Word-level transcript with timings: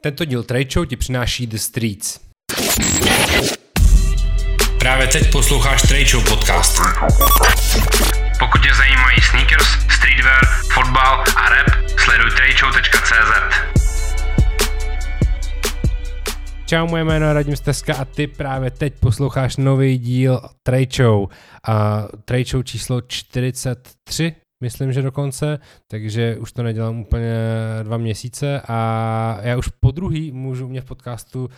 Tento 0.00 0.24
díl 0.24 0.42
Trade 0.42 0.70
Show 0.70 0.86
ti 0.86 0.96
přináší 0.96 1.46
The 1.46 1.56
Streets. 1.56 2.20
Právě 4.78 5.06
teď 5.06 5.32
posloucháš 5.32 5.82
Trade 5.82 6.04
Show 6.04 6.28
podcast. 6.28 6.78
Pokud 8.38 8.62
tě 8.62 8.74
zajímají 8.74 9.20
sneakers, 9.30 9.66
streetwear, 9.66 10.40
fotbal 10.74 11.24
a 11.36 11.48
rap, 11.48 11.66
sleduj 11.98 12.30
tradeshow.cz. 12.30 13.54
Čau, 16.66 16.86
moje 16.86 17.04
jméno 17.04 17.26
je 17.26 17.32
Radim 17.32 17.56
Steska 17.56 17.94
a 17.96 18.04
ty 18.04 18.26
právě 18.26 18.70
teď 18.70 18.94
posloucháš 19.00 19.56
nový 19.56 19.98
díl 19.98 20.40
Trade 20.62 20.86
Show. 20.96 21.28
A 21.68 22.02
Trade 22.24 22.44
Show 22.44 22.62
číslo 22.62 23.00
43, 23.00 24.34
myslím, 24.62 24.92
že 24.92 25.02
dokonce, 25.02 25.58
takže 25.90 26.36
už 26.36 26.52
to 26.52 26.62
nedělám 26.62 27.00
úplně 27.00 27.34
dva 27.82 27.96
měsíce 27.96 28.62
a 28.68 28.78
já 29.42 29.56
už 29.58 29.68
po 29.80 29.90
druhý 29.90 30.32
můžu 30.32 30.68
mě 30.68 30.80
v 30.80 30.84
podcastu 30.84 31.44
uh, 31.44 31.52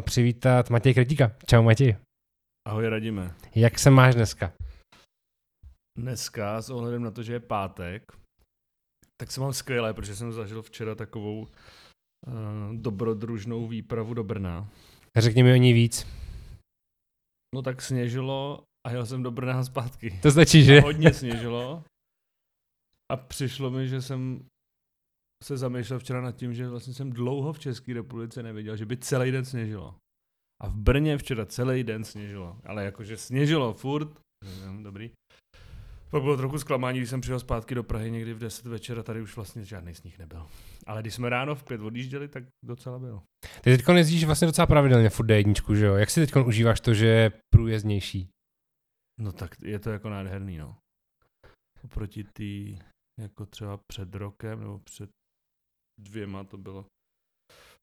přivítat 0.00 0.70
Matěj 0.70 0.94
Kretíka. 0.94 1.32
Čau 1.46 1.62
Matěj. 1.62 1.96
Ahoj 2.68 2.88
Radime. 2.88 3.34
Jak 3.54 3.78
se 3.78 3.90
máš 3.90 4.14
dneska? 4.14 4.52
Dneska 5.98 6.62
s 6.62 6.70
ohledem 6.70 7.02
na 7.02 7.10
to, 7.10 7.22
že 7.22 7.32
je 7.32 7.40
pátek, 7.40 8.02
tak 9.20 9.30
se 9.32 9.40
mám 9.40 9.52
skvěle, 9.52 9.94
protože 9.94 10.16
jsem 10.16 10.32
zažil 10.32 10.62
včera 10.62 10.94
takovou 10.94 11.40
uh, 11.40 11.48
dobrodružnou 12.76 13.66
výpravu 13.66 14.14
do 14.14 14.24
Brna. 14.24 14.68
Řekni 15.16 15.42
mi 15.42 15.52
o 15.52 15.56
ní 15.56 15.72
víc. 15.72 16.06
No 17.54 17.62
tak 17.62 17.82
sněžilo 17.82 18.62
a 18.86 18.90
jel 18.90 19.06
jsem 19.06 19.22
do 19.22 19.30
Brna 19.30 19.64
zpátky. 19.64 20.18
To 20.22 20.30
stačí, 20.30 20.64
že? 20.64 20.78
A 20.78 20.82
hodně 20.82 21.14
sněžilo. 21.14 21.82
A 23.12 23.16
přišlo 23.16 23.70
mi, 23.70 23.88
že 23.88 24.02
jsem 24.02 24.46
se 25.44 25.56
zamýšlel 25.56 25.98
včera 25.98 26.20
nad 26.20 26.32
tím, 26.32 26.54
že 26.54 26.68
vlastně 26.68 26.94
jsem 26.94 27.10
dlouho 27.10 27.52
v 27.52 27.58
České 27.58 27.94
republice 27.94 28.42
neviděl, 28.42 28.76
že 28.76 28.86
by 28.86 28.96
celý 28.96 29.30
den 29.30 29.44
sněžilo. 29.44 29.94
A 30.62 30.68
v 30.68 30.74
Brně 30.74 31.18
včera 31.18 31.46
celý 31.46 31.84
den 31.84 32.04
sněžilo. 32.04 32.60
Ale 32.64 32.84
jakože 32.84 33.16
sněžilo 33.16 33.74
furt. 33.74 34.08
Dobrý. 34.82 35.10
Pak 36.10 36.22
bylo 36.22 36.36
trochu 36.36 36.58
zklamání, 36.58 36.98
když 36.98 37.10
jsem 37.10 37.20
přijel 37.20 37.40
zpátky 37.40 37.74
do 37.74 37.84
Prahy 37.84 38.10
někdy 38.10 38.34
v 38.34 38.38
10 38.38 38.66
večer 38.66 38.98
a 38.98 39.02
tady 39.02 39.22
už 39.22 39.36
vlastně 39.36 39.64
žádný 39.64 39.94
sníh 39.94 40.18
nebyl. 40.18 40.46
Ale 40.86 41.02
když 41.02 41.14
jsme 41.14 41.28
ráno 41.28 41.54
v 41.54 41.64
pět 41.64 41.80
odjížděli, 41.80 42.28
tak 42.28 42.44
docela 42.64 42.98
bylo. 42.98 43.22
Ty 43.60 43.76
teď 43.76 43.88
jezdíš 43.96 44.24
vlastně 44.24 44.46
docela 44.46 44.66
pravidelně 44.66 45.10
furt 45.10 45.30
jedničku, 45.30 45.74
že 45.74 45.86
jo? 45.86 45.94
Jak 45.94 46.10
si 46.10 46.26
teď 46.26 46.36
užíváš 46.46 46.80
to, 46.80 46.94
že 46.94 47.06
je 47.06 47.32
průjezdnější? 47.54 48.28
No 49.20 49.32
tak 49.32 49.62
je 49.62 49.78
to 49.78 49.90
jako 49.90 50.10
nádherný, 50.10 50.58
no. 50.58 50.76
Oproti 51.84 52.24
tý, 52.24 52.78
jako 53.20 53.46
třeba 53.46 53.76
před 53.76 54.14
rokem 54.14 54.60
nebo 54.60 54.78
před 54.78 55.10
dvěma 56.00 56.44
to 56.44 56.58
bylo 56.58 56.86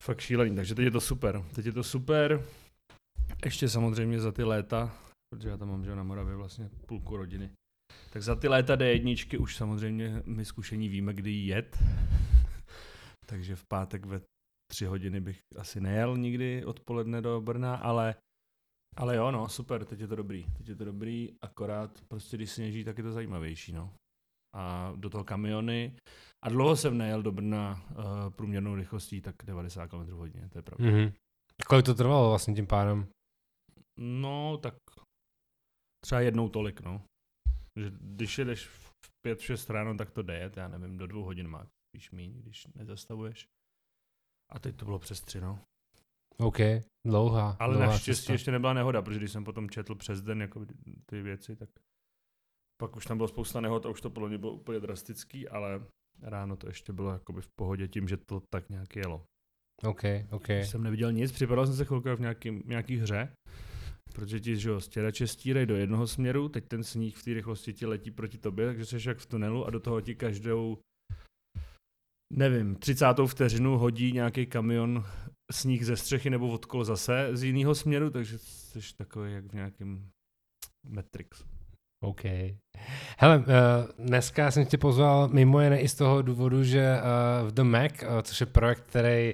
fakt 0.03 0.19
šílený. 0.19 0.55
Takže 0.55 0.75
teď 0.75 0.85
je 0.85 0.91
to 0.91 1.01
super. 1.01 1.45
Teď 1.55 1.65
je 1.65 1.71
to 1.71 1.83
super. 1.83 2.45
Ještě 3.45 3.69
samozřejmě 3.69 4.19
za 4.19 4.31
ty 4.31 4.43
léta, 4.43 4.97
protože 5.29 5.49
já 5.49 5.57
tam 5.57 5.69
mám 5.69 5.85
že 5.85 5.95
na 5.95 6.03
Moravě 6.03 6.35
vlastně 6.35 6.69
půlku 6.85 7.17
rodiny. 7.17 7.51
Tak 8.13 8.21
za 8.21 8.35
ty 8.35 8.47
léta 8.47 8.75
D1 8.75 9.41
už 9.41 9.55
samozřejmě 9.55 10.23
my 10.25 10.45
zkušení 10.45 10.89
víme, 10.89 11.13
kdy 11.13 11.31
jet. 11.31 11.77
Takže 13.25 13.55
v 13.55 13.65
pátek 13.65 14.05
ve 14.05 14.21
tři 14.71 14.85
hodiny 14.85 15.21
bych 15.21 15.39
asi 15.57 15.81
nejel 15.81 16.17
nikdy 16.17 16.65
odpoledne 16.65 17.21
do 17.21 17.41
Brna, 17.41 17.75
ale 17.75 18.15
ale 18.95 19.15
jo, 19.15 19.31
no, 19.31 19.49
super, 19.49 19.85
teď 19.85 19.99
je 19.99 20.07
to 20.07 20.15
dobrý. 20.15 20.45
Teď 20.57 20.69
je 20.69 20.75
to 20.75 20.85
dobrý, 20.85 21.29
akorát 21.41 22.01
prostě 22.07 22.37
když 22.37 22.51
sněží, 22.51 22.83
tak 22.83 22.97
je 22.97 23.03
to 23.03 23.11
zajímavější, 23.11 23.73
no. 23.73 23.93
A 24.53 24.93
do 24.95 25.09
toho 25.09 25.23
kamiony. 25.23 25.95
A 26.43 26.49
dlouho 26.49 26.75
jsem 26.75 26.97
nejel 26.97 27.23
do 27.23 27.31
Brna 27.31 27.83
uh, 27.89 28.29
průměrnou 28.29 28.75
rychlostí, 28.75 29.21
tak 29.21 29.35
90 29.45 29.87
km 29.87 30.11
hodině, 30.11 30.49
to 30.49 30.57
je 30.57 30.61
pravda. 30.61 30.85
Mm-hmm. 30.85 31.13
Kolik 31.67 31.85
to 31.85 31.93
trvalo 31.93 32.29
vlastně 32.29 32.55
tím 32.55 32.67
pádem? 32.67 33.07
No, 33.99 34.57
tak 34.57 34.75
třeba 36.03 36.21
jednou 36.21 36.49
tolik, 36.49 36.81
no. 36.81 37.01
Že 37.79 37.91
když 37.99 38.37
jedeš 38.37 38.67
v 38.67 38.93
5-6 39.27 39.73
ráno, 39.73 39.97
tak 39.97 40.11
to 40.11 40.21
jde 40.21 40.51
já 40.55 40.67
nevím, 40.67 40.97
do 40.97 41.07
dvou 41.07 41.23
hodin 41.23 41.47
má 41.47 41.65
spíš 41.65 42.11
míň, 42.11 42.41
když 42.41 42.67
nezastavuješ. 42.75 43.47
A 44.51 44.59
teď 44.59 44.75
to 44.75 44.85
bylo 44.85 44.99
přes 44.99 45.21
tři, 45.21 45.41
no. 45.41 45.59
OK, 46.37 46.57
dlouhá. 47.07 47.57
Ale 47.59 47.73
dlouhá 47.73 47.91
naštěstí 47.91 48.21
cesta. 48.21 48.33
ještě 48.33 48.51
nebyla 48.51 48.73
nehoda, 48.73 49.01
protože 49.01 49.19
když 49.19 49.31
jsem 49.31 49.43
potom 49.43 49.69
četl 49.69 49.95
přes 49.95 50.21
den 50.21 50.41
jako 50.41 50.65
ty 51.09 51.21
věci, 51.21 51.55
tak 51.55 51.69
pak 52.81 52.95
už 52.95 53.05
tam 53.05 53.17
bylo 53.17 53.27
spousta 53.27 53.61
nehod 53.61 53.85
a 53.85 53.89
už 53.89 54.01
to 54.01 54.09
podle 54.09 54.29
mě 54.29 54.37
bylo 54.37 54.53
úplně 54.53 54.79
drastický, 54.79 55.49
ale 55.49 55.85
ráno 56.21 56.55
to 56.55 56.67
ještě 56.67 56.93
bylo 56.93 57.11
jakoby 57.11 57.41
v 57.41 57.49
pohodě 57.59 57.87
tím, 57.87 58.07
že 58.07 58.17
to 58.17 58.41
tak 58.53 58.69
nějak 58.69 58.95
jelo. 58.95 59.23
OK, 59.83 60.01
OK. 60.31 60.47
Když 60.47 60.69
jsem 60.69 60.83
neviděl 60.83 61.11
nic, 61.11 61.31
připadal 61.31 61.67
jsem 61.67 61.75
se 61.75 61.85
chvilku 61.85 62.15
v 62.15 62.19
nějaký, 62.19 62.61
nějaký 62.65 62.97
hře, 62.97 63.33
protože 64.13 64.39
ti, 64.39 64.57
že 64.57 64.69
jo, 64.69 64.81
stěrače 64.81 65.27
stírají 65.27 65.65
do 65.65 65.75
jednoho 65.75 66.07
směru, 66.07 66.49
teď 66.49 66.67
ten 66.67 66.83
sníh 66.83 67.17
v 67.17 67.23
té 67.23 67.33
rychlosti 67.33 67.73
ti 67.73 67.85
letí 67.85 68.11
proti 68.11 68.37
tobě, 68.37 68.65
takže 68.65 68.85
jsi 68.85 69.09
jak 69.09 69.17
v 69.17 69.25
tunelu 69.25 69.65
a 69.65 69.69
do 69.69 69.79
toho 69.79 70.01
ti 70.01 70.15
každou, 70.15 70.77
nevím, 72.33 72.75
30. 72.75 73.05
vteřinu 73.27 73.77
hodí 73.77 74.11
nějaký 74.11 74.45
kamion 74.45 75.05
sníh 75.51 75.85
ze 75.85 75.97
střechy 75.97 76.29
nebo 76.29 76.49
od 76.49 76.65
kol 76.65 76.83
zase 76.83 77.29
z 77.33 77.43
jiného 77.43 77.75
směru, 77.75 78.09
takže 78.09 78.37
jsi 78.37 78.79
takový 78.97 79.33
jak 79.33 79.45
v 79.45 79.53
nějakém 79.53 80.09
Matrix. 80.89 81.43
OK. 82.03 82.23
Hele, 83.17 83.37
uh, 83.37 83.45
dneska 84.05 84.51
jsem 84.51 84.65
tě 84.65 84.77
pozval 84.77 85.29
mimo 85.31 85.61
jiné 85.61 85.79
i 85.79 85.87
z 85.87 85.95
toho 85.95 86.21
důvodu, 86.21 86.63
že 86.63 86.97
uh, 86.97 87.47
v 87.47 87.51
The 87.51 87.63
Mac, 87.63 87.91
uh, 87.91 88.21
což 88.21 88.39
je 88.39 88.45
projekt, 88.45 88.83
který 88.89 89.33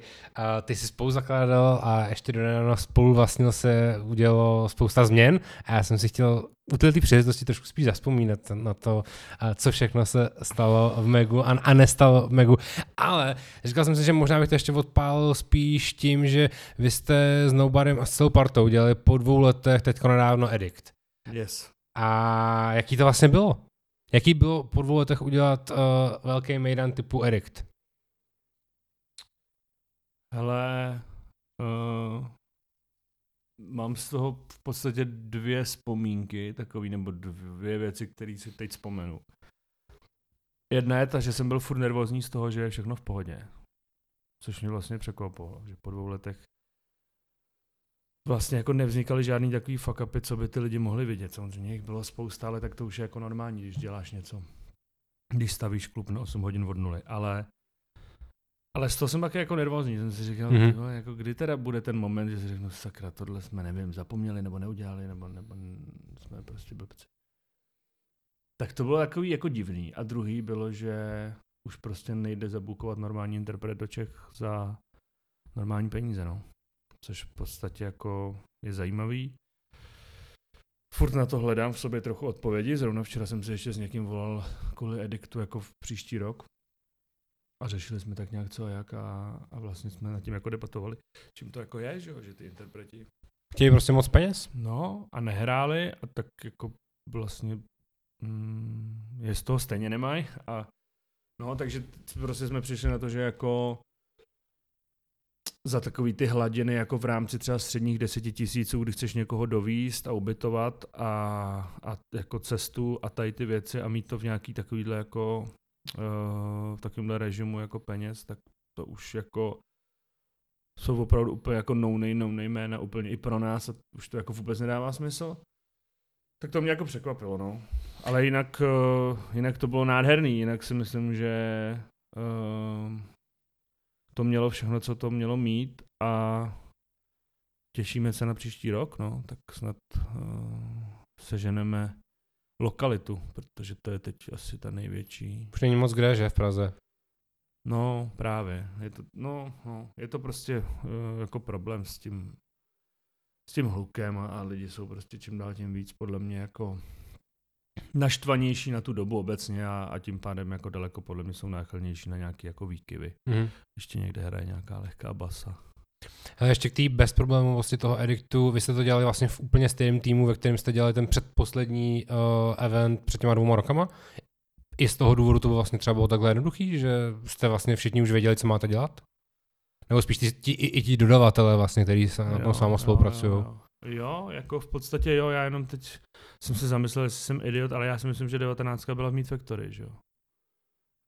ty 0.62 0.75
si 0.75 0.88
spolu 0.88 1.12
zakládal 1.12 1.79
a 1.84 2.08
ještě 2.09 2.31
do 2.31 2.41
spolu 2.75 3.13
vlastně 3.13 3.52
se 3.52 3.96
udělalo 4.03 4.69
spousta 4.69 5.06
změn 5.06 5.40
a 5.66 5.74
já 5.75 5.84
jsem 5.84 5.97
si 5.97 6.08
chtěl 6.08 6.47
u 6.74 6.78
této 6.78 7.00
příležitosti 7.00 7.46
trošku 7.46 7.66
spíš 7.66 7.85
zaspomínat 7.85 8.40
na 8.53 8.74
to, 8.74 9.03
co 9.56 9.72
všechno 9.72 10.06
se 10.06 10.29
stalo 10.41 10.94
v 10.97 11.08
Megu 11.08 11.47
a, 11.47 11.52
a 11.52 11.74
nestalo 11.74 12.28
v 12.28 12.31
Megu. 12.31 12.58
Ale 12.97 13.35
říkal 13.63 13.85
jsem 13.85 13.96
si, 13.96 14.03
že 14.03 14.13
možná 14.13 14.40
bych 14.40 14.50
to 14.50 14.56
ještě 14.56 14.72
odpálil 14.72 15.34
spíš 15.34 15.94
tím, 15.94 16.28
že 16.28 16.50
vy 16.78 16.91
jste 16.91 17.50
s 17.50 17.53
Nobarem 17.53 18.00
a 18.00 18.06
s 18.06 18.12
celou 18.12 18.29
partou 18.29 18.68
dělali 18.68 18.96
po 18.96 19.18
dvou 19.18 19.40
letech 19.40 19.81
teďko 19.81 20.08
nedávno 20.08 20.53
Edict. 20.53 20.84
Yes. 21.31 21.78
A 21.98 22.74
jaký 22.74 22.98
to 22.98 23.04
vlastně 23.04 23.28
bylo? 23.28 23.66
Jaký 24.14 24.34
bylo 24.34 24.64
po 24.64 24.82
dvou 24.82 24.98
letech 24.98 25.22
udělat 25.22 25.70
uh, 25.70 25.78
velký 26.24 26.60
mejdan 26.60 26.92
typu 26.92 27.24
Edict? 27.24 27.66
Hele, 30.36 31.02
uh, 31.62 32.28
mám 33.62 33.96
z 33.96 34.10
toho 34.10 34.46
v 34.54 34.60
podstatě 34.64 35.06
dvě 35.06 35.64
vzpomínky, 35.64 36.54
takový, 36.54 36.90
nebo 36.90 37.12
dvě 37.12 37.78
věci, 37.78 38.08
které 38.08 38.38
si 38.38 38.52
teď 38.52 38.72
vzpomenu. 38.72 39.22
Jedna 40.74 41.00
je 41.00 41.08
ta, 41.08 41.20
že 41.20 41.34
jsem 41.34 41.48
byl 41.48 41.60
furt 41.60 41.78
nervózní 41.78 42.22
z 42.22 42.30
toho, 42.30 42.52
že 42.52 42.62
je 42.62 42.70
všechno 42.70 42.96
v 42.96 43.02
pohodě. 43.02 43.48
Což 44.44 44.62
mě 44.62 44.70
vlastně 44.70 44.98
překvapilo, 44.98 45.64
že 45.66 45.76
po 45.82 45.92
dvou 45.92 46.08
letech 46.08 46.49
vlastně 48.29 48.57
jako 48.57 48.73
nevznikaly 48.73 49.23
žádný 49.23 49.51
takový 49.51 49.78
fuck 49.78 50.00
upy, 50.01 50.22
co 50.22 50.38
by 50.38 50.47
ty 50.47 50.59
lidi 50.59 50.79
mohli 50.79 51.06
vidět. 51.06 51.34
Samozřejmě 51.34 51.73
jich 51.73 51.81
bylo 51.81 52.03
spousta, 52.03 52.47
ale 52.47 52.62
tak 52.62 52.75
to 52.75 52.85
už 52.85 53.00
je 53.00 53.01
jako 53.03 53.19
normální, 53.19 53.62
když 53.62 53.78
děláš 53.78 54.12
něco. 54.12 54.44
Když 55.34 55.53
stavíš 55.53 55.88
klub 55.88 56.09
na 56.09 56.22
8 56.22 56.41
hodin 56.41 56.63
od 56.63 56.78
nuly. 56.78 57.03
Ale, 57.03 57.45
ale 58.75 58.90
z 58.90 58.95
toho 58.95 59.09
jsem 59.09 59.22
taky 59.22 59.38
jako 59.38 59.56
nervózní. 59.56 59.97
Jsem 59.97 60.12
si 60.12 60.23
říkal, 60.23 60.51
Mhm. 60.51 60.62
mm-hmm. 60.62 60.90
jako 60.90 61.13
kdy 61.13 61.35
teda 61.35 61.57
bude 61.57 61.81
ten 61.81 61.97
moment, 61.97 62.29
že 62.29 62.40
si 62.40 62.47
řeknu, 62.47 62.69
sakra, 62.69 63.12
tohle 63.12 63.41
jsme, 63.41 63.63
nevím, 63.63 63.94
zapomněli 63.94 64.41
nebo 64.41 64.59
neudělali, 64.59 65.07
nebo, 65.07 65.28
nebo 65.28 65.56
jsme 66.19 66.41
prostě 66.44 66.75
blbci. 66.75 67.06
Tak 68.61 68.73
to 68.73 68.84
bylo 68.84 68.97
takový 68.97 69.29
jako 69.29 69.50
divný. 69.50 69.96
A 69.96 70.03
druhý 70.03 70.41
bylo, 70.41 70.72
že 70.72 70.94
už 71.67 71.75
prostě 71.75 72.16
nejde 72.16 72.50
zabukovat 72.50 72.97
normální 72.97 73.35
interpret 73.35 73.78
do 73.78 73.88
Čech 73.88 74.29
za 74.35 74.78
normální 75.56 75.90
peníze, 75.90 76.25
no 76.25 76.41
což 77.05 77.23
v 77.23 77.34
podstatě 77.34 77.84
jako 77.84 78.43
je 78.66 78.73
zajímavý. 78.73 79.35
Furt 80.93 81.13
na 81.13 81.25
to 81.25 81.40
hledám 81.40 81.73
v 81.73 81.79
sobě 81.79 82.01
trochu 82.01 82.28
odpovědi, 82.28 82.78
zrovna 82.78 83.03
včera 83.03 83.25
jsem 83.25 83.43
se 83.43 83.51
ještě 83.51 83.73
s 83.73 83.78
někým 83.78 84.05
volal 84.05 84.46
kvůli 84.75 85.01
ediktu 85.01 85.40
jako 85.40 85.59
v 85.59 85.72
příští 85.84 86.17
rok 86.17 86.43
a 87.63 87.67
řešili 87.67 87.99
jsme 87.99 88.16
tak 88.16 88.31
nějak 88.31 88.49
co 88.49 88.66
a 88.66 88.69
jak 88.69 88.93
a, 88.93 89.34
a 89.51 89.59
vlastně 89.59 89.90
jsme 89.90 90.11
nad 90.11 90.19
tím 90.19 90.34
jako 90.34 90.49
debatovali, 90.49 90.97
čím 91.37 91.51
to 91.51 91.59
jako 91.59 91.79
je, 91.79 91.99
že, 91.99 92.11
jo, 92.11 92.22
že 92.22 92.34
ty 92.34 92.46
interpreti 92.46 93.07
Chtějí 93.53 93.72
prostě 93.72 93.91
moc 93.91 94.07
peněz? 94.07 94.49
No 94.53 95.07
a 95.13 95.22
nehráli 95.22 95.93
a 95.93 96.07
tak 96.07 96.25
jako 96.43 96.72
vlastně 97.09 97.59
mm, 98.23 99.17
je 99.22 99.35
z 99.35 99.43
toho 99.43 99.59
stejně 99.59 99.90
nemají 99.90 100.28
a 100.47 100.67
no 101.41 101.55
takže 101.55 101.84
prostě 102.13 102.47
jsme 102.47 102.61
přišli 102.61 102.90
na 102.90 102.99
to, 102.99 103.09
že 103.09 103.19
jako 103.19 103.79
za 105.70 105.80
takový 105.80 106.14
ty 106.14 106.26
hladiny 106.26 106.74
jako 106.74 106.98
v 106.98 107.06
rámci 107.06 107.40
třeba 107.40 107.60
středních 107.60 108.00
deseti 108.00 108.32
tisíců, 108.32 108.84
kdy 108.84 108.92
chceš 108.92 109.14
někoho 109.14 109.46
dovíst 109.46 110.08
a 110.08 110.12
ubytovat 110.12 110.86
a, 110.94 111.10
a 111.84 111.98
jako 112.14 112.40
cestu 112.40 113.00
a 113.02 113.10
tady 113.10 113.32
ty 113.32 113.46
věci 113.46 113.82
a 113.82 113.88
mít 113.88 114.08
to 114.08 114.18
v 114.18 114.24
nějaký 114.24 114.54
takovýhle 114.54 114.98
jako 114.98 115.40
uh, 115.40 116.78
v 116.78 116.82
takovémhle 116.82 117.18
režimu 117.18 117.60
jako 117.60 117.80
peněz, 117.80 118.26
tak 118.26 118.40
to 118.78 118.86
už 118.86 119.16
jako 119.16 119.60
jsou 120.80 121.02
opravdu 121.02 121.32
úplně 121.32 121.58
jako 121.58 121.74
no 121.74 121.98
name, 121.98 122.14
no 122.14 122.28
name 122.28 122.50
jména, 122.50 122.80
úplně 122.80 123.10
i 123.10 123.18
pro 123.18 123.40
nás 123.40 123.70
a 123.70 123.74
už 123.96 124.10
to 124.10 124.18
jako 124.18 124.34
vůbec 124.34 124.60
nedává 124.60 124.92
smysl. 124.92 125.38
Tak 126.42 126.52
to 126.52 126.62
mě 126.62 126.70
jako 126.70 126.86
překvapilo, 126.86 127.38
no. 127.38 127.62
Ale 128.04 128.26
jinak, 128.26 128.62
uh, 128.62 129.20
jinak 129.34 129.58
to 129.58 129.68
bylo 129.68 129.86
nádherný, 129.86 130.38
jinak 130.38 130.64
si 130.64 130.74
myslím, 130.74 131.16
že 131.16 131.34
uh, 132.18 133.02
to 134.20 134.24
mělo 134.24 134.50
všechno, 134.50 134.80
co 134.80 134.96
to 134.96 135.12
mělo 135.12 135.38
mít 135.38 135.82
a 136.04 136.44
těšíme 137.78 138.14
se 138.14 138.26
na 138.26 138.34
příští 138.34 138.72
rok, 138.72 139.00
no, 139.00 139.24
tak 139.26 139.40
snad 139.52 139.78
uh, 139.98 140.84
seženeme 141.22 141.96
lokalitu, 142.62 143.22
protože 143.34 143.76
to 143.76 143.92
je 143.92 144.00
teď 144.00 144.16
asi 144.34 144.58
ta 144.58 144.72
největší. 144.72 145.50
Už 145.54 145.62
není 145.62 145.76
moc 145.76 145.94
kde, 145.94 146.16
že 146.16 146.30
v 146.30 146.34
Praze? 146.34 146.74
No, 147.68 148.12
právě. 148.16 148.70
Je 148.82 148.90
to, 148.90 149.04
no, 149.16 149.54
no, 149.66 149.92
je 149.98 150.08
to 150.08 150.20
prostě 150.20 150.60
uh, 150.60 151.20
jako 151.20 151.40
problém 151.40 151.86
s 151.86 152.00
tím, 152.00 152.36
s 153.50 153.54
tím 153.54 153.66
hlukem 153.66 154.18
a, 154.18 154.28
a 154.28 154.42
lidi 154.42 154.70
jsou 154.70 154.88
prostě 154.88 155.20
čím 155.20 155.38
dál 155.38 155.54
tím 155.54 155.74
víc 155.74 155.94
podle 155.94 156.20
mě 156.20 156.38
jako 156.38 156.82
naštvanější 157.93 158.72
na 158.72 158.81
tu 158.81 158.93
dobu 158.93 159.20
obecně 159.20 159.67
a, 159.67 159.90
a 159.91 159.99
tím 159.99 160.20
pádem 160.20 160.52
jako 160.52 160.70
daleko 160.70 161.02
podle 161.02 161.23
mě 161.23 161.34
jsou 161.34 161.47
náchylnější 161.47 162.09
na 162.09 162.17
nějaké 162.17 162.47
jako 162.47 162.67
výkyvy. 162.67 163.14
Mhm. 163.29 163.49
Ještě 163.78 163.99
někde 163.99 164.22
hraje 164.22 164.46
nějaká 164.46 164.79
lehká 164.79 165.14
basa. 165.14 165.58
Hele, 166.37 166.52
ještě 166.52 166.70
k 166.70 166.73
té 166.73 166.90
bezproblémovosti 166.90 167.78
toho 167.78 168.02
ediktu, 168.02 168.52
vy 168.52 168.61
jste 168.61 168.73
to 168.73 168.84
dělali 168.84 169.03
vlastně 169.03 169.28
v 169.28 169.40
úplně 169.40 169.70
stejném 169.70 169.99
týmu, 169.99 170.26
ve 170.26 170.34
kterém 170.34 170.58
jste 170.58 170.72
dělali 170.72 170.93
ten 170.93 171.08
předposlední 171.08 172.05
uh, 172.05 172.55
event 172.58 173.02
před 173.05 173.22
těma 173.22 173.34
dvouma 173.34 173.55
rokama. 173.55 173.87
I 174.78 174.87
z 174.87 174.97
toho 174.97 175.16
důvodu 175.16 175.40
to 175.40 175.47
bylo 175.47 175.55
vlastně 175.55 175.79
třeba 175.79 175.93
bylo 175.93 176.08
takhle 176.08 176.29
jednoduchý, 176.29 176.79
že 176.79 176.90
jste 177.25 177.47
vlastně 177.47 177.75
všichni 177.75 178.02
už 178.02 178.11
věděli, 178.11 178.35
co 178.35 178.47
máte 178.47 178.67
dělat? 178.67 179.02
Nebo 179.90 180.02
spíš 180.02 180.17
ti, 180.17 180.32
ti, 180.32 180.52
i, 180.52 180.67
i 180.79 180.82
ti 180.82 180.97
dodavatelé 180.97 181.55
vlastně, 181.55 181.84
kteří 181.84 182.09
se 182.09 182.25
na 182.25 182.40
tom 182.40 182.53
s 182.53 182.59
vámi 182.59 182.78
spolupracují. 182.78 183.32
Jo, 183.32 183.37
jo. 183.37 183.59
Jo, 183.85 184.29
jako 184.31 184.59
v 184.59 184.67
podstatě 184.67 185.16
jo, 185.16 185.29
já 185.29 185.43
jenom 185.43 185.66
teď 185.66 185.99
jsem 186.43 186.55
se 186.55 186.67
zamyslel, 186.67 187.05
jestli 187.05 187.20
jsem 187.20 187.41
idiot, 187.43 187.72
ale 187.72 187.87
já 187.87 187.97
si 187.97 188.08
myslím, 188.08 188.29
že 188.29 188.40
19 188.40 188.90
byla 188.90 189.09
v 189.09 189.14
Meat 189.14 189.28
Factory, 189.28 189.72
že 189.72 189.84
jo. 189.84 189.91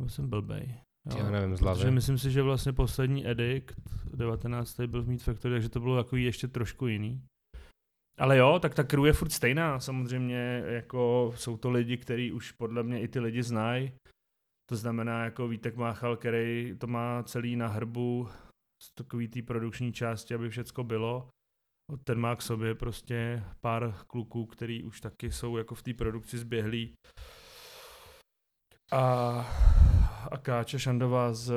Byl 0.01 0.09
jsem 0.09 0.29
blbej. 0.29 0.81
Jo, 1.09 1.17
Já 1.17 1.31
nevím, 1.31 1.55
z 1.55 1.59
Protože 1.59 1.91
myslím 1.91 2.17
si, 2.17 2.31
že 2.31 2.41
vlastně 2.41 2.73
poslední 2.73 3.27
edikt, 3.27 3.81
19. 4.13 4.79
byl 4.79 5.03
v 5.03 5.07
Meat 5.07 5.21
Factory, 5.21 5.53
takže 5.53 5.69
to 5.69 5.79
bylo 5.79 6.03
takový 6.03 6.23
ještě 6.23 6.47
trošku 6.47 6.87
jiný. 6.87 7.23
Ale 8.17 8.37
jo, 8.37 8.59
tak 8.59 8.73
ta 8.75 8.83
crew 8.83 9.05
je 9.05 9.13
furt 9.13 9.29
stejná. 9.29 9.79
Samozřejmě 9.79 10.63
jako 10.65 11.33
jsou 11.35 11.57
to 11.57 11.69
lidi, 11.69 11.97
kteří 11.97 12.31
už 12.31 12.51
podle 12.51 12.83
mě 12.83 13.01
i 13.01 13.07
ty 13.07 13.19
lidi 13.19 13.43
znají. 13.43 13.91
To 14.69 14.75
znamená 14.75 15.23
jako 15.23 15.47
Vítek 15.47 15.75
Máchal, 15.75 16.17
který 16.17 16.75
to 16.77 16.87
má 16.87 17.23
celý 17.23 17.55
na 17.55 17.67
hrbu 17.67 18.29
z 18.83 18.91
takový 18.97 19.27
té 19.27 19.41
produkční 19.41 19.93
části, 19.93 20.35
aby 20.35 20.49
všecko 20.49 20.83
bylo. 20.83 21.29
Ten 22.03 22.19
má 22.19 22.35
k 22.35 22.41
sobě 22.41 22.75
prostě 22.75 23.43
pár 23.61 23.95
kluků, 24.07 24.45
který 24.45 24.83
už 24.83 25.01
taky 25.01 25.31
jsou 25.31 25.57
jako 25.57 25.75
v 25.75 25.83
té 25.83 25.93
produkci 25.93 26.37
zběhlí. 26.37 26.93
A, 28.91 29.01
a 30.31 30.37
Káča 30.37 30.77
Šandová 30.77 31.33
z, 31.33 31.53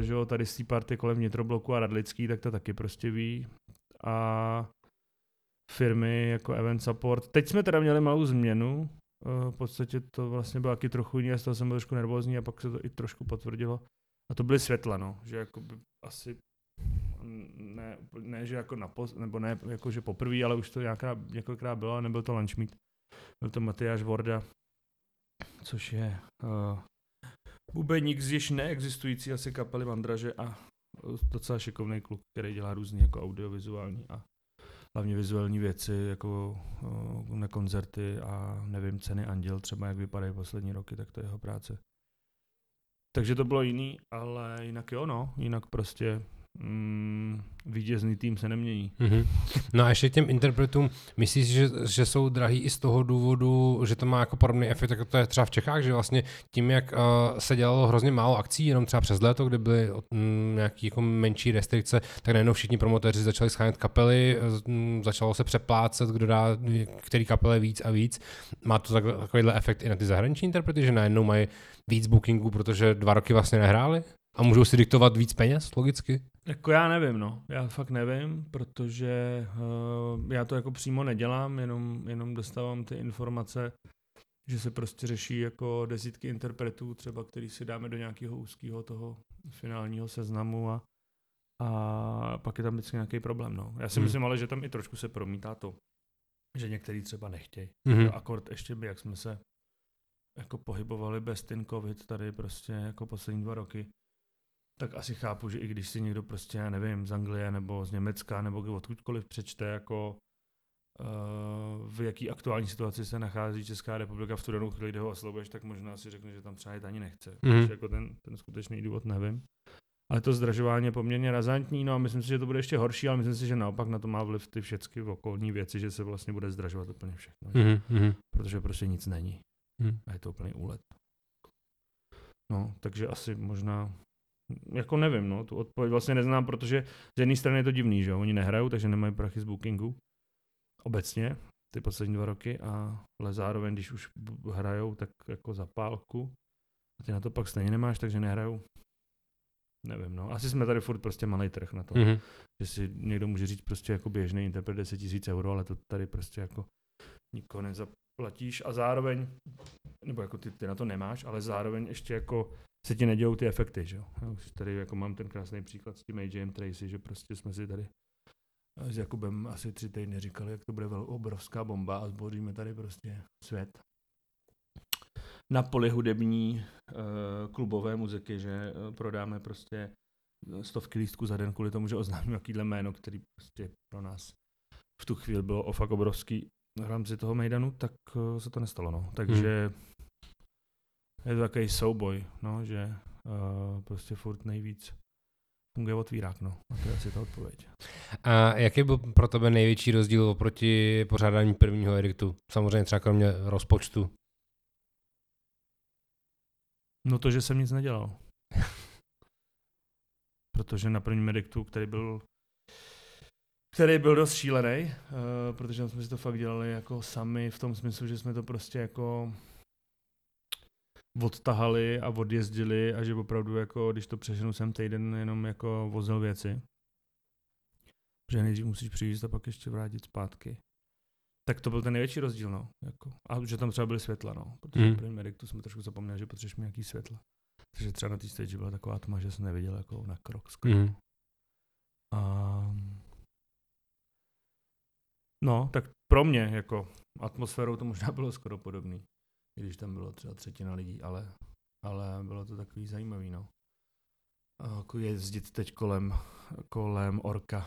že 0.00 0.12
jo, 0.12 0.26
tady 0.26 0.46
z 0.46 0.56
té 0.56 0.64
party 0.64 0.96
kolem 0.96 1.20
Nitrobloku 1.20 1.74
a 1.74 1.80
Radlický, 1.80 2.28
tak 2.28 2.40
to 2.40 2.50
taky 2.50 2.72
prostě 2.72 3.10
ví. 3.10 3.46
A 4.04 4.68
firmy 5.72 6.28
jako 6.28 6.52
Event 6.52 6.82
Support. 6.82 7.28
Teď 7.28 7.48
jsme 7.48 7.62
teda 7.62 7.80
měli 7.80 8.00
malou 8.00 8.24
změnu, 8.24 8.88
eh, 9.26 9.50
v 9.50 9.56
podstatě 9.56 10.00
to 10.00 10.30
vlastně 10.30 10.60
bylo 10.60 10.76
taky 10.76 10.88
trochu 10.88 11.18
jiný, 11.18 11.32
a 11.32 11.38
z 11.38 11.44
toho 11.44 11.54
jsem 11.54 11.68
byl 11.68 11.76
trošku 11.76 11.94
nervózní 11.94 12.38
a 12.38 12.42
pak 12.42 12.60
se 12.60 12.70
to 12.70 12.84
i 12.84 12.88
trošku 12.88 13.24
potvrdilo. 13.24 13.80
A 14.32 14.34
to 14.34 14.44
byly 14.44 14.58
světla, 14.58 14.96
no, 14.96 15.20
že 15.24 15.36
jako 15.36 15.60
by 15.60 15.74
asi 16.04 16.36
ne, 17.56 17.98
ne, 18.20 18.46
že 18.46 18.54
jako 18.54 18.76
napos, 18.76 19.14
nebo 19.14 19.38
ne, 19.38 19.58
jako 19.68 19.90
že 19.90 20.00
poprvé, 20.00 20.44
ale 20.44 20.54
už 20.54 20.70
to 20.70 20.80
nějaká, 20.80 21.20
několikrát 21.32 21.76
bylo 21.76 22.00
nebyl 22.00 22.22
to 22.22 22.32
lunch 22.32 22.56
meet. 22.56 22.76
Byl 23.42 23.50
to 23.50 23.60
Matyáš 23.60 24.02
Vorda, 24.02 24.42
což 25.62 25.92
je 25.92 26.18
uh, 26.42 26.80
bubeník 27.74 28.20
z 28.20 28.32
již 28.32 28.50
neexistující 28.50 29.32
asi 29.32 29.52
kapely 29.52 29.84
Mandraže 29.84 30.32
a 30.32 30.44
eh, 30.48 31.18
docela 31.32 31.58
šikovný 31.58 32.00
kluk, 32.00 32.20
který 32.34 32.54
dělá 32.54 32.74
různý 32.74 33.00
jako 33.00 33.22
audiovizuální 33.22 34.06
a 34.08 34.22
hlavně 34.96 35.16
vizuální 35.16 35.58
věci, 35.58 35.92
jako 35.92 36.60
uh, 36.82 37.36
na 37.36 37.48
koncerty 37.48 38.18
a 38.18 38.64
nevím, 38.68 39.00
ceny 39.00 39.26
Anděl 39.26 39.60
třeba, 39.60 39.86
jak 39.86 39.96
vypadají 39.96 40.34
poslední 40.34 40.72
roky, 40.72 40.96
tak 40.96 41.12
to 41.12 41.20
je 41.20 41.26
jeho 41.26 41.38
práce. 41.38 41.78
Takže 43.16 43.34
to 43.34 43.44
bylo 43.44 43.62
jiný, 43.62 43.98
ale 44.14 44.64
jinak 44.64 44.92
jo, 44.92 45.06
no, 45.06 45.34
jinak 45.36 45.66
prostě 45.66 46.22
mm, 46.58 47.42
vítězný 47.66 48.16
tým 48.16 48.36
se 48.36 48.48
nemění. 48.48 48.92
Mhm. 48.98 49.26
No 49.72 49.84
a 49.84 49.88
ještě 49.88 50.10
těm 50.10 50.30
interpretům, 50.30 50.90
myslíš, 51.16 51.46
že, 51.46 51.68
že 51.86 52.06
jsou 52.06 52.28
drahý 52.28 52.58
i 52.58 52.70
z 52.70 52.78
toho 52.78 53.02
důvodu, 53.02 53.82
že 53.86 53.96
to 53.96 54.06
má 54.06 54.20
jako 54.20 54.36
podobný 54.36 54.68
efekt, 54.68 54.90
jako 54.90 55.04
to 55.04 55.16
je 55.16 55.26
třeba 55.26 55.44
v 55.44 55.50
Čechách, 55.50 55.82
že 55.82 55.92
vlastně 55.92 56.22
tím, 56.50 56.70
jak 56.70 56.92
uh, 56.92 57.38
se 57.38 57.56
dělalo 57.56 57.86
hrozně 57.86 58.10
málo 58.10 58.38
akcí, 58.38 58.66
jenom 58.66 58.86
třeba 58.86 59.00
přes 59.00 59.20
léto, 59.20 59.44
kde 59.44 59.58
byly 59.58 59.90
mm, 60.10 60.52
nějaké 60.56 60.86
jako 60.86 61.00
menší 61.00 61.52
restrikce, 61.52 62.00
tak 62.22 62.32
najednou 62.32 62.52
všichni 62.52 62.78
promotéři 62.78 63.22
začali 63.22 63.50
schánět 63.50 63.76
kapely, 63.76 64.38
mm, 64.66 65.02
začalo 65.04 65.34
se 65.34 65.44
přeplácet, 65.44 66.10
kdo 66.10 66.26
dá 66.26 66.46
který 66.96 67.24
kapele 67.24 67.60
víc 67.60 67.82
a 67.84 67.90
víc. 67.90 68.20
Má 68.64 68.78
to 68.78 68.92
tak, 68.92 69.04
takovýhle 69.20 69.54
efekt 69.54 69.82
i 69.82 69.88
na 69.88 69.96
ty 69.96 70.04
zahraniční 70.04 70.46
interprety, 70.46 70.82
že 70.82 70.92
najednou 70.92 71.24
mají 71.24 71.48
víc 71.88 72.06
bookingů, 72.06 72.50
protože 72.50 72.94
dva 72.94 73.14
roky 73.14 73.32
vlastně 73.32 73.58
nehráli? 73.58 74.02
A 74.36 74.42
můžou 74.42 74.64
si 74.64 74.76
diktovat 74.76 75.16
víc 75.16 75.32
peněz, 75.32 75.70
logicky? 75.76 76.20
Jako 76.46 76.70
já 76.70 76.88
nevím, 76.88 77.18
no. 77.18 77.44
Já 77.48 77.68
fakt 77.68 77.90
nevím, 77.90 78.44
protože 78.50 79.46
uh, 80.24 80.32
já 80.32 80.44
to 80.44 80.54
jako 80.54 80.70
přímo 80.70 81.04
nedělám, 81.04 81.58
jenom, 81.58 82.08
jenom 82.08 82.34
dostávám 82.34 82.84
ty 82.84 82.94
informace, 82.94 83.72
že 84.50 84.58
se 84.58 84.70
prostě 84.70 85.06
řeší 85.06 85.38
jako 85.40 85.86
desítky 85.86 86.28
interpretů, 86.28 86.94
třeba 86.94 87.24
který 87.24 87.48
si 87.48 87.64
dáme 87.64 87.88
do 87.88 87.96
nějakého 87.96 88.36
úzkého 88.36 88.82
toho 88.82 89.20
finálního 89.50 90.08
seznamu 90.08 90.70
a, 90.70 90.82
a 91.62 92.38
pak 92.38 92.58
je 92.58 92.64
tam 92.64 92.74
vždycky 92.74 92.96
nějaký 92.96 93.20
problém, 93.20 93.56
no. 93.56 93.74
Já 93.78 93.88
si 93.88 94.00
Hmm. 94.00 94.04
myslím 94.04 94.24
ale, 94.24 94.38
že 94.38 94.46
tam 94.46 94.64
i 94.64 94.68
trošku 94.68 94.96
se 94.96 95.08
promítá 95.08 95.54
to, 95.54 95.74
že 96.58 96.68
některý 96.68 97.02
třeba 97.02 97.28
nechtějí. 97.28 97.68
Jo, 97.86 98.10
akord 98.12 98.50
ještě 98.50 98.74
by, 98.74 98.86
jak 98.86 98.98
jsme 98.98 99.16
se 99.16 99.38
jako 100.38 100.58
pohybovali 100.58 101.20
bez 101.20 101.42
ten 101.42 101.66
covid 101.66 102.06
tady 102.06 102.32
prostě 102.32 102.72
jako 102.72 103.06
poslední 103.06 103.42
dva 103.42 103.54
roky, 103.54 103.86
tak 104.78 104.94
asi 104.94 105.14
chápu, 105.14 105.48
že 105.48 105.58
i 105.58 105.66
když 105.66 105.88
si 105.88 106.00
někdo 106.00 106.22
prostě, 106.22 106.58
já 106.58 106.70
nevím, 106.70 107.06
z 107.06 107.12
Anglie 107.12 107.50
nebo 107.50 107.84
z 107.84 107.92
Německa 107.92 108.42
nebo 108.42 108.74
odkudkoliv 108.74 109.28
přečte 109.28 109.64
jako 109.64 110.16
uh, 111.00 111.90
v 111.90 112.00
jaký 112.00 112.30
aktuální 112.30 112.66
situaci 112.66 113.04
se 113.04 113.18
nachází 113.18 113.64
Česká 113.64 113.98
republika 113.98 114.36
v 114.36 114.44
tu 114.44 114.52
danou 114.52 114.70
chvíli, 114.70 114.90
kde 114.90 115.00
ho 115.00 115.08
oslovuješ, 115.08 115.48
tak 115.48 115.62
možná 115.62 115.96
si 115.96 116.10
řekne, 116.10 116.32
že 116.32 116.42
tam 116.42 116.54
třeba 116.54 116.74
jít 116.74 116.84
ani 116.84 117.00
nechce. 117.00 117.38
Mm. 117.42 117.70
Jako 117.70 117.88
ten, 117.88 118.16
ten 118.22 118.36
skutečný 118.36 118.82
důvod 118.82 119.04
nevím. 119.04 119.42
Ale 120.10 120.20
to 120.20 120.32
zdražování 120.32 120.86
je 120.86 120.92
poměrně 120.92 121.32
razantní, 121.32 121.84
no 121.84 121.94
a 121.94 121.98
myslím 121.98 122.22
si, 122.22 122.28
že 122.28 122.38
to 122.38 122.46
bude 122.46 122.58
ještě 122.58 122.78
horší, 122.78 123.08
ale 123.08 123.16
myslím 123.16 123.34
si, 123.34 123.46
že 123.46 123.56
naopak 123.56 123.88
na 123.88 123.98
to 123.98 124.08
má 124.08 124.22
vliv 124.22 124.46
ty 124.46 124.60
všechny 124.60 125.02
okolní 125.02 125.52
věci, 125.52 125.80
že 125.80 125.90
se 125.90 126.04
vlastně 126.04 126.32
bude 126.32 126.50
zdražovat 126.50 126.88
úplně 126.88 127.16
všechno. 127.16 127.50
mhm. 127.88 128.14
protože 128.32 128.60
prostě 128.60 128.86
nic 128.86 129.06
není. 129.06 129.40
Mhm. 129.82 129.98
A 130.06 130.12
je 130.12 130.18
to 130.18 130.30
úplný 130.30 130.52
úlet. 130.52 130.80
No, 132.52 132.74
takže 132.80 133.08
asi 133.08 133.34
možná, 133.34 133.92
jako 134.72 134.96
nevím, 134.96 135.28
no, 135.28 135.44
tu 135.44 135.56
odpověď 135.56 135.90
vlastně 135.90 136.14
neznám, 136.14 136.46
protože 136.46 136.84
z 137.18 137.20
jedné 137.20 137.36
strany 137.36 137.58
je 137.58 137.64
to 137.64 137.70
divný, 137.70 138.04
že 138.04 138.10
jo, 138.10 138.20
oni 138.20 138.32
nehrajou, 138.32 138.68
takže 138.68 138.88
nemají 138.88 139.14
prachy 139.14 139.40
z 139.40 139.44
bookingu, 139.44 139.96
obecně, 140.82 141.36
ty 141.74 141.80
poslední 141.80 142.14
dva 142.14 142.26
roky, 142.26 142.58
a, 142.60 143.04
ale 143.22 143.32
zároveň, 143.32 143.74
když 143.74 143.92
už 143.92 144.10
hrajou, 144.52 144.94
tak 144.94 145.10
jako 145.28 145.54
za 145.54 145.66
pálku, 145.66 146.32
a 147.00 147.04
ty 147.04 147.12
na 147.12 147.20
to 147.20 147.30
pak 147.30 147.48
stejně 147.48 147.70
nemáš, 147.70 147.98
takže 147.98 148.20
nehrajou. 148.20 148.60
Nevím, 149.86 150.16
no. 150.16 150.30
Asi 150.30 150.50
jsme 150.50 150.66
tady 150.66 150.80
furt 150.80 150.98
prostě 150.98 151.26
malý 151.26 151.48
trh 151.48 151.72
na 151.72 151.82
to. 151.84 151.94
Mhm. 151.94 152.18
Že 152.62 152.66
si 152.66 152.90
někdo 152.94 153.28
může 153.28 153.46
říct 153.46 153.60
prostě 153.60 153.92
jako 153.92 154.10
běžný 154.10 154.44
interpret 154.44 154.74
10 154.74 155.00
000 155.02 155.38
euro, 155.38 155.50
ale 155.50 155.64
to 155.64 155.76
tady 155.90 156.06
prostě 156.06 156.40
jako 156.40 156.66
nikoho 157.34 157.62
nezaplatíš 157.62 158.62
a 158.64 158.72
zároveň, 158.72 159.28
nebo 160.04 160.22
jako 160.22 160.38
ty, 160.38 160.50
ty 160.50 160.66
na 160.66 160.74
to 160.74 160.84
nemáš, 160.84 161.24
ale 161.24 161.40
zároveň 161.40 161.86
ještě 161.86 162.14
jako 162.14 162.50
se 162.86 162.94
ti 162.94 163.06
nedějou 163.06 163.34
ty 163.36 163.46
efekty, 163.46 163.86
že 163.86 164.02
už 164.32 164.50
tady 164.50 164.74
jako 164.74 164.96
mám 164.96 165.14
ten 165.14 165.28
krásný 165.28 165.62
příklad 165.62 165.96
s 165.98 166.02
tím 166.02 166.18
AJM 166.18 166.52
Tracy, 166.52 166.88
že 166.88 166.98
prostě 166.98 167.36
jsme 167.36 167.52
si 167.52 167.66
tady 167.66 167.88
eh, 168.80 168.92
s 168.92 168.98
Jakubem 168.98 169.46
asi 169.46 169.72
tři 169.72 169.88
týdny 169.88 170.20
říkali, 170.20 170.52
jak 170.52 170.64
to 170.64 170.72
bude 170.72 170.86
vel, 170.86 171.04
obrovská 171.08 171.64
bomba 171.64 171.98
a 171.98 172.08
zboříme 172.08 172.52
tady 172.52 172.74
prostě 172.74 173.22
svět. 173.44 173.78
Na 175.52 175.62
poli 175.62 175.90
hudební 175.90 176.64
uh, 176.92 177.52
klubové 177.52 177.96
muziky, 177.96 178.40
že 178.40 178.72
uh, 178.72 178.94
prodáme 178.94 179.40
prostě 179.40 179.90
stovky 180.62 180.98
lístků 180.98 181.26
za 181.26 181.36
den 181.36 181.52
kvůli 181.52 181.70
tomu, 181.70 181.88
že 181.88 181.96
oznámím 181.96 182.32
jakýhle 182.32 182.64
jméno, 182.64 182.92
který 182.92 183.20
prostě 183.38 183.70
pro 183.92 184.02
nás 184.02 184.34
v 185.02 185.06
tu 185.06 185.14
chvíli 185.14 185.42
bylo 185.42 185.64
o 185.64 185.72
fakt 185.72 185.90
obrovský 185.90 186.48
v 186.78 186.86
rámci 186.86 187.16
toho 187.16 187.34
Mejdanu, 187.34 187.70
tak 187.70 187.92
uh, 188.16 188.38
se 188.38 188.50
to 188.50 188.60
nestalo, 188.60 188.90
no. 188.90 189.12
Takže 189.16 189.72
je 191.26 191.34
to 191.34 191.40
takový 191.40 191.68
souboj, 191.68 192.24
no, 192.42 192.64
že 192.64 192.94
uh, 193.24 193.82
prostě 193.82 194.14
furt 194.14 194.44
nejvíc 194.44 194.94
funguje 195.78 195.94
otvírák, 195.94 196.40
no. 196.40 196.58
A 196.72 196.76
to 196.82 196.88
je 196.88 196.94
asi 196.94 197.10
ta 197.10 197.20
odpověď. 197.20 197.66
A 198.22 198.56
jaký 198.56 198.82
byl 198.82 198.98
pro 198.98 199.28
tebe 199.28 199.50
největší 199.50 199.92
rozdíl 199.92 200.24
oproti 200.24 201.04
pořádání 201.04 201.54
prvního 201.54 201.96
ediktu? 201.96 202.36
Samozřejmě 202.52 202.84
třeba 202.84 203.00
kromě 203.00 203.32
rozpočtu. 203.44 204.10
No 207.06 207.18
to, 207.18 207.30
že 207.30 207.42
jsem 207.42 207.58
nic 207.58 207.72
nedělal. 207.72 208.16
Protože 210.56 210.90
na 210.90 211.00
prvním 211.00 211.28
ediktu, 211.28 211.64
který 211.64 211.86
byl 211.86 212.20
který 213.74 213.98
byl 213.98 214.14
dost 214.14 214.34
šílený, 214.34 214.84
uh, 214.84 214.90
protože 215.56 215.88
jsme 215.88 216.02
si 216.02 216.08
to 216.08 216.16
fakt 216.16 216.38
dělali 216.38 216.72
jako 216.72 217.02
sami 217.02 217.50
v 217.50 217.58
tom 217.58 217.74
smyslu, 217.74 218.06
že 218.06 218.18
jsme 218.18 218.34
to 218.34 218.42
prostě 218.42 218.78
jako 218.78 219.32
odtahali 221.22 222.00
a 222.00 222.08
odjezdili 222.08 222.94
a 222.94 223.04
že 223.04 223.14
opravdu 223.14 223.56
jako, 223.56 223.92
když 223.92 224.06
to 224.06 224.16
přeženu 224.16 224.52
jsem 224.52 224.72
týden 224.72 225.14
jenom 225.14 225.44
jako 225.44 225.88
vozil 225.92 226.20
věci. 226.20 226.62
Protože 228.26 228.42
nejdřív 228.42 228.66
musíš 228.66 228.88
přijít 228.88 229.24
a 229.24 229.28
pak 229.28 229.46
ještě 229.46 229.70
vrátit 229.70 230.04
zpátky. 230.04 230.56
Tak 231.48 231.60
to 231.60 231.70
byl 231.70 231.82
ten 231.82 231.92
největší 231.92 232.20
rozdíl, 232.20 232.50
no. 232.50 232.68
Jako. 232.84 233.12
A 233.28 233.44
že 233.44 233.56
tam 233.56 233.70
třeba 233.70 233.86
byly 233.86 234.00
světla, 234.00 234.32
no. 234.32 234.58
Protože 234.60 234.84
mm. 234.84 234.96
první 234.96 235.14
Medic, 235.14 235.36
to 235.36 235.46
jsme 235.46 235.62
trošku 235.62 235.82
zapomněli, 235.82 236.18
že 236.18 236.26
potřebuješ 236.26 236.56
nějaký 236.56 236.84
světla. 236.84 237.20
Takže 237.70 237.92
třeba 237.92 238.10
na 238.10 238.18
té 238.18 238.28
stage 238.28 238.56
byla 238.56 238.70
taková 238.70 238.98
tma, 238.98 239.20
že 239.20 239.30
jsem 239.30 239.44
neviděl 239.44 239.76
jako 239.76 240.04
na 240.06 240.16
krok 240.16 240.50
skoro. 240.50 240.74
Mm. 240.74 240.94
A... 242.14 242.74
No, 245.44 245.70
tak 245.72 245.90
pro 246.08 246.24
mě 246.24 246.40
jako 246.40 246.92
atmosférou 247.20 247.76
to 247.76 247.84
možná 247.84 248.12
bylo 248.12 248.32
skoro 248.32 248.58
podobný 248.58 249.02
když 249.60 249.76
tam 249.76 249.94
bylo 249.94 250.12
třeba 250.12 250.34
třetina 250.34 250.74
lidí, 250.74 251.02
ale, 251.02 251.32
ale 251.84 252.24
bylo 252.24 252.44
to 252.44 252.56
takový 252.56 252.86
zajímavý, 252.86 253.30
no. 253.30 253.48
Jako 254.78 254.98
jezdit 254.98 255.50
teď 255.50 255.72
kolem, 255.72 256.14
kolem 256.68 257.20
Orka, 257.24 257.66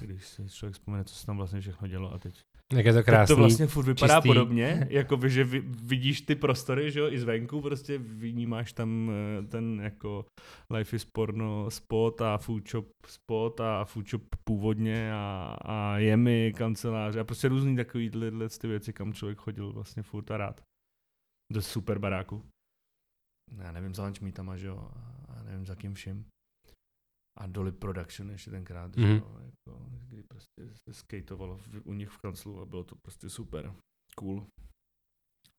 když 0.00 0.28
si 0.28 0.48
člověk 0.48 0.74
vzpomene, 0.74 1.04
co 1.04 1.14
se 1.14 1.26
tam 1.26 1.36
vlastně 1.36 1.60
všechno 1.60 1.88
dělo 1.88 2.12
a 2.12 2.18
teď 2.18 2.42
jak 2.72 2.86
je 2.86 2.92
to 2.92 3.02
krásný. 3.02 3.26
Tak 3.26 3.36
to 3.36 3.36
vlastně 3.36 3.66
furt 3.66 3.84
vypadá 3.84 4.14
čistý. 4.14 4.28
podobně, 4.28 4.86
jakoby, 4.90 5.30
že 5.30 5.44
vidíš 5.64 6.20
ty 6.20 6.34
prostory, 6.34 6.90
že 6.90 7.00
jo, 7.00 7.08
i 7.10 7.18
zvenku, 7.18 7.60
prostě 7.60 7.98
vnímáš 7.98 8.72
tam 8.72 9.10
eh, 9.10 9.42
ten 9.42 9.80
jako 9.80 10.26
Life 10.70 10.96
is 10.96 11.04
Porno 11.04 11.70
spot 11.70 12.20
a 12.20 12.38
food 12.38 12.70
shop 12.70 12.86
spot 13.06 13.60
a 13.60 13.84
food 13.84 14.08
shop 14.08 14.22
původně 14.44 15.12
a, 15.14 15.56
a 15.64 15.98
jemy, 15.98 16.52
kanceláře 16.56 17.20
a 17.20 17.24
prostě 17.24 17.48
různý 17.48 17.76
takový 17.76 18.10
ty 18.60 18.68
věci, 18.68 18.92
kam 18.92 19.12
člověk 19.12 19.38
chodil 19.38 19.72
vlastně 19.72 20.02
furt 20.02 20.30
a 20.30 20.36
rád 20.36 20.60
do 21.52 21.62
super 21.62 21.98
baráku. 21.98 22.44
Já 23.58 23.72
nevím, 23.72 23.94
za 23.94 24.04
lunch 24.04 24.20
že 24.56 24.66
jo, 24.66 24.90
a 25.28 25.42
nevím 25.42 25.66
za 25.66 25.74
kým 25.74 25.94
vším. 25.94 26.26
A 27.38 27.46
Dolly 27.46 27.72
Production 27.72 28.30
ještě 28.30 28.50
tenkrát, 28.50 28.92
mm-hmm. 28.92 29.00
že 29.00 29.06
mhm. 29.06 29.16
jo, 29.16 29.38
jako, 29.40 29.86
kdy 29.90 30.22
prostě 30.22 30.74
se 30.76 30.94
skateovalo 30.94 31.60
u 31.84 31.92
nich 31.92 32.08
v 32.08 32.18
kanclu 32.18 32.60
a 32.60 32.66
bylo 32.66 32.84
to 32.84 32.96
prostě 32.96 33.30
super, 33.30 33.74
cool. 34.16 34.46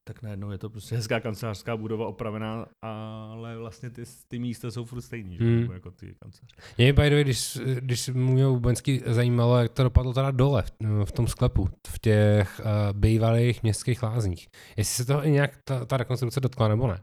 Tak 0.08 0.22
najednou 0.22 0.52
je 0.52 0.58
to 0.58 0.70
prostě 0.70 0.96
hezká 0.96 1.20
kancelářská 1.20 1.78
budova 1.78 2.08
opravená, 2.08 2.66
ale 2.82 3.58
vlastně 3.58 3.90
ty, 3.90 4.04
ty 4.28 4.40
místa 4.40 4.72
jsou 4.72 4.86
furt 4.86 5.02
stejný, 5.02 5.38
že? 5.38 5.44
Mm. 5.44 5.72
jako 5.72 5.92
ty 5.92 6.16
kanceláře. 6.22 6.56
Mě 6.78 6.94
by 6.94 7.10
the 7.10 7.16
way, 7.16 7.24
když, 7.24 7.60
když 7.80 8.08
mě 8.08 8.46
Bubenský 8.46 9.02
zajímalo, 9.06 9.58
jak 9.58 9.72
to 9.72 9.84
dopadlo 9.84 10.14
teda 10.14 10.32
dole 10.32 10.64
v, 10.64 11.06
v 11.06 11.12
tom 11.12 11.28
sklepu, 11.28 11.70
v 11.88 12.00
těch 12.00 12.60
uh, 12.60 13.00
bývalých 13.00 13.64
městských 13.64 14.04
lázních. 14.04 14.48
Jestli 14.78 14.96
se 14.96 15.06
toho 15.06 15.26
i 15.26 15.32
nějak 15.32 15.58
ta, 15.64 15.86
ta 15.86 15.98
rekonstrukce 15.98 16.40
dotkla 16.40 16.68
nebo 16.68 16.88
ne? 16.88 17.02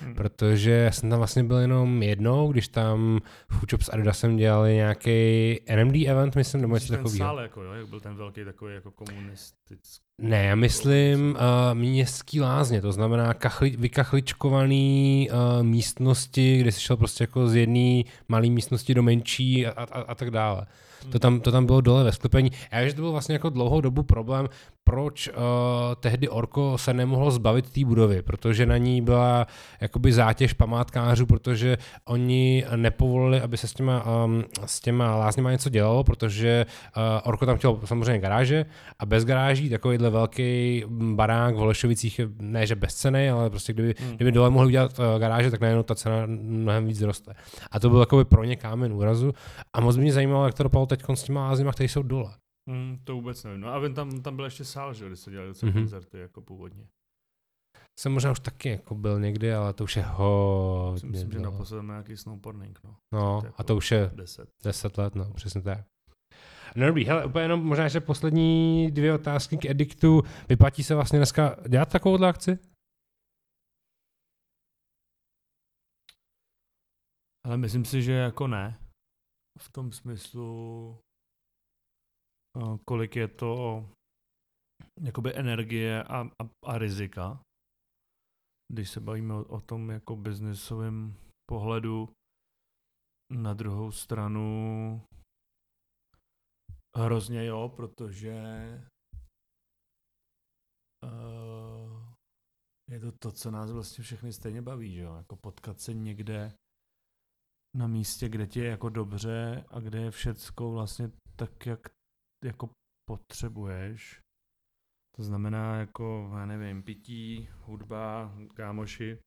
Hmm. 0.00 0.14
Protože 0.14 0.90
jsem 0.92 1.10
tam 1.10 1.18
vlastně 1.18 1.44
byl 1.44 1.56
jenom 1.56 2.02
jednou, 2.02 2.52
když 2.52 2.68
tam 2.68 3.20
Foodshop 3.50 3.82
s 3.82 3.92
Adidasem 3.92 4.36
dělali 4.36 4.74
nějaký 4.74 5.58
NMD 5.76 5.94
event, 6.06 6.36
myslím, 6.36 6.60
nebo 6.60 6.74
něco 6.74 6.92
takového. 6.92 7.18
sál, 7.18 7.40
jako, 7.40 7.62
jo, 7.62 7.72
jak 7.72 7.88
byl 7.88 8.00
ten 8.00 8.14
velký 8.14 8.44
takový 8.44 8.74
jako 8.74 8.90
komunistický. 8.90 10.04
Ne, 10.18 10.44
já 10.44 10.54
myslím 10.54 11.30
uh, 11.30 11.38
městský 11.74 12.40
lázně, 12.40 12.80
to 12.80 12.92
znamená 12.92 13.34
kachli, 13.34 13.70
vykachličkovaný 13.70 15.28
uh, 15.30 15.62
místnosti, 15.62 16.58
kde 16.58 16.72
se 16.72 16.80
šel 16.80 16.96
prostě 16.96 17.22
jako 17.22 17.48
z 17.48 17.54
jedné 17.54 18.02
malé 18.28 18.48
místnosti 18.50 18.94
do 18.94 19.02
menší 19.02 19.66
a, 19.66 19.70
a, 19.70 20.00
a 20.00 20.14
tak 20.14 20.30
dále. 20.30 20.66
To 21.12 21.18
tam, 21.18 21.40
to 21.40 21.52
tam 21.52 21.66
bylo 21.66 21.80
dole 21.80 22.04
ve 22.04 22.12
sklepení. 22.12 22.50
Já 22.72 22.80
vím, 22.80 22.88
že 22.88 22.94
to 22.94 23.02
byl 23.02 23.12
vlastně 23.12 23.32
jako 23.32 23.50
dlouhou 23.50 23.80
dobu 23.80 24.02
problém, 24.02 24.48
proč 24.84 25.28
uh, 25.28 25.34
tehdy 26.00 26.28
Orko 26.28 26.78
se 26.78 26.94
nemohlo 26.94 27.30
zbavit 27.30 27.70
té 27.70 27.84
budovy, 27.84 28.22
protože 28.22 28.66
na 28.66 28.76
ní 28.76 29.02
byla 29.02 29.46
jakoby 29.80 30.12
zátěž 30.12 30.52
památkářů, 30.52 31.26
protože 31.26 31.78
oni 32.04 32.64
nepovolili, 32.76 33.40
aby 33.40 33.56
se 33.56 33.68
s 33.68 33.72
těma, 33.72 34.24
um, 34.24 34.44
s 34.66 34.80
těma 34.80 35.16
lázněma 35.16 35.52
něco 35.52 35.68
dělalo, 35.70 36.04
protože 36.04 36.66
uh, 36.96 37.02
Orko 37.28 37.46
tam 37.46 37.56
chtěl 37.56 37.80
samozřejmě 37.84 38.18
garáže 38.18 38.66
a 38.98 39.06
bez 39.06 39.24
garáží 39.24 39.70
takovýhle 39.70 40.10
velký 40.10 40.84
barák 40.88 41.54
v 41.54 41.58
Holešovicích 41.58 42.18
je 42.18 42.28
ne, 42.38 42.66
že 42.66 42.76
bezcený, 42.76 43.28
ale 43.28 43.50
prostě 43.50 43.72
kdyby, 43.72 43.94
hmm. 44.00 44.16
kdyby 44.16 44.32
dole 44.32 44.50
mohli 44.50 44.66
udělat 44.66 44.98
uh, 44.98 45.20
garáže, 45.20 45.50
tak 45.50 45.60
najednou 45.60 45.82
ta 45.82 45.94
cena 45.94 46.22
mnohem 46.26 46.86
víc 46.86 47.02
roste. 47.02 47.34
A 47.70 47.80
to 47.80 47.90
byl 47.90 48.00
takový 48.00 48.24
pro 48.24 48.44
ně 48.44 48.56
kámen 48.56 48.92
úrazu 48.92 49.32
a 49.72 49.80
moc 49.80 49.96
mě 49.96 50.12
zajímalo, 50.12 50.44
jak 50.44 50.54
to 50.54 50.62
dopadlo 50.62 50.86
teď 50.96 51.04
s 51.14 51.22
těma 51.22 51.48
lázněma, 51.48 51.72
které 51.72 51.88
jsou 51.88 52.02
dole. 52.02 52.36
Mm, 52.70 52.98
to 53.04 53.14
vůbec 53.14 53.44
nevím. 53.44 53.60
No 53.60 53.68
a 53.68 53.88
tam, 53.94 54.22
tam 54.22 54.36
byl 54.36 54.44
ještě 54.44 54.64
sál, 54.64 54.94
že, 54.94 55.06
kde 55.06 55.16
se 55.16 55.30
dělali 55.30 55.48
docela 55.48 55.72
mm-hmm. 55.72 55.74
koncerty 55.74 56.18
jako 56.18 56.40
původně. 56.40 56.86
Jsem 57.98 58.12
možná 58.12 58.30
už 58.30 58.40
taky 58.40 58.68
jako 58.68 58.94
byl 58.94 59.20
někdy, 59.20 59.54
ale 59.54 59.72
to 59.72 59.84
už 59.84 59.96
je 59.96 60.02
hodně. 60.02 61.08
Myslím, 61.08 61.32
že 61.32 61.38
naposledy 61.38 61.86
nějaký 61.86 62.16
snowboarding, 62.16 62.80
no. 62.84 62.96
No, 63.12 63.42
to 63.42 63.48
a 63.56 63.62
to 63.62 63.76
už 63.76 63.90
je 63.90 64.10
10. 64.14 64.48
10 64.64 64.98
let, 64.98 65.14
no, 65.14 65.32
přesně 65.34 65.62
tak. 65.62 65.86
No 66.76 66.86
dobrý, 66.86 67.04
hele, 67.04 67.24
úplně 67.24 67.44
jenom 67.44 67.66
možná 67.66 67.84
ještě 67.84 68.00
poslední 68.00 68.90
dvě 68.90 69.14
otázky 69.14 69.56
k 69.56 69.64
Ediktu. 69.64 70.22
Vyplatí 70.48 70.84
se 70.84 70.94
vlastně 70.94 71.18
dneska 71.18 71.56
dělat 71.68 71.88
takovouhle 71.92 72.28
akci? 72.28 72.58
Ale 77.44 77.56
myslím 77.56 77.84
si, 77.84 78.02
že 78.02 78.12
jako 78.12 78.46
ne. 78.46 78.83
V 79.58 79.72
tom 79.72 79.92
smyslu, 79.92 80.98
Eh, 82.56 82.78
kolik 82.84 83.16
je 83.16 83.28
to 83.28 83.84
jakoby 85.00 85.34
energie 85.36 86.02
a, 86.02 86.20
a, 86.22 86.42
a 86.64 86.78
rizika. 86.78 87.40
Když 88.72 88.90
se 88.90 89.00
bavíme 89.00 89.34
o, 89.34 89.44
o 89.44 89.60
tom 89.60 89.90
jako 89.90 90.16
biznesovém 90.16 91.14
pohledu, 91.46 92.08
na 93.32 93.54
druhou 93.54 93.92
stranu 93.92 95.02
hrozně 96.96 97.44
jo, 97.44 97.72
protože 97.76 98.34
uh, 101.04 102.12
je 102.90 103.00
to 103.00 103.12
to, 103.12 103.32
co 103.32 103.50
nás 103.50 103.70
vlastně 103.70 104.04
všechny 104.04 104.32
stejně 104.32 104.62
baví, 104.62 104.94
že 104.94 105.00
jo? 105.00 105.14
Jako 105.14 105.36
potkat 105.36 105.80
se 105.80 105.94
někde 105.94 106.52
na 107.74 107.86
místě, 107.86 108.28
kde 108.28 108.46
ti 108.46 108.60
je 108.60 108.70
jako 108.70 108.88
dobře 108.88 109.64
a 109.68 109.80
kde 109.80 109.98
je 109.98 110.10
všecko 110.10 110.70
vlastně 110.70 111.10
tak, 111.36 111.66
jak 111.66 111.80
jako 112.44 112.70
potřebuješ. 113.10 114.20
To 115.16 115.22
znamená 115.22 115.76
jako, 115.76 116.30
já 116.38 116.46
nevím, 116.46 116.82
pití, 116.82 117.48
hudba, 117.60 118.34
kámoši. 118.54 119.18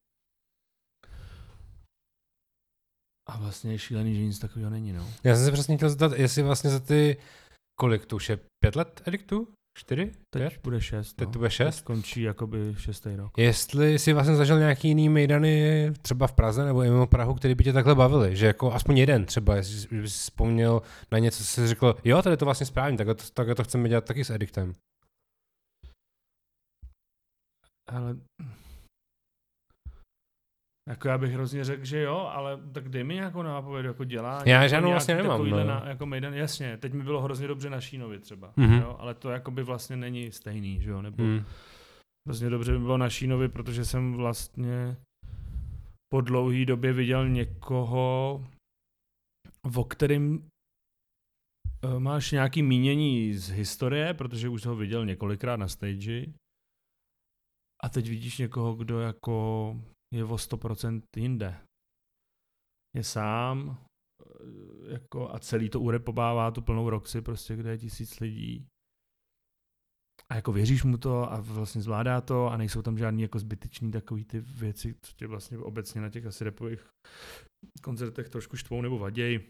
A 3.30 3.38
vlastně 3.38 3.72
je 3.72 3.80
šílený, 3.80 4.16
že 4.16 4.22
nic 4.22 4.40
takového 4.40 4.70
není, 4.70 4.94
no. 4.94 5.08
Já 5.24 5.36
jsem 5.36 5.46
se 5.46 5.52
přesně 5.52 5.78
chtěl 5.78 5.90
zeptat, 5.90 6.12
jestli 6.12 6.44
vlastně 6.44 6.70
za 6.70 6.80
ty, 6.80 7.18
kolik 7.80 8.06
to 8.06 8.16
už 8.16 8.30
je, 8.30 8.40
pět 8.64 8.76
let 8.76 9.02
ediktu? 9.06 9.54
Čtyři? 9.78 10.12
Teď 10.30 10.42
pět? 10.42 10.62
bude 10.64 10.82
šest. 10.82 11.14
Teď 11.14 11.28
no. 11.28 11.32
to 11.34 11.40
bude 11.40 11.50
šest? 11.50 11.76
Teď 11.76 11.84
končí 11.84 12.22
jakoby 12.22 12.76
šestý 12.78 13.16
rok. 13.16 13.38
Jestli 13.38 14.00
jsi 14.00 14.14
vlastně 14.14 14.36
zažil 14.36 14.60
nějaký 14.60 14.88
jiný 14.88 15.10
mejdany 15.10 15.92
třeba 16.02 16.28
v 16.28 16.34
Praze 16.34 16.66
nebo 16.66 16.84
i 16.84 16.90
mimo 16.90 17.08
Prahu, 17.08 17.34
který 17.34 17.56
by 17.56 17.64
tě 17.64 17.74
takhle 17.74 17.96
bavili, 17.96 18.36
že 18.36 18.46
jako 18.46 18.74
aspoň 18.74 18.98
jeden 18.98 19.26
třeba, 19.26 19.56
jestli 19.56 20.02
bys 20.02 20.14
vzpomněl 20.14 20.82
na 21.12 21.20
něco, 21.20 21.38
co 21.38 21.44
jsi 21.44 21.68
řekl, 21.68 21.96
jo, 22.04 22.22
tady 22.22 22.34
je 22.34 22.38
to 22.38 22.46
vlastně 22.46 22.66
správně, 22.66 22.98
takhle 22.98 23.16
to, 23.16 23.24
takhle 23.34 23.56
to 23.56 23.64
chceme 23.64 23.90
dělat 23.90 24.06
taky 24.06 24.26
s 24.26 24.30
Ediktem. 24.30 24.74
Ale 27.88 28.16
jako 30.88 31.08
já 31.08 31.18
bych 31.18 31.34
hrozně 31.34 31.64
řekl, 31.64 31.86
že 31.86 32.02
jo, 32.02 32.18
ale 32.18 32.60
tak 32.72 32.90
dej 32.90 33.04
mi 33.04 33.14
nějakou 33.14 33.42
nápověd, 33.42 33.86
jako 33.86 34.04
dělá. 34.04 34.44
Já 34.46 34.68
žádnou 34.68 34.90
vlastně 34.90 35.16
nemám. 35.16 35.50
No. 35.50 35.64
Na, 35.64 35.84
jako 35.88 36.06
mejdan, 36.06 36.34
jasně, 36.34 36.78
teď 36.78 36.94
mi 36.94 37.04
bylo 37.04 37.22
hrozně 37.22 37.48
dobře 37.48 37.70
na 37.70 37.82
Šínovi 37.82 38.20
třeba, 38.20 38.54
mm-hmm. 38.54 38.82
jo, 38.82 38.96
ale 39.00 39.14
to 39.14 39.30
jako 39.30 39.52
by 39.52 39.64
vlastně 39.64 39.98
není 39.98 40.32
stejný, 40.32 40.82
že 40.82 40.90
jo, 40.90 41.02
nebo 41.02 41.24
mm. 41.24 41.44
hrozně 42.28 42.50
dobře 42.50 42.72
by 42.72 42.80
bylo 42.80 42.98
na 42.98 43.10
Šínovi, 43.10 43.50
protože 43.50 43.86
jsem 43.86 44.14
vlastně 44.14 44.98
po 46.14 46.22
dlouhé 46.22 46.66
době 46.66 46.94
viděl 46.94 47.30
někoho, 47.30 48.46
o 49.76 49.84
kterým 49.84 50.50
eh, 51.84 52.00
máš 52.00 52.32
nějaký 52.32 52.64
mínění 52.64 53.34
z 53.34 53.50
historie, 53.50 54.14
protože 54.14 54.50
už 54.50 54.66
ho 54.66 54.76
viděl 54.76 55.06
několikrát 55.06 55.56
na 55.56 55.68
stage. 55.68 56.26
A 57.84 57.90
teď 57.90 58.10
vidíš 58.10 58.38
někoho, 58.38 58.74
kdo 58.74 59.00
jako 59.00 59.76
je 60.14 60.24
o 60.24 60.36
100% 60.36 61.02
jinde. 61.18 61.62
Je 62.96 63.04
sám, 63.04 63.86
jako 64.90 65.34
a 65.34 65.40
celý 65.40 65.70
to 65.70 65.80
urepovává 65.82 66.52
tu 66.52 66.62
plnou 66.62 66.90
Roxy, 66.90 67.22
prostě, 67.22 67.56
kde 67.56 67.70
je 67.70 67.78
tisíc 67.78 68.20
lidí. 68.20 68.68
A 70.30 70.36
jako 70.36 70.52
věříš 70.52 70.84
mu 70.84 70.98
to 70.98 71.32
a 71.32 71.40
vlastně 71.40 71.82
zvládá 71.82 72.22
to 72.22 72.48
a 72.48 72.58
nejsou 72.58 72.82
tam 72.82 72.98
žádný 72.98 73.22
jako 73.22 73.40
zbytečný 73.40 73.92
takový 73.92 74.26
ty 74.26 74.40
věci, 74.40 74.96
co 75.02 75.14
tě 75.14 75.28
vlastně 75.28 75.58
obecně 75.58 76.02
na 76.02 76.10
těch 76.10 76.26
asi 76.26 76.44
repových 76.44 76.90
koncertech 77.84 78.30
trošku 78.30 78.58
štvou 78.58 78.82
nebo 78.82 79.00
vaděj. 79.00 79.50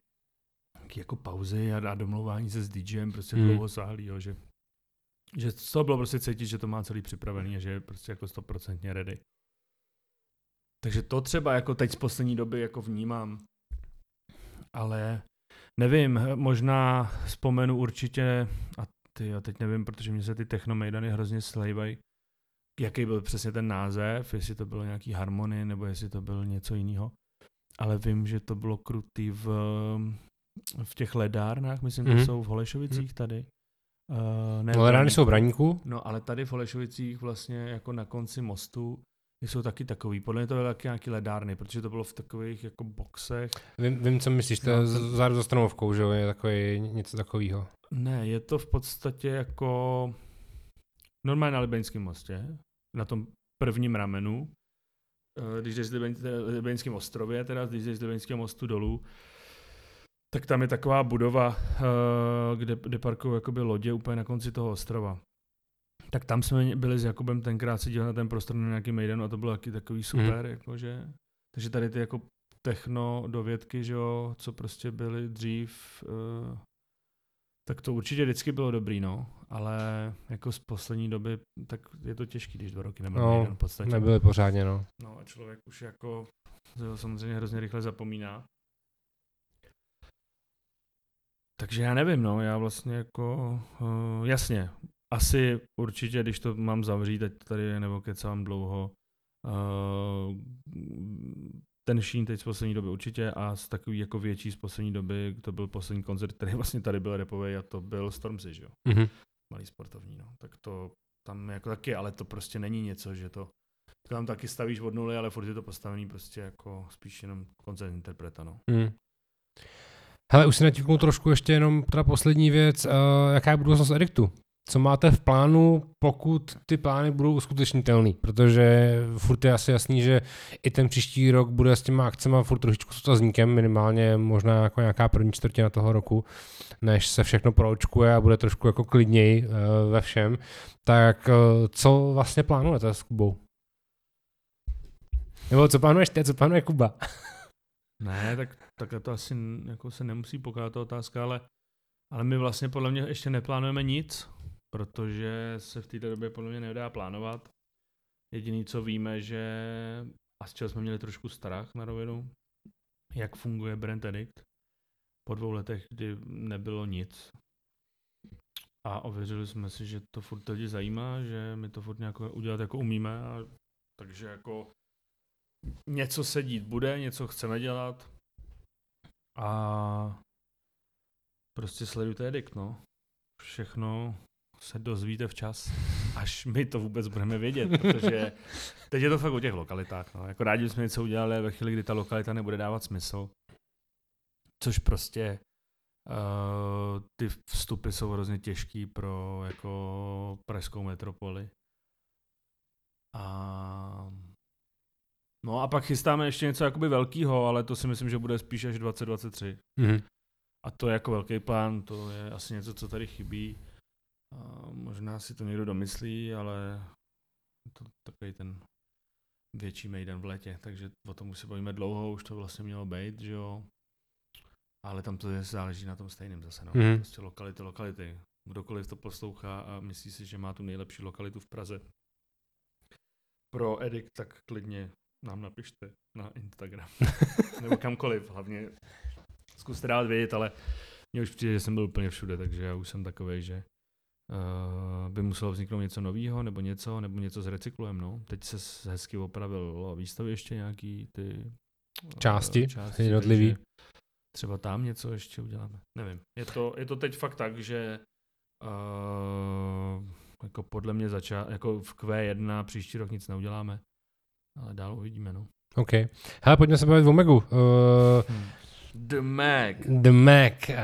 Taky 0.82 1.00
jako 1.00 1.16
pauzy 1.16 1.74
a, 1.74 1.92
a 1.92 1.96
domlouvání 1.96 2.50
se 2.50 2.64
s 2.64 2.70
DJem, 2.70 3.12
prostě 3.12 3.36
Hmm. 3.36 3.48
dlouhosáhlý, 3.48 4.06
jo, 4.06 4.20
že 4.20 4.36
že 5.38 5.52
z 5.52 5.72
toho 5.72 5.84
bylo 5.84 5.98
prostě 5.98 6.20
cítit, 6.20 6.46
že 6.46 6.58
to 6.58 6.68
má 6.68 6.84
celý 6.84 7.02
připravený 7.02 7.56
a 7.56 7.60
že 7.60 7.70
je 7.70 7.80
prostě 7.80 8.12
jako 8.12 8.28
stoprocentně 8.28 8.94
ready. 8.94 9.20
Takže 10.84 11.02
to 11.02 11.22
třeba 11.22 11.54
jako 11.54 11.76
teď 11.76 11.92
z 11.92 11.96
poslední 11.96 12.36
doby 12.36 12.60
jako 12.62 12.82
vnímám. 12.82 13.40
Ale 14.74 15.22
nevím, 15.80 16.20
možná 16.36 17.04
vzpomenu 17.26 17.78
určitě, 17.78 18.48
a 18.78 18.84
ty 19.18 19.28
jo, 19.28 19.42
teď 19.42 19.60
nevím, 19.60 19.86
protože 19.86 20.12
mě 20.12 20.22
se 20.24 20.36
ty 20.36 20.46
technomejdany 20.46 21.10
hrozně 21.10 21.42
slejvají, 21.42 21.98
jaký 22.80 23.06
byl 23.06 23.22
přesně 23.22 23.52
ten 23.52 23.68
název, 23.68 24.34
jestli 24.34 24.56
to 24.56 24.66
bylo 24.66 24.84
nějaký 24.84 25.12
harmonie, 25.12 25.66
nebo 25.66 25.86
jestli 25.86 26.10
to 26.10 26.22
byl 26.22 26.46
něco 26.46 26.76
jiného. 26.76 27.12
Ale 27.80 27.98
vím, 27.98 28.28
že 28.28 28.40
to 28.40 28.56
bylo 28.56 28.78
krutý 28.78 29.30
v, 29.32 29.46
v 30.84 30.96
těch 30.96 31.16
ledárnách, 31.16 31.82
myslím, 31.82 32.06
že 32.08 32.14
Mhm. 32.14 32.26
jsou 32.26 32.42
v 32.44 32.48
Holešovicích 32.48 33.14
tady. 33.14 33.46
Uh, 34.12 34.64
ne 34.64 34.74
No, 34.76 34.84
Braníku. 34.86 35.10
jsou 35.14 35.24
v 35.24 35.28
Braníku. 35.28 35.82
No 35.86 36.08
ale 36.08 36.22
tady 36.22 36.46
v 36.46 36.52
Holešovicích 36.52 37.22
vlastně 37.22 37.58
jako 37.58 37.94
na 37.94 38.06
konci 38.06 38.42
mostu 38.42 39.00
jsou 39.46 39.62
taky 39.62 39.86
takový. 39.86 40.20
Podle 40.20 40.42
mě 40.42 40.48
to 40.48 40.54
byly 40.54 40.66
taky 40.68 40.88
nějaký 40.88 41.10
ledárny, 41.10 41.56
protože 41.56 41.82
to 41.82 41.90
bylo 41.90 42.04
v 42.04 42.14
takových 42.14 42.64
jako 42.64 42.84
boxech. 42.84 43.52
Vím, 43.78 44.04
vím, 44.04 44.20
co 44.20 44.30
myslíš, 44.30 44.60
to 44.60 44.70
No, 44.70 44.76
je 44.82 44.86
z- 44.88 45.16
záru 45.16 45.36
za 45.36 45.44
stanovkou, 45.44 45.94
že 45.94 46.02
jo, 46.02 46.12
je 46.12 46.26
takový 46.26 46.80
něco 46.80 47.18
takového. 47.18 47.68
Ne, 47.92 48.28
je 48.28 48.40
to 48.40 48.58
v 48.58 48.66
podstatě 48.72 49.28
jako 49.28 50.14
normálně 51.26 51.54
na 51.54 51.60
Libeňském 51.60 52.02
mostě, 52.04 52.58
na 52.98 53.06
tom 53.06 53.28
prvním 53.64 53.96
ramenu, 53.96 54.50
Eh, 55.40 55.62
když 55.62 55.76
jdeš 55.76 55.88
z 55.88 55.94
Libeňském 56.48 56.94
ostrově, 56.96 57.44
teda 57.44 57.66
když 57.66 57.84
jdeš 57.84 57.98
z 57.98 58.02
Libeňského 58.02 58.38
mostu 58.38 58.68
dolů, 58.68 59.04
tak 60.34 60.46
tam 60.46 60.62
je 60.62 60.68
taková 60.68 61.04
budova, 61.04 61.56
eh, 61.60 62.56
kde, 62.56 62.76
kde 62.76 63.00
parkují 63.00 63.34
jakoby 63.34 63.62
lodě 63.62 63.94
úplně 63.94 64.16
na 64.16 64.24
konci 64.24 64.52
toho 64.52 64.72
ostrova. 64.72 65.20
Tak 66.10 66.26
tam 66.26 66.44
jsme 66.44 66.76
byli 66.76 67.00
s 67.00 67.04
Jakubem 67.04 67.42
tenkrát 67.42 67.78
se 67.78 67.90
dívat 67.90 68.06
na 68.06 68.14
ten 68.14 68.30
prostor 68.30 68.56
na 68.56 68.68
nějaký 68.68 68.92
Maidenu 68.92 69.24
a 69.24 69.28
to 69.28 69.38
bylo 69.38 69.52
taky 69.52 69.72
takový 69.72 70.04
super, 70.04 70.46
mm. 70.46 70.52
jakože. 70.52 71.08
Takže 71.56 71.70
tady 71.70 71.90
ty 71.90 72.00
jako 72.00 72.22
techno 72.62 73.24
dovědky, 73.28 73.84
že 73.84 73.94
jo, 73.94 74.36
co 74.38 74.54
prostě 74.54 74.92
byly 74.92 75.30
dřív, 75.30 76.04
eh, 76.04 76.58
tak 77.68 77.82
to 77.82 77.94
určitě 77.94 78.24
vždycky 78.24 78.52
bylo 78.52 78.72
dobrý, 78.72 79.00
no. 79.00 79.26
Ale 79.50 79.78
jako 80.30 80.52
z 80.52 80.60
poslední 80.60 81.10
doby, 81.10 81.40
tak 81.68 81.80
je 82.04 82.16
to 82.16 82.26
těžký, 82.26 82.58
když 82.58 82.72
dva 82.72 82.84
roky 82.84 83.04
nebyl 83.04 83.22
No, 83.22 83.28
Maiden 83.28 83.56
v 83.56 83.58
podstatě. 83.58 83.92
Nebyly 83.92 84.20
pořádně, 84.20 84.66
no. 84.66 84.86
No 85.02 85.20
a 85.20 85.24
člověk 85.24 85.60
už 85.68 85.82
jako 85.82 86.28
samozřejmě 86.96 87.36
hrozně 87.36 87.60
rychle 87.60 87.82
zapomíná. 87.82 88.44
Takže 91.60 91.84
já 91.84 91.94
nevím, 91.94 92.22
no, 92.22 92.42
já 92.42 92.58
vlastně 92.58 92.96
jako, 92.96 93.60
uh, 93.82 94.28
jasně, 94.28 94.70
asi 95.14 95.60
určitě, 95.80 96.24
když 96.24 96.40
to 96.40 96.56
mám 96.56 96.84
zavřít, 96.84 97.24
ať 97.24 97.32
tady 97.48 97.80
nebo 97.80 98.02
kecám 98.02 98.44
dlouho, 98.44 98.92
uh, 99.48 100.36
ten 101.90 102.02
Sheen 102.02 102.26
teď 102.26 102.40
z 102.40 102.44
poslední 102.44 102.74
doby 102.74 102.88
určitě 102.88 103.32
a 103.32 103.56
z 103.56 103.68
takový 103.70 104.00
jako 104.00 104.20
větší 104.20 104.52
z 104.52 104.56
poslední 104.56 104.94
doby, 104.94 105.36
to 105.42 105.52
byl 105.52 105.68
poslední 105.68 106.04
koncert, 106.04 106.34
který 106.34 106.54
vlastně 106.56 106.82
tady 106.82 107.00
byl 107.00 107.18
repový 107.18 107.56
a 107.56 107.62
to 107.62 107.82
byl 107.82 108.12
Stormzy, 108.12 108.54
že 108.54 108.64
jo, 108.64 108.70
Mhm. 108.88 109.08
malý 109.54 109.66
sportovní, 109.66 110.18
no, 110.18 110.34
tak 110.42 110.56
to 110.62 110.92
tam 111.28 111.50
jako 111.50 111.70
taky, 111.70 111.96
ale 111.96 112.12
to 112.12 112.26
prostě 112.26 112.60
není 112.60 112.82
něco, 112.82 113.16
že 113.16 113.30
to 113.30 113.50
tam 114.10 114.26
taky 114.26 114.48
stavíš 114.48 114.80
od 114.80 114.94
nuly, 114.94 115.18
ale 115.18 115.30
furt 115.30 115.46
je 115.48 115.54
to 115.54 115.62
postavený 115.62 116.08
prostě 116.08 116.42
jako 116.42 116.88
spíš 116.90 117.22
jenom 117.24 117.46
koncert 117.64 117.94
interpreta, 117.94 118.44
no. 118.44 118.60
Hmm. 118.72 118.90
Hele, 120.34 120.48
už 120.48 120.56
si 120.58 120.64
natíknu 120.64 120.98
trošku 120.98 121.30
ještě 121.30 121.54
jenom 121.54 121.84
ta 121.84 122.04
poslední 122.04 122.50
věc. 122.52 122.86
Uh, 122.86 122.92
jaká 123.34 123.52
je 123.52 123.58
budoucnost 123.58 123.92
Edictu? 123.92 124.32
Co 124.70 124.80
máte 124.80 125.12
v 125.12 125.20
plánu, 125.20 125.84
pokud 126.00 126.58
ty 126.66 126.78
plány 126.78 127.12
budou 127.12 127.34
uskutečnitelný? 127.34 128.14
Protože 128.14 128.96
furt 129.18 129.46
je 129.46 129.54
asi 129.54 129.72
jasný, 129.72 130.02
že 130.02 130.22
i 130.64 130.72
ten 130.72 130.90
příští 130.90 131.32
rok 131.32 131.50
bude 131.50 131.76
s 131.76 131.82
těma 131.82 132.08
akcemi 132.08 132.38
furt 132.44 132.60
trošičku 132.60 132.94
s 132.94 133.08
otazníkem, 133.08 133.50
minimálně 133.50 134.18
možná 134.18 134.64
jako 134.64 134.82
nějaká 134.82 135.10
první 135.10 135.32
čtvrtina 135.32 135.70
toho 135.70 135.94
roku, 135.94 136.26
než 136.82 137.08
se 137.08 137.24
všechno 137.24 137.52
proočkuje 137.52 138.16
a 138.16 138.22
bude 138.22 138.38
trošku 138.38 138.68
jako 138.68 138.84
klidněji 138.84 139.48
uh, 139.48 139.54
ve 139.92 140.02
všem. 140.02 140.38
Tak 140.84 141.30
uh, 141.30 141.68
co 141.72 142.12
vlastně 142.14 142.44
plánujete 142.44 142.94
s 142.94 143.04
Kubou? 143.04 143.38
Nebo 145.52 145.68
co 145.68 145.80
plánuješ 145.80 146.10
ty, 146.10 146.24
co 146.24 146.34
plánuje 146.34 146.62
Kuba? 146.62 146.94
Ne, 148.04 148.36
tak, 148.36 148.58
tak 148.76 148.90
to 149.02 149.12
asi 149.12 149.36
jako 149.66 149.92
se 149.92 150.04
nemusí 150.04 150.40
pokládat 150.40 150.74
ta 150.74 150.82
otázka, 150.82 151.24
ale, 151.24 151.42
ale 152.14 152.24
my 152.24 152.38
vlastně 152.38 152.70
podle 152.70 152.92
mě 152.92 153.02
ještě 153.02 153.30
neplánujeme 153.30 153.84
nic, 153.84 154.30
protože 154.78 155.56
se 155.58 155.82
v 155.82 155.88
této 155.88 156.10
době 156.10 156.30
podle 156.30 156.50
mě 156.50 156.60
nedá 156.60 156.90
plánovat. 156.90 157.50
Jediný, 158.34 158.66
co 158.66 158.84
víme, 158.84 159.22
že 159.22 159.44
a 160.44 160.48
z 160.48 160.54
čeho 160.54 160.70
jsme 160.70 160.82
měli 160.82 161.00
trošku 161.00 161.30
strach 161.30 161.76
na 161.76 161.86
rovinu, 161.86 162.30
jak 163.16 163.36
funguje 163.36 163.76
Brand 163.76 164.06
Addict 164.06 164.42
po 165.28 165.36
dvou 165.36 165.52
letech, 165.52 165.88
kdy 165.90 166.18
nebylo 166.26 166.86
nic. 166.86 167.32
A 168.88 169.02
ověřili 169.02 169.48
jsme 169.48 169.70
si, 169.70 169.86
že 169.86 170.02
to 170.16 170.22
furt 170.22 170.50
lidi 170.50 170.68
zajímá, 170.68 171.24
že 171.24 171.56
my 171.56 171.70
to 171.70 171.82
furt 171.82 172.00
nějak 172.00 172.20
udělat 172.20 172.60
jako 172.60 172.78
umíme, 172.78 173.20
a, 173.20 173.40
takže 174.00 174.28
jako 174.28 174.72
něco 175.90 176.24
se 176.24 176.44
dít 176.44 176.64
bude, 176.64 177.00
něco 177.00 177.28
chceme 177.28 177.60
dělat 177.60 178.12
a 179.38 180.22
prostě 181.58 181.86
sledujte 181.86 182.28
Edict, 182.28 182.56
no. 182.56 182.82
Všechno 183.42 184.22
se 184.60 184.80
dozvíte 184.80 185.28
včas, 185.28 185.72
až 186.16 186.46
my 186.46 186.66
to 186.66 186.80
vůbec 186.80 187.08
budeme 187.08 187.38
vědět, 187.38 187.70
protože 187.82 188.32
teď 188.90 189.04
je 189.04 189.10
to 189.10 189.18
fakt 189.18 189.34
o 189.34 189.40
těch 189.40 189.54
lokalitách, 189.54 190.14
no. 190.14 190.28
Jako 190.28 190.44
rádi 190.44 190.64
bychom 190.64 190.84
něco 190.84 191.04
udělali 191.04 191.42
ve 191.42 191.52
chvíli, 191.52 191.74
kdy 191.74 191.84
ta 191.84 191.94
lokalita 191.94 192.34
nebude 192.34 192.58
dávat 192.58 192.84
smysl, 192.84 193.30
což 194.64 194.80
prostě 194.80 195.40
uh, 196.10 197.02
ty 197.22 197.30
vstupy 197.50 197.90
jsou 197.90 198.12
hrozně 198.12 198.40
těžký 198.40 198.86
pro 198.86 199.44
jako 199.46 200.40
pražskou 200.46 200.84
metropoli. 200.84 201.50
A 203.16 204.12
No 205.46 205.62
a 205.62 205.68
pak 205.68 205.84
chystáme 205.84 206.26
ještě 206.26 206.46
něco 206.46 206.64
jakoby 206.64 206.90
velkýho, 206.90 207.46
ale 207.46 207.64
to 207.64 207.76
si 207.76 207.88
myslím, 207.88 208.10
že 208.10 208.18
bude 208.18 208.40
spíš 208.40 208.66
až 208.66 208.80
2023. 208.80 209.58
Mhm. 209.80 210.02
A 210.66 210.72
to 210.72 210.88
je 210.88 210.94
jako 210.94 211.12
velký 211.12 211.40
plán, 211.40 211.82
to 211.82 212.10
je 212.10 212.32
asi 212.32 212.54
něco, 212.54 212.74
co 212.74 212.88
tady 212.88 213.08
chybí. 213.08 213.58
A 214.36 214.70
možná 214.72 215.20
si 215.20 215.36
to 215.36 215.44
někdo 215.44 215.66
domyslí, 215.66 216.34
ale 216.34 216.84
je 217.66 217.72
to 217.74 217.86
takový 218.08 218.34
ten 218.34 218.60
větší 219.58 219.88
Maiden 219.88 220.20
v 220.20 220.26
létě, 220.26 220.60
takže 220.62 220.92
o 221.08 221.14
tom 221.14 221.30
už 221.30 221.40
se 221.40 221.48
bavíme 221.48 221.74
dlouho, 221.74 222.12
už 222.12 222.24
to 222.24 222.36
vlastně 222.36 222.64
mělo 222.64 222.86
být, 222.86 223.20
že 223.20 223.32
jo. 223.32 223.64
Ale 224.86 225.04
tam 225.04 225.18
to 225.18 225.30
je, 225.30 225.44
záleží 225.44 225.86
na 225.86 225.96
tom 225.96 226.10
stejném 226.10 226.44
zase, 226.44 226.66
no. 226.66 226.72
Mhm. 226.76 226.96
Prostě 226.96 227.22
lokality, 227.22 227.64
lokality. 227.64 228.20
Kdokoliv 228.50 228.88
to 228.88 228.96
poslouchá 228.96 229.60
a 229.60 229.80
myslí 229.80 230.12
si, 230.12 230.26
že 230.26 230.38
má 230.38 230.54
tu 230.54 230.64
nejlepší 230.64 231.04
lokalitu 231.04 231.40
v 231.40 231.48
Praze 231.48 231.82
pro 233.54 233.84
Edik, 233.84 234.08
tak 234.18 234.42
klidně 234.46 234.92
nám 235.26 235.42
napište 235.42 235.92
na 236.18 236.30
Instagram. 236.30 236.90
Nebo 237.62 237.78
kamkoliv, 237.78 238.30
hlavně 238.30 238.70
zkuste 239.58 239.88
dát 239.88 240.08
vědět, 240.08 240.34
ale 240.34 240.52
mně 241.16 241.22
už 241.22 241.36
přijde, 241.36 241.54
že 241.54 241.60
jsem 241.60 241.76
byl 241.76 241.84
úplně 241.84 242.10
všude, 242.10 242.38
takže 242.38 242.64
já 242.64 242.76
už 242.76 242.90
jsem 242.90 243.04
takový, 243.04 243.42
že 243.42 243.64
uh, 244.30 245.10
by 245.10 245.22
muselo 245.22 245.52
vzniknout 245.52 245.80
něco 245.82 246.02
nového, 246.02 246.44
nebo 246.44 246.62
něco, 246.62 247.02
nebo 247.02 247.20
něco 247.20 247.42
zrecyklujeme. 247.42 248.02
No. 248.02 248.22
Teď 248.26 248.44
se 248.44 248.60
s- 248.60 248.86
hezky 248.86 249.18
opravilo 249.18 249.96
výstaviště 249.96 250.56
nějaký 250.56 251.08
ty 251.16 251.46
eh, 252.08 252.20
Části, 252.20 252.68
jednotlivý. 252.98 253.48
takže 253.50 253.64
Třeba 254.36 254.58
tam 254.58 254.84
něco 254.84 255.14
ještě 255.14 255.42
uděláme. 255.42 255.80
Nevím. 255.98 256.20
Je 256.40 256.46
to, 256.46 256.74
je 256.78 256.86
to 256.86 256.96
teď 256.96 257.16
fakt 257.18 257.36
tak, 257.36 257.58
že 257.58 258.00
uh, 258.64 260.04
jako 260.44 260.64
podle 260.64 260.94
mě 260.94 261.10
začá, 261.10 261.46
jako 261.50 261.80
v 261.82 261.96
Q1 261.96 262.64
příští 262.66 262.98
rok 262.98 263.12
nic 263.12 263.28
neuděláme, 263.28 263.80
ale 264.62 264.74
dál 264.74 264.94
uvidíme, 264.98 265.34
no. 265.34 265.48
OK. 265.76 265.92
Hele, 266.44 266.58
pojďme 266.58 266.78
se 266.78 266.86
bavit 266.86 267.06
o 267.08 267.14
Megu. 267.14 267.36
Uh, 267.36 267.44
Hmm. 268.28 268.44
The 269.00 269.22
Mac. 269.22 269.76
The 269.88 270.12
Mac. 270.12 270.54
Uh, 270.70 270.76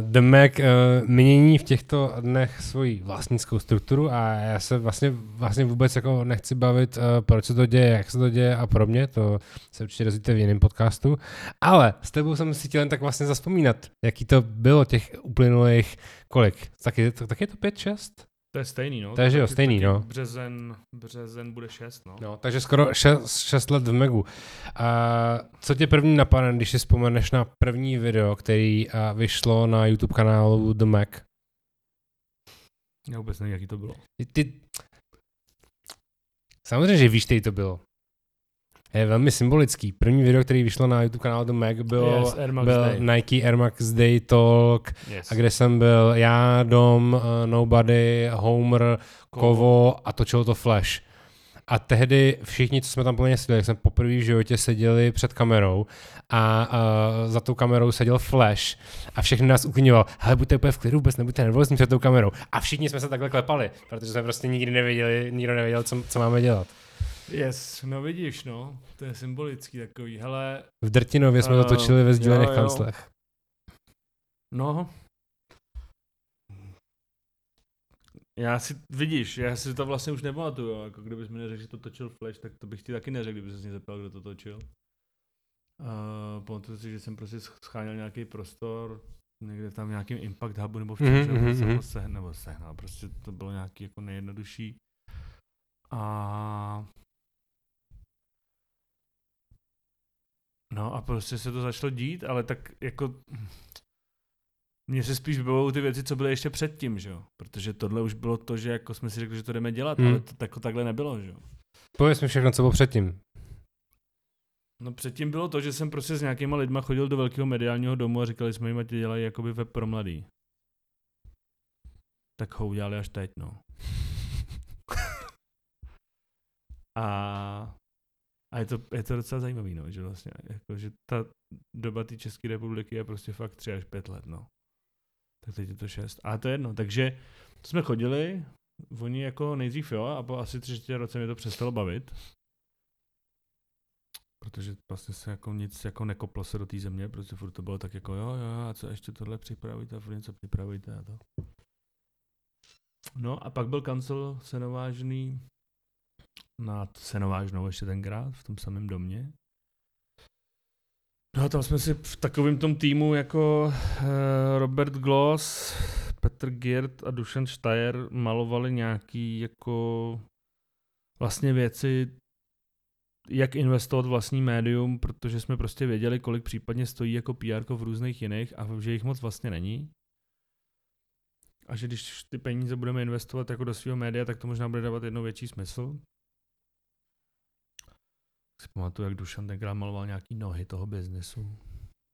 The 0.00 0.20
Mac 0.20 0.58
uh, 0.58 1.08
mění 1.08 1.58
v 1.58 1.62
těchto 1.62 2.14
dnech 2.20 2.60
svoji 2.60 3.02
vlastnickou 3.04 3.58
strukturu 3.58 4.12
a 4.12 4.28
já 4.32 4.60
se 4.60 4.78
vlastně, 4.78 5.10
vlastně 5.14 5.64
vůbec 5.64 5.96
jako 5.96 6.24
nechci 6.24 6.54
bavit, 6.54 6.96
uh, 6.96 7.02
proč 7.20 7.44
se 7.44 7.54
to 7.54 7.66
děje, 7.66 7.88
jak 7.88 8.10
se 8.10 8.18
to 8.18 8.30
děje 8.30 8.56
a 8.56 8.66
pro 8.66 8.86
mě, 8.86 9.06
to 9.06 9.38
se 9.72 9.84
určitě 9.84 10.04
dozvíte 10.04 10.34
v 10.34 10.38
jiném 10.38 10.60
podcastu, 10.60 11.18
ale 11.60 11.94
s 12.02 12.10
tebou 12.10 12.36
jsem 12.36 12.54
si 12.54 12.68
chtěl 12.68 12.80
jen 12.80 12.88
tak 12.88 13.00
vlastně 13.00 13.26
zaspomínat, 13.26 13.76
jaký 14.04 14.24
to 14.24 14.42
bylo 14.42 14.84
těch 14.84 15.16
uplynulých, 15.22 15.96
kolik? 16.28 16.54
Tak 16.82 16.98
je, 16.98 17.12
tak 17.12 17.40
je 17.40 17.46
to 17.46 17.56
5-6? 17.56 18.33
To 18.54 18.58
je 18.58 18.64
stejný, 18.64 19.00
no. 19.00 19.14
Takže 19.16 19.38
jo, 19.38 19.46
stejný, 19.46 19.76
taky 19.76 19.84
no. 19.84 20.00
Březen, 20.00 20.76
březen 20.94 21.52
bude 21.52 21.68
6, 21.68 22.06
no. 22.06 22.16
No, 22.20 22.36
takže 22.36 22.60
skoro 22.60 22.94
6, 22.94 23.38
6 23.38 23.70
let 23.70 23.82
v 23.82 23.92
Megu. 23.92 24.24
A 24.74 25.40
co 25.60 25.74
tě 25.74 25.86
první 25.86 26.16
napadne, 26.16 26.56
když 26.56 26.70
si 26.70 26.78
vzpomeneš 26.78 27.30
na 27.30 27.44
první 27.58 27.98
video, 27.98 28.36
který 28.36 28.90
a, 28.90 29.12
vyšlo 29.12 29.66
na 29.66 29.86
YouTube 29.86 30.14
kanálu 30.14 30.72
The 30.72 30.84
Mac? 30.84 31.08
Já 33.08 33.18
vůbec 33.18 33.40
nevím, 33.40 33.52
jaký 33.52 33.66
to 33.66 33.78
bylo. 33.78 33.94
Ty... 34.32 34.60
Samozřejmě, 36.66 36.96
že 36.96 37.08
víš, 37.08 37.24
který 37.24 37.40
to 37.40 37.52
bylo. 37.52 37.80
Je 38.94 39.06
velmi 39.06 39.30
symbolický. 39.30 39.92
První 39.92 40.22
video, 40.22 40.42
který 40.44 40.62
vyšlo 40.62 40.86
na 40.86 41.02
YouTube 41.02 41.22
kanálu 41.22 41.44
The 41.44 41.52
Mac, 41.52 41.76
bylo, 41.76 42.18
Yes, 42.18 42.34
Air 42.38 42.52
Max 42.52 42.64
byl 42.64 42.80
Day. 42.80 43.00
Nike 43.00 43.42
Air 43.46 43.56
Max 43.56 43.92
Day 43.92 44.20
Talk, 44.20 44.92
Yes. 45.10 45.32
a 45.32 45.34
kde 45.34 45.50
jsem 45.50 45.78
byl 45.78 46.12
já, 46.14 46.62
Dom, 46.62 47.14
uh, 47.14 47.46
Nobody, 47.46 48.30
Homer, 48.32 48.98
Kovo 49.30 49.96
a 50.08 50.12
točilo 50.12 50.44
to 50.44 50.54
Flash. 50.54 51.00
A 51.68 51.78
tehdy 51.78 52.38
všichni, 52.42 52.82
co 52.82 52.88
jsme 52.90 53.04
tam 53.04 53.16
plně 53.16 53.36
seděli, 53.36 53.58
jak 53.58 53.64
jsme 53.64 53.74
poprvé 53.74 54.08
v 54.16 54.24
životě 54.24 54.56
seděli 54.58 55.12
před 55.12 55.32
kamerou 55.32 55.86
a 56.30 56.68
uh, 57.24 57.30
za 57.32 57.40
tou 57.40 57.54
kamerou 57.54 57.92
seděl 57.92 58.18
Flash 58.18 58.76
a 59.16 59.22
všechny 59.22 59.46
nás 59.46 59.64
uklidňoval, 59.64 60.06
hele, 60.18 60.36
buďte 60.36 60.56
úplně 60.56 60.72
v 60.72 60.78
klidu, 60.78 60.98
vůbec 60.98 61.16
nebuďte 61.16 61.42
nervózní 61.42 61.76
před 61.76 61.90
tou 61.90 61.98
kamerou. 61.98 62.30
A 62.52 62.60
všichni 62.60 62.88
jsme 62.88 63.00
se 63.00 63.08
takhle 63.08 63.30
klepali, 63.30 63.70
protože 63.90 64.12
jsme 64.12 64.22
prostě 64.22 64.48
nikdy 64.48 64.72
nevěděli, 64.72 65.28
nikdo 65.32 65.54
nevěděl, 65.54 65.82
co, 65.82 66.02
co 66.08 66.18
máme 66.18 66.42
dělat. 66.42 66.66
Yes, 67.30 67.82
no 67.82 68.02
vidíš, 68.02 68.44
no. 68.44 68.78
To 68.96 69.04
je 69.04 69.14
symbolický 69.14 69.78
takový. 69.78 70.18
Hele, 70.18 70.64
V 70.84 70.90
Drtinově 70.90 71.42
jsme 71.42 71.54
to 71.54 71.60
Eh, 71.60 71.76
točili 71.76 72.04
ve 72.04 72.14
sdílených 72.14 72.48
jo, 72.48 72.54
jo. 72.54 72.60
kanclech. 72.60 73.10
no. 74.54 74.90
Já 78.40 78.58
si, 78.58 78.80
vidíš, 78.92 79.38
já 79.38 79.56
si 79.56 79.74
to 79.74 79.86
vlastně 79.86 80.12
už 80.12 80.22
nepamatuju, 80.22 80.84
jako 80.84 81.02
kdybys 81.02 81.28
mi 81.28 81.38
neřekl, 81.38 81.62
že 81.62 81.68
to 81.68 81.78
točil 81.78 82.08
Flash, 82.10 82.38
tak 82.38 82.52
to 82.58 82.66
bych 82.66 82.82
ti 82.82 82.92
taky 82.92 83.10
neřekl, 83.10 83.32
kdyby 83.38 83.52
se 83.52 83.58
mě 83.58 83.72
zeptal, 83.72 83.98
kdo 83.98 84.10
to 84.10 84.20
točil. 84.20 84.58
Uh, 85.80 86.44
pamatuju 86.44 86.78
si, 86.78 86.90
že 86.90 87.00
jsem 87.00 87.16
prostě 87.16 87.40
scháněl 87.40 87.94
nějaký 87.94 88.24
prostor, 88.24 89.00
někde 89.44 89.70
tam 89.70 89.86
v 89.86 89.90
nějakým 89.90 90.18
Impact 90.20 90.58
Hubu 90.58 90.78
nebo 90.78 90.94
v 90.94 90.98
čem 90.98 91.12
Mhm, 91.14 91.24
jsem 91.24 91.34
mhm, 91.34 91.46
mm-hmm, 91.52 91.66
mhm. 91.72 91.82
sehnal, 91.82 92.12
nebo 92.12 92.34
sehnal, 92.34 92.74
prostě 92.74 93.08
to 93.08 93.32
bylo 93.32 93.52
nějaký 93.52 93.84
jako 93.84 94.00
nejjednodušší. 94.00 94.76
A 95.90 96.86
No 100.74 100.94
a 100.94 101.02
prostě 101.02 101.38
se 101.38 101.52
to 101.52 101.60
začalo 101.60 101.90
dít, 101.90 102.24
ale 102.24 102.42
tak 102.42 102.72
jako 102.80 103.14
mně 104.90 105.02
se 105.02 105.14
spíš 105.14 105.38
vybavou 105.38 105.70
ty 105.70 105.80
věci, 105.80 106.04
co 106.04 106.16
byly 106.16 106.30
ještě 106.30 106.50
předtím, 106.50 106.98
že 106.98 107.10
jo? 107.10 107.24
Protože 107.42 107.72
tohle 107.72 108.02
už 108.02 108.14
bylo 108.14 108.36
to, 108.36 108.56
že 108.56 108.70
jako 108.70 108.94
jsme 108.94 109.10
si 109.10 109.20
řekli, 109.20 109.36
že 109.36 109.42
to 109.42 109.52
jdeme 109.52 109.72
dělat, 109.72 109.98
Hmm. 109.98 110.08
ale 110.08 110.20
to 110.20 110.44
jako 110.44 110.60
takhle 110.60 110.84
nebylo, 110.84 111.20
že 111.20 111.30
jo? 111.30 111.36
Pověz 111.98 112.20
mi 112.20 112.28
všechno, 112.28 112.50
co 112.52 112.62
bylo 112.62 112.72
předtím. 112.72 113.20
No 114.82 114.92
předtím 114.92 115.30
bylo 115.30 115.48
to, 115.48 115.60
že 115.60 115.72
jsem 115.72 115.90
prostě 115.90 116.16
s 116.16 116.22
nějakýma 116.22 116.56
lidma 116.56 116.80
chodil 116.80 117.08
do 117.08 117.16
velkého 117.16 117.46
mediálního 117.46 117.94
domu 117.94 118.20
a 118.20 118.24
říkali 118.26 118.52
jsme 118.52 118.68
jim, 118.68 118.78
ať 118.78 118.86
dělají 118.86 119.24
jakoby 119.24 119.52
web 119.52 119.70
pro 119.72 119.86
mladý. 119.86 120.26
Tak 122.40 122.54
ho 122.54 122.66
udělali 122.66 122.98
až 122.98 123.08
teď, 123.08 123.30
no. 123.38 123.60
a 126.98 127.76
a 128.54 128.58
je 128.58 128.66
to, 128.66 128.78
je 128.92 129.02
to 129.02 129.16
docela 129.16 129.40
zajímavý, 129.40 129.74
no, 129.74 129.90
že 129.90 130.02
vlastně, 130.02 130.32
jako, 130.50 130.76
že 130.76 130.90
ta 131.10 131.24
doba 131.76 132.04
té 132.04 132.16
České 132.16 132.48
republiky 132.48 132.94
je 132.94 133.04
prostě 133.04 133.32
fakt 133.32 133.54
3 133.54 133.72
až 133.72 133.84
5 133.84 134.08
let, 134.08 134.26
no. 134.26 134.46
Tak 135.44 135.54
teď 135.54 135.68
je 135.68 135.74
to 135.74 135.88
6. 135.88 136.20
A 136.24 136.38
to 136.38 136.48
je 136.48 136.54
jedno, 136.54 136.74
takže 136.74 137.18
jsme 137.66 137.82
chodili, 137.82 138.44
oni 139.00 139.22
jako 139.22 139.56
nejdřív 139.56 139.92
jo, 139.92 140.04
a 140.04 140.22
po 140.22 140.38
asi 140.38 140.60
tři 140.60 140.96
roce 140.96 141.18
mě 141.18 141.26
to 141.26 141.34
přestalo 141.34 141.72
bavit. 141.72 142.10
Protože 144.44 144.76
vlastně 144.90 145.14
se 145.14 145.30
jako 145.30 145.52
nic 145.52 145.84
jako 145.84 146.04
nekoplo 146.04 146.44
se 146.44 146.58
do 146.58 146.66
té 146.66 146.78
země, 146.78 147.08
protože 147.08 147.36
furt 147.36 147.50
to 147.50 147.62
bylo 147.62 147.78
tak 147.78 147.94
jako 147.94 148.14
jo, 148.14 148.28
jo, 148.28 148.68
a 148.68 148.74
co 148.74 148.88
ještě 148.88 149.12
tohle 149.12 149.38
připravíte, 149.38 149.96
a 149.96 150.00
furt 150.00 150.14
něco 150.14 150.32
připravíte 150.32 150.98
a 150.98 151.02
to. 151.02 151.18
No 153.16 153.46
a 153.46 153.50
pak 153.50 153.68
byl 153.68 153.82
kancel 153.82 154.38
senovážný 154.42 155.40
nad 156.60 156.96
Senovážnou 156.96 157.66
ještě 157.66 157.86
tenkrát, 157.86 158.30
v 158.30 158.44
tom 158.44 158.58
samém 158.58 158.86
domě. 158.86 159.32
No 161.36 161.44
a 161.44 161.48
tam 161.48 161.62
jsme 161.62 161.78
si 161.78 161.94
v 161.94 162.16
takovém 162.16 162.58
tom 162.58 162.76
týmu 162.76 163.14
jako 163.14 163.72
eh, 163.72 164.58
Robert 164.58 164.92
Gloss, 164.92 165.74
Petr 166.20 166.50
Giert 166.50 167.04
a 167.04 167.10
Dušan 167.10 167.46
Steyer 167.46 168.08
malovali 168.10 168.72
nějaký 168.72 169.40
jako 169.40 170.20
vlastně 171.18 171.52
věci, 171.52 172.16
jak 173.28 173.56
investovat 173.56 174.06
vlastní 174.06 174.42
médium, 174.42 174.98
protože 174.98 175.40
jsme 175.40 175.56
prostě 175.56 175.86
věděli, 175.86 176.20
kolik 176.20 176.44
případně 176.44 176.86
stojí 176.86 177.12
jako 177.12 177.34
PR 177.34 177.74
v 177.74 177.82
různých 177.82 178.22
jiných 178.22 178.58
a 178.58 178.80
že 178.80 178.92
jich 178.92 179.04
moc 179.04 179.20
vlastně 179.22 179.50
není. 179.50 179.90
A 181.66 181.76
že 181.76 181.86
když 181.86 182.24
ty 182.24 182.38
peníze 182.38 182.76
budeme 182.76 183.02
investovat 183.02 183.50
jako 183.50 183.64
do 183.64 183.74
svého 183.74 183.96
média, 183.96 184.24
tak 184.24 184.38
to 184.38 184.46
možná 184.46 184.68
bude 184.68 184.82
dávat 184.82 185.02
jednou 185.02 185.22
větší 185.22 185.48
smysl. 185.48 185.98
Si 188.62 188.68
pamatuju, 188.74 189.08
jak 189.08 189.14
Dušan 189.14 189.46
tenkrát 189.46 189.74
maloval 189.74 190.06
nějaký 190.06 190.34
nohy 190.34 190.64
toho 190.64 190.86
biznesu. 190.86 191.58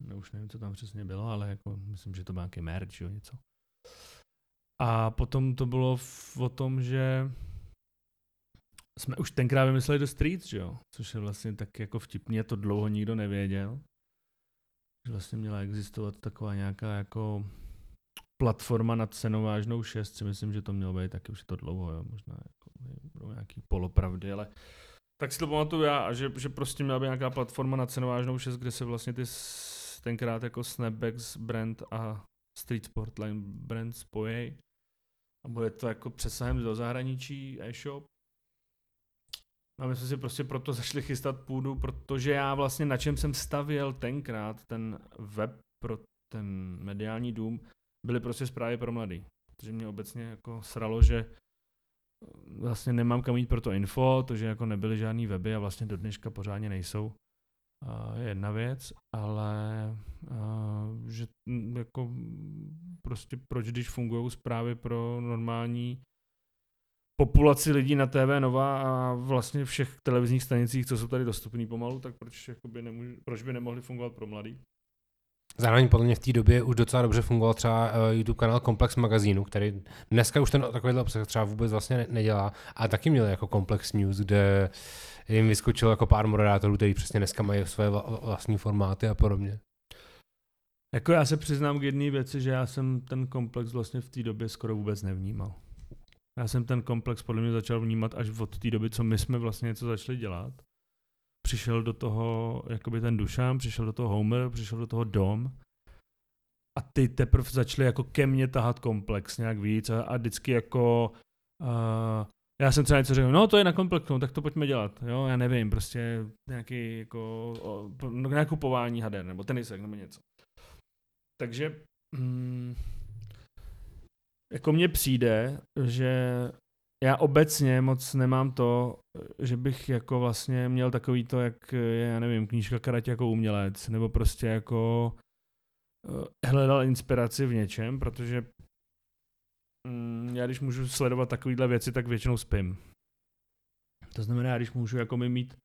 No, 0.07 0.17
už 0.17 0.31
nevím, 0.31 0.49
co 0.49 0.59
tam 0.59 0.73
přesně 0.73 1.05
bylo, 1.05 1.27
ale 1.27 1.49
jako 1.49 1.77
myslím, 1.77 2.15
že 2.15 2.23
to 2.23 2.33
byl 2.33 2.41
nějaký 2.41 2.61
merch, 2.61 3.01
jo, 3.01 3.09
něco. 3.09 3.37
A 4.81 5.11
potom 5.11 5.55
to 5.55 5.65
bylo 5.65 5.97
v, 5.97 6.37
o 6.37 6.49
tom, 6.49 6.81
že 6.81 7.31
jsme 8.99 9.15
už 9.15 9.31
tenkrát 9.31 9.65
vymysleli 9.65 9.99
do 9.99 10.07
Streets, 10.07 10.47
že 10.47 10.57
jo? 10.57 10.79
Což 10.95 11.13
je 11.13 11.19
vlastně 11.19 11.53
tak 11.53 11.79
jako 11.79 11.99
vtipně, 11.99 12.43
to 12.43 12.55
dlouho 12.55 12.87
nikdo 12.87 13.15
nevěděl. 13.15 13.79
Že 15.07 15.11
vlastně 15.11 15.37
měla 15.37 15.59
existovat 15.59 16.17
taková 16.17 16.55
nějaká 16.55 16.97
jako 16.97 17.45
platforma 18.41 18.95
nad 18.95 19.13
cenou 19.13 19.43
vážnou 19.43 19.83
6, 19.83 20.15
si 20.15 20.23
myslím, 20.23 20.53
že 20.53 20.61
to 20.61 20.73
mělo 20.73 20.93
být 20.93 21.11
taky 21.11 21.31
už 21.31 21.43
to 21.43 21.55
dlouho, 21.55 21.91
jo? 21.91 22.03
možná 22.03 22.37
jako, 22.47 23.33
nějaký 23.33 23.61
polopravdy, 23.67 24.31
ale 24.31 24.47
tak 25.21 25.31
si 25.31 25.39
to 25.39 25.47
pamatuju 25.47 25.83
já, 25.83 25.97
a 25.97 26.13
že, 26.13 26.31
že 26.37 26.49
prostě 26.49 26.83
měla 26.83 26.99
být 26.99 27.05
nějaká 27.05 27.29
platforma 27.29 27.77
na 27.77 27.85
cenovážnou 27.85 28.37
6, 28.37 28.57
kde 28.57 28.71
se 28.71 28.85
vlastně 28.85 29.13
ty 29.13 29.23
tenkrát 30.03 30.43
jako 30.43 30.63
Snapbacks 30.63 31.37
brand 31.37 31.83
a 31.91 32.25
Street 32.59 32.85
Sportline 32.85 33.41
brand 33.45 33.95
spojí. 33.95 34.57
A 35.45 35.49
bude 35.49 35.69
to 35.69 35.87
jako 35.87 36.09
přesahem 36.09 36.63
do 36.63 36.75
zahraničí 36.75 37.61
e-shop. 37.61 38.05
A 39.81 39.87
my 39.87 39.95
jsme 39.95 40.07
si 40.07 40.17
prostě 40.17 40.43
proto 40.43 40.73
začali 40.73 41.01
chystat 41.01 41.41
půdu, 41.45 41.75
protože 41.75 42.31
já 42.31 42.55
vlastně 42.55 42.85
na 42.85 42.97
čem 42.97 43.17
jsem 43.17 43.33
stavěl 43.33 43.93
tenkrát 43.93 44.65
ten 44.65 44.99
web 45.19 45.59
pro 45.83 45.99
ten 46.33 46.77
mediální 46.83 47.33
dům, 47.33 47.59
byly 48.05 48.19
prostě 48.19 48.47
zprávy 48.47 48.77
pro 48.77 48.91
mladý. 48.91 49.25
Protože 49.49 49.71
mě 49.71 49.87
obecně 49.87 50.23
jako 50.23 50.61
sralo, 50.61 51.01
že 51.01 51.35
vlastně 52.59 52.93
nemám 52.93 53.21
kam 53.21 53.37
jít 53.37 53.49
pro 53.49 53.61
to 53.61 53.71
info, 53.71 54.23
to, 54.27 54.35
že 54.35 54.45
jako 54.45 54.65
nebyly 54.65 54.97
žádný 54.97 55.27
weby 55.27 55.55
a 55.55 55.59
vlastně 55.59 55.85
do 55.85 55.97
dneška 55.97 56.29
pořádně 56.29 56.69
nejsou, 56.69 57.13
je 58.15 58.27
jedna 58.27 58.51
věc, 58.51 58.93
ale 59.15 59.53
že 61.07 61.27
jako 61.77 62.11
prostě 63.01 63.39
proč, 63.47 63.67
když 63.67 63.89
fungují 63.89 64.31
zprávy 64.31 64.75
pro 64.75 65.21
normální 65.21 66.01
populaci 67.21 67.71
lidí 67.71 67.95
na 67.95 68.07
TV 68.07 68.39
Nova 68.39 68.81
a 68.81 69.13
vlastně 69.13 69.65
všech 69.65 69.97
televizních 70.03 70.43
stanicích, 70.43 70.85
co 70.85 70.97
jsou 70.97 71.07
tady 71.07 71.25
dostupný 71.25 71.67
pomalu, 71.67 71.99
tak 71.99 72.15
proč, 72.17 72.47
jakoby 72.47 72.81
nemůž, 72.81 73.07
proč 73.25 73.41
by 73.41 73.53
nemohli 73.53 73.81
fungovat 73.81 74.13
pro 74.13 74.27
mladý? 74.27 74.59
Zároveň 75.57 75.89
podle 75.89 76.05
mě 76.05 76.15
v 76.15 76.19
té 76.19 76.33
době 76.33 76.63
už 76.63 76.75
docela 76.75 77.01
dobře 77.01 77.21
fungoval 77.21 77.53
třeba 77.53 77.91
uh, 77.91 77.97
YouTube 78.11 78.37
kanál 78.37 78.59
Komplex 78.59 78.95
magazínu, 78.95 79.43
který 79.43 79.81
dneska 80.11 80.41
už 80.41 80.51
ten 80.51 80.65
takovýhle 80.71 81.01
obsah 81.01 81.27
třeba 81.27 81.43
vůbec 81.43 81.71
vlastně 81.71 81.97
ne- 81.97 82.07
nedělá, 82.09 82.53
a 82.75 82.87
taky 82.87 83.09
měl 83.09 83.25
jako 83.25 83.47
Komplex 83.47 83.93
News, 83.93 84.17
kde 84.17 84.69
jim 85.29 85.47
vyskočilo 85.47 85.91
jako 85.91 86.05
pár 86.05 86.27
moderátorů, 86.27 86.75
kteří 86.75 86.93
přesně 86.93 87.19
dneska 87.19 87.43
mají 87.43 87.65
své 87.65 87.89
vla- 87.89 88.25
vlastní 88.25 88.57
formáty 88.57 89.07
a 89.07 89.15
podobně. 89.15 89.59
Jako 90.95 91.11
já 91.11 91.25
se 91.25 91.37
přiznám 91.37 91.79
k 91.79 91.83
jedné 91.83 92.09
věci, 92.09 92.41
že 92.41 92.49
já 92.49 92.65
jsem 92.65 93.01
ten 93.01 93.27
komplex 93.27 93.71
vlastně 93.73 94.01
v 94.01 94.09
té 94.09 94.23
době 94.23 94.49
skoro 94.49 94.75
vůbec 94.75 95.03
nevnímal. 95.03 95.53
Já 96.39 96.47
jsem 96.47 96.65
ten 96.65 96.81
komplex 96.81 97.23
podle 97.23 97.41
mě 97.41 97.51
začal 97.51 97.79
vnímat 97.79 98.15
až 98.15 98.39
od 98.39 98.57
té 98.57 98.71
doby, 98.71 98.89
co 98.89 99.03
my 99.03 99.17
jsme 99.17 99.37
vlastně 99.37 99.67
něco 99.67 99.85
začali 99.85 100.17
dělat. 100.17 100.53
Přišel 101.41 101.83
do 101.83 101.93
toho, 101.93 102.63
jakoby 102.69 103.01
ten 103.01 103.17
Dušan, 103.17 103.57
přišel 103.57 103.85
do 103.85 103.93
toho 103.93 104.09
Homer, 104.09 104.49
přišel 104.49 104.77
do 104.77 104.87
toho 104.87 105.03
Dom 105.03 105.51
a 106.79 106.81
ty 106.93 107.09
teprve 107.09 107.49
začali 107.49 107.85
jako 107.85 108.03
ke 108.03 108.27
mně 108.27 108.47
tahat 108.47 108.79
komplex 108.79 109.37
nějak 109.37 109.59
víc 109.59 109.89
a, 109.89 110.01
a 110.01 110.17
vždycky 110.17 110.51
jako 110.51 111.11
uh, 111.61 112.27
já 112.61 112.71
jsem 112.71 112.83
třeba 112.83 112.99
něco 112.99 113.13
řekl, 113.13 113.31
no 113.31 113.47
to 113.47 113.57
je 113.57 113.63
na 113.63 113.73
komplexu, 113.73 114.19
tak 114.19 114.31
to 114.31 114.41
pojďme 114.41 114.67
dělat, 114.67 115.03
jo, 115.07 115.25
já 115.25 115.37
nevím, 115.37 115.69
prostě 115.69 116.25
nějaký 116.49 116.99
jako, 116.99 117.53
o, 117.61 117.91
no, 118.09 118.29
nakupování 118.29 119.01
hader, 119.01 119.25
nebo 119.25 119.43
tenisek, 119.43 119.81
nebo 119.81 119.95
něco. 119.95 120.19
Takže, 121.41 121.81
mm, 122.17 122.75
jako 124.53 124.71
mně 124.71 124.87
přijde, 124.87 125.61
že 125.83 126.51
já 127.03 127.17
obecně 127.17 127.81
moc 127.81 128.13
nemám 128.13 128.51
to, 128.51 128.99
že 129.39 129.57
bych 129.57 129.89
jako 129.89 130.19
vlastně 130.19 130.69
měl 130.69 130.91
takový 130.91 131.23
to, 131.23 131.39
jak 131.39 131.73
je, 131.73 132.07
já 132.07 132.19
nevím, 132.19 132.47
knížka 132.47 132.79
karate 132.79 133.11
jako 133.11 133.27
umělec, 133.27 133.89
nebo 133.89 134.09
prostě 134.09 134.47
jako 134.47 135.11
eh, 136.43 136.47
hledal 136.47 136.83
inspiraci 136.83 137.45
v 137.45 137.53
něčem, 137.53 137.99
protože 137.99 138.45
mm, 139.87 140.35
já 140.35 140.45
když 140.45 140.59
můžu 140.59 140.87
sledovat 140.87 141.29
takovýhle 141.29 141.67
věci, 141.67 141.91
tak 141.91 142.07
většinou 142.07 142.37
spím. 142.37 142.77
To 144.15 144.23
znamená, 144.23 144.49
já 144.49 144.57
když 144.57 144.71
můžu 144.71 144.97
jako 144.97 145.17
mi 145.17 145.29
mít 145.29 145.55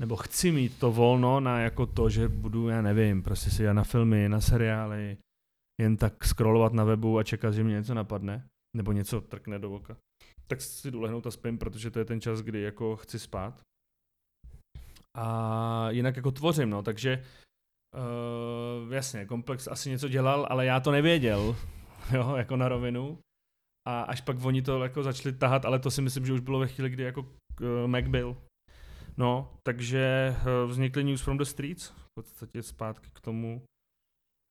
nebo 0.00 0.16
chci 0.16 0.52
mít 0.52 0.78
to 0.78 0.92
volno 0.92 1.40
na 1.40 1.60
jako 1.60 1.86
to, 1.86 2.10
že 2.10 2.28
budu, 2.28 2.68
já 2.68 2.82
nevím, 2.82 3.22
prostě 3.22 3.50
si 3.50 3.74
na 3.74 3.84
filmy, 3.84 4.28
na 4.28 4.40
seriály, 4.40 5.18
jen 5.80 5.96
tak 5.96 6.24
scrollovat 6.24 6.72
na 6.72 6.84
webu 6.84 7.18
a 7.18 7.24
čekat, 7.24 7.54
že 7.54 7.64
mě 7.64 7.74
něco 7.74 7.94
napadne, 7.94 8.48
nebo 8.76 8.92
něco 8.92 9.20
trkne 9.20 9.58
do 9.58 9.72
oka, 9.72 9.96
tak 10.46 10.60
si 10.60 10.90
jdu 10.90 11.00
lehnout 11.00 11.26
a 11.26 11.30
spím, 11.30 11.58
protože 11.58 11.90
to 11.90 11.98
je 11.98 12.04
ten 12.04 12.20
čas, 12.20 12.40
kdy 12.40 12.62
jako 12.62 12.96
chci 12.96 13.18
spát. 13.18 13.60
A 15.16 15.90
jinak 15.90 16.16
jako 16.16 16.30
tvořím, 16.30 16.70
no, 16.70 16.82
takže 16.82 17.24
uh, 17.96 18.92
jasně, 18.92 19.26
komplex 19.26 19.68
asi 19.68 19.90
něco 19.90 20.08
dělal, 20.08 20.46
ale 20.50 20.66
já 20.66 20.80
to 20.80 20.90
nevěděl, 20.90 21.56
jo, 22.12 22.36
jako 22.36 22.56
na 22.56 22.68
rovinu. 22.68 23.18
A 23.88 24.02
až 24.02 24.20
pak 24.20 24.44
oni 24.44 24.62
to 24.62 24.82
jako 24.82 25.02
začali 25.02 25.34
tahat, 25.34 25.64
ale 25.64 25.78
to 25.78 25.90
si 25.90 26.02
myslím, 26.02 26.26
že 26.26 26.32
už 26.32 26.40
bylo 26.40 26.58
ve 26.58 26.68
chvíli, 26.68 26.90
kdy 26.90 27.02
jako 27.02 27.20
uh, 27.20 27.86
Mac 27.86 28.08
byl. 28.08 28.36
No, 29.16 29.52
takže 29.66 30.34
uh, 30.36 30.70
vznikly 30.70 31.04
News 31.04 31.22
from 31.22 31.38
the 31.38 31.44
Streets, 31.44 31.88
v 31.88 32.06
podstatě 32.20 32.62
zpátky 32.62 33.10
k 33.12 33.20
tomu. 33.20 33.62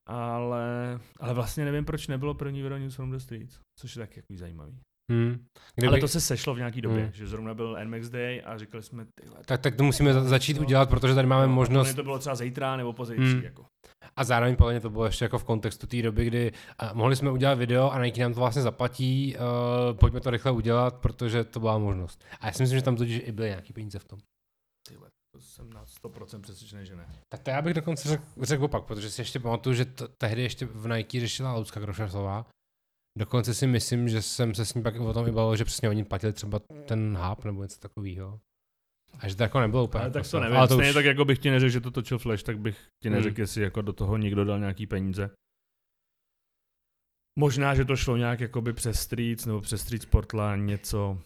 Ale, 0.09 0.99
ale 1.19 1.33
vlastně 1.33 1.65
nevím, 1.65 1.85
proč 1.85 2.07
nebylo 2.07 2.33
první 2.33 2.61
video 2.61 2.77
News 2.77 2.95
from 2.95 3.11
the 3.11 3.17
Streets, 3.17 3.59
což 3.79 3.95
je 3.95 3.99
taky 3.99 4.19
jako 4.19 4.35
zajímavý. 4.35 4.79
Hmm. 5.11 5.45
Kdyby... 5.75 5.87
Ale 5.87 5.99
to 5.99 6.07
se 6.07 6.21
sešlo 6.21 6.53
v 6.53 6.57
nějaký 6.57 6.81
době, 6.81 7.03
hmm. 7.03 7.13
že 7.13 7.27
zrovna 7.27 7.53
byl 7.53 7.77
NMAX 7.83 8.09
Day 8.09 8.41
a 8.45 8.57
říkali 8.57 8.83
jsme... 8.83 9.05
Ty, 9.05 9.27
tak, 9.45 9.61
tak 9.61 9.75
to 9.75 9.83
musíme 9.83 10.13
začít 10.13 10.59
udělat, 10.59 10.89
protože 10.89 11.15
tady 11.15 11.27
máme 11.27 11.47
no, 11.47 11.53
možnost... 11.53 11.93
To 11.93 12.03
bylo 12.03 12.19
třeba 12.19 12.35
zítra 12.35 12.77
nebo 12.77 12.93
pozítří. 12.93 13.23
Hmm. 13.23 13.43
Jako. 13.43 13.65
A 14.15 14.23
zároveň 14.23 14.55
podle 14.55 14.73
mě 14.73 14.79
to 14.79 14.89
bylo 14.89 15.05
ještě 15.05 15.25
jako 15.25 15.39
v 15.39 15.43
kontextu 15.43 15.87
té 15.87 16.01
doby, 16.01 16.25
kdy 16.25 16.51
uh, 16.83 16.89
mohli 16.93 17.15
jsme 17.15 17.31
udělat 17.31 17.53
video 17.53 17.91
a 17.91 18.03
Nike 18.03 18.21
nám 18.21 18.33
to 18.33 18.39
vlastně 18.39 18.61
zaplatí, 18.61 19.35
uh, 19.35 19.97
pojďme 19.97 20.21
to 20.21 20.29
rychle 20.29 20.51
udělat, 20.51 20.95
protože 20.95 21.43
to 21.43 21.59
byla 21.59 21.77
možnost. 21.77 22.23
A 22.39 22.45
já 22.45 22.53
si 22.53 22.63
myslím, 22.63 22.79
že 22.79 22.85
tam 22.85 22.95
totiž 22.95 23.21
i 23.25 23.31
byly 23.31 23.47
nějaký 23.47 23.73
peníze 23.73 23.99
v 23.99 24.05
tom. 24.05 24.19
Tyhle, 24.87 25.07
to 25.35 25.41
jsem 25.41 25.73
na 25.73 25.85
100% 26.03 26.41
přesvědčený, 26.41 26.85
že 26.85 26.95
ne. 26.95 27.07
Tak 27.33 27.43
to 27.43 27.49
já 27.49 27.61
bych 27.61 27.73
dokonce 27.73 28.09
řekl 28.09 28.23
řek 28.41 28.61
opak, 28.61 28.83
protože 28.83 29.09
si 29.09 29.21
ještě 29.21 29.39
pamatuju, 29.39 29.75
že 29.75 29.85
to, 29.85 30.07
tehdy 30.21 30.41
ještě 30.41 30.65
v 30.65 30.87
Nike 30.87 31.19
řešila 31.19 31.57
Lucka 31.57 31.79
Grošasová 31.79 32.45
Dokonce 33.17 33.53
si 33.53 33.67
myslím, 33.67 34.09
že 34.09 34.21
jsem 34.21 34.53
se 34.55 34.65
s 34.65 34.73
ní 34.73 34.83
pak 34.83 34.99
o 34.99 35.13
tom 35.13 35.27
i 35.27 35.31
bavil, 35.31 35.55
že 35.55 35.65
přesně 35.65 35.89
oni 35.89 36.03
platili 36.03 36.33
třeba 36.33 36.59
ten 36.59 37.17
hub 37.17 37.45
nebo 37.45 37.63
něco 37.63 37.79
takového. 37.79 38.39
A 39.19 39.27
že 39.27 39.35
to 39.35 39.43
jako 39.43 39.59
nebylo 39.59 39.83
úplně. 39.83 40.01
Ale 40.01 40.11
tak 40.11 40.31
to 40.31 40.39
nevím, 40.39 40.57
ale 40.57 40.67
to 40.67 40.77
už... 40.77 40.93
tak 40.93 41.05
jako 41.05 41.25
bych 41.25 41.39
ti 41.39 41.49
neřekl, 41.49 41.71
že 41.71 41.81
to 41.81 41.91
točil 41.91 42.17
Flash, 42.19 42.43
tak 42.43 42.59
bych 42.59 42.87
ti 43.03 43.09
neřekl, 43.09 43.35
hmm. 43.35 43.41
jestli 43.41 43.61
jako 43.61 43.81
do 43.81 43.93
toho 43.93 44.17
někdo 44.17 44.45
dal 44.45 44.59
nějaký 44.59 44.87
peníze. 44.87 45.29
Možná, 47.39 47.75
že 47.75 47.85
to 47.85 47.95
šlo 47.95 48.17
nějak 48.17 48.39
jakoby 48.39 48.73
přes 48.73 48.99
Streets 48.99 49.45
nebo 49.45 49.61
přes 49.61 49.81
Street 49.81 50.01
Sportland 50.01 50.65
něco. 50.65 51.21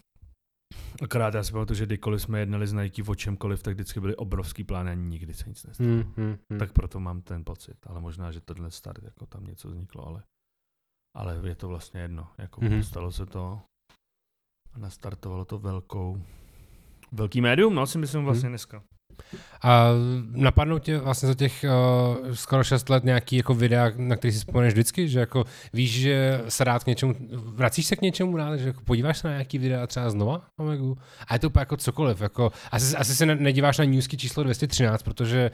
Akorát 1.04 1.34
já 1.34 1.44
si 1.44 1.52
pamatuju, 1.52 1.78
že 1.78 1.86
kdykoliv 1.86 2.22
jsme 2.22 2.40
jednali 2.40 2.68
s 2.68 2.74
Nike 2.74 3.04
o 3.04 3.16
čemkoliv, 3.16 3.64
tak 3.64 3.74
vždycky 3.74 4.00
byly 4.00 4.16
obrovský 4.16 4.64
plány 4.64 4.92
a 4.92 4.94
nikdy 4.94 5.34
se 5.34 5.50
nic 5.50 5.66
nestalo. 5.66 5.90
Hmm, 5.90 6.14
hmm, 6.18 6.38
hmm. 6.50 6.60
Tak 6.60 6.74
proto 6.74 7.00
mám 7.00 7.22
ten 7.22 7.46
pocit. 7.46 7.78
Ale 7.84 8.02
možná, 8.02 8.32
že 8.32 8.42
tenhle 8.42 8.72
start 8.72 9.04
jako 9.04 9.26
tam 9.26 9.44
něco 9.44 9.70
vzniklo, 9.70 10.08
ale 10.08 10.24
ale 11.18 11.40
je 11.44 11.56
to 11.56 11.68
vlastně 11.68 12.02
jedno. 12.02 12.28
Jako 12.38 12.62
mm-hmm. 12.62 12.80
stalo 12.80 13.12
se 13.12 13.26
to 13.26 13.62
a 14.74 14.80
nastartovalo 14.80 15.46
to 15.46 15.60
velkou, 15.60 16.22
velký 17.12 17.42
médium, 17.42 17.76
no 17.76 17.88
si 17.88 17.98
myslím 17.98 18.24
vlastně 18.24 18.50
mm. 18.50 18.52
dneska. 18.52 18.84
A 19.64 19.88
napadnou 20.32 20.80
tě 20.80 20.98
vlastně 20.98 21.28
za 21.28 21.34
těch 21.34 21.66
uh, 21.66 22.34
skoro 22.34 22.64
6 22.64 22.90
let 22.90 23.04
nějaký 23.04 23.38
jako 23.38 23.54
videa, 23.54 23.92
na 23.96 24.16
který 24.16 24.32
si 24.32 24.40
vzpomeneš 24.40 24.74
vždycky, 24.74 25.08
že 25.08 25.20
jako 25.20 25.46
víš, 25.74 25.92
že 25.92 26.42
se 26.50 26.64
rád 26.64 26.84
k 26.84 26.88
něčemu, 26.88 27.16
vracíš 27.32 27.86
se 27.86 27.96
k 27.96 28.02
něčemu 28.02 28.38
rád, 28.38 28.58
že 28.58 28.68
jako 28.68 28.82
podíváš 28.82 29.18
se 29.18 29.28
na 29.28 29.34
nějaký 29.34 29.58
videa 29.58 29.88
třeba 29.88 30.10
znova 30.10 30.42
na 30.60 30.66
Megu 30.66 30.98
a 31.28 31.34
je 31.34 31.40
to 31.40 31.48
úplně 31.48 31.62
jako 31.62 31.78
cokoliv, 31.78 32.22
jako 32.22 32.52
asi, 32.72 32.96
asi 32.96 33.16
se 33.16 33.26
nedíváš 33.26 33.78
na 33.78 33.86
newsky 33.86 34.18
číslo 34.18 34.44
213, 34.44 35.04
protože 35.04 35.52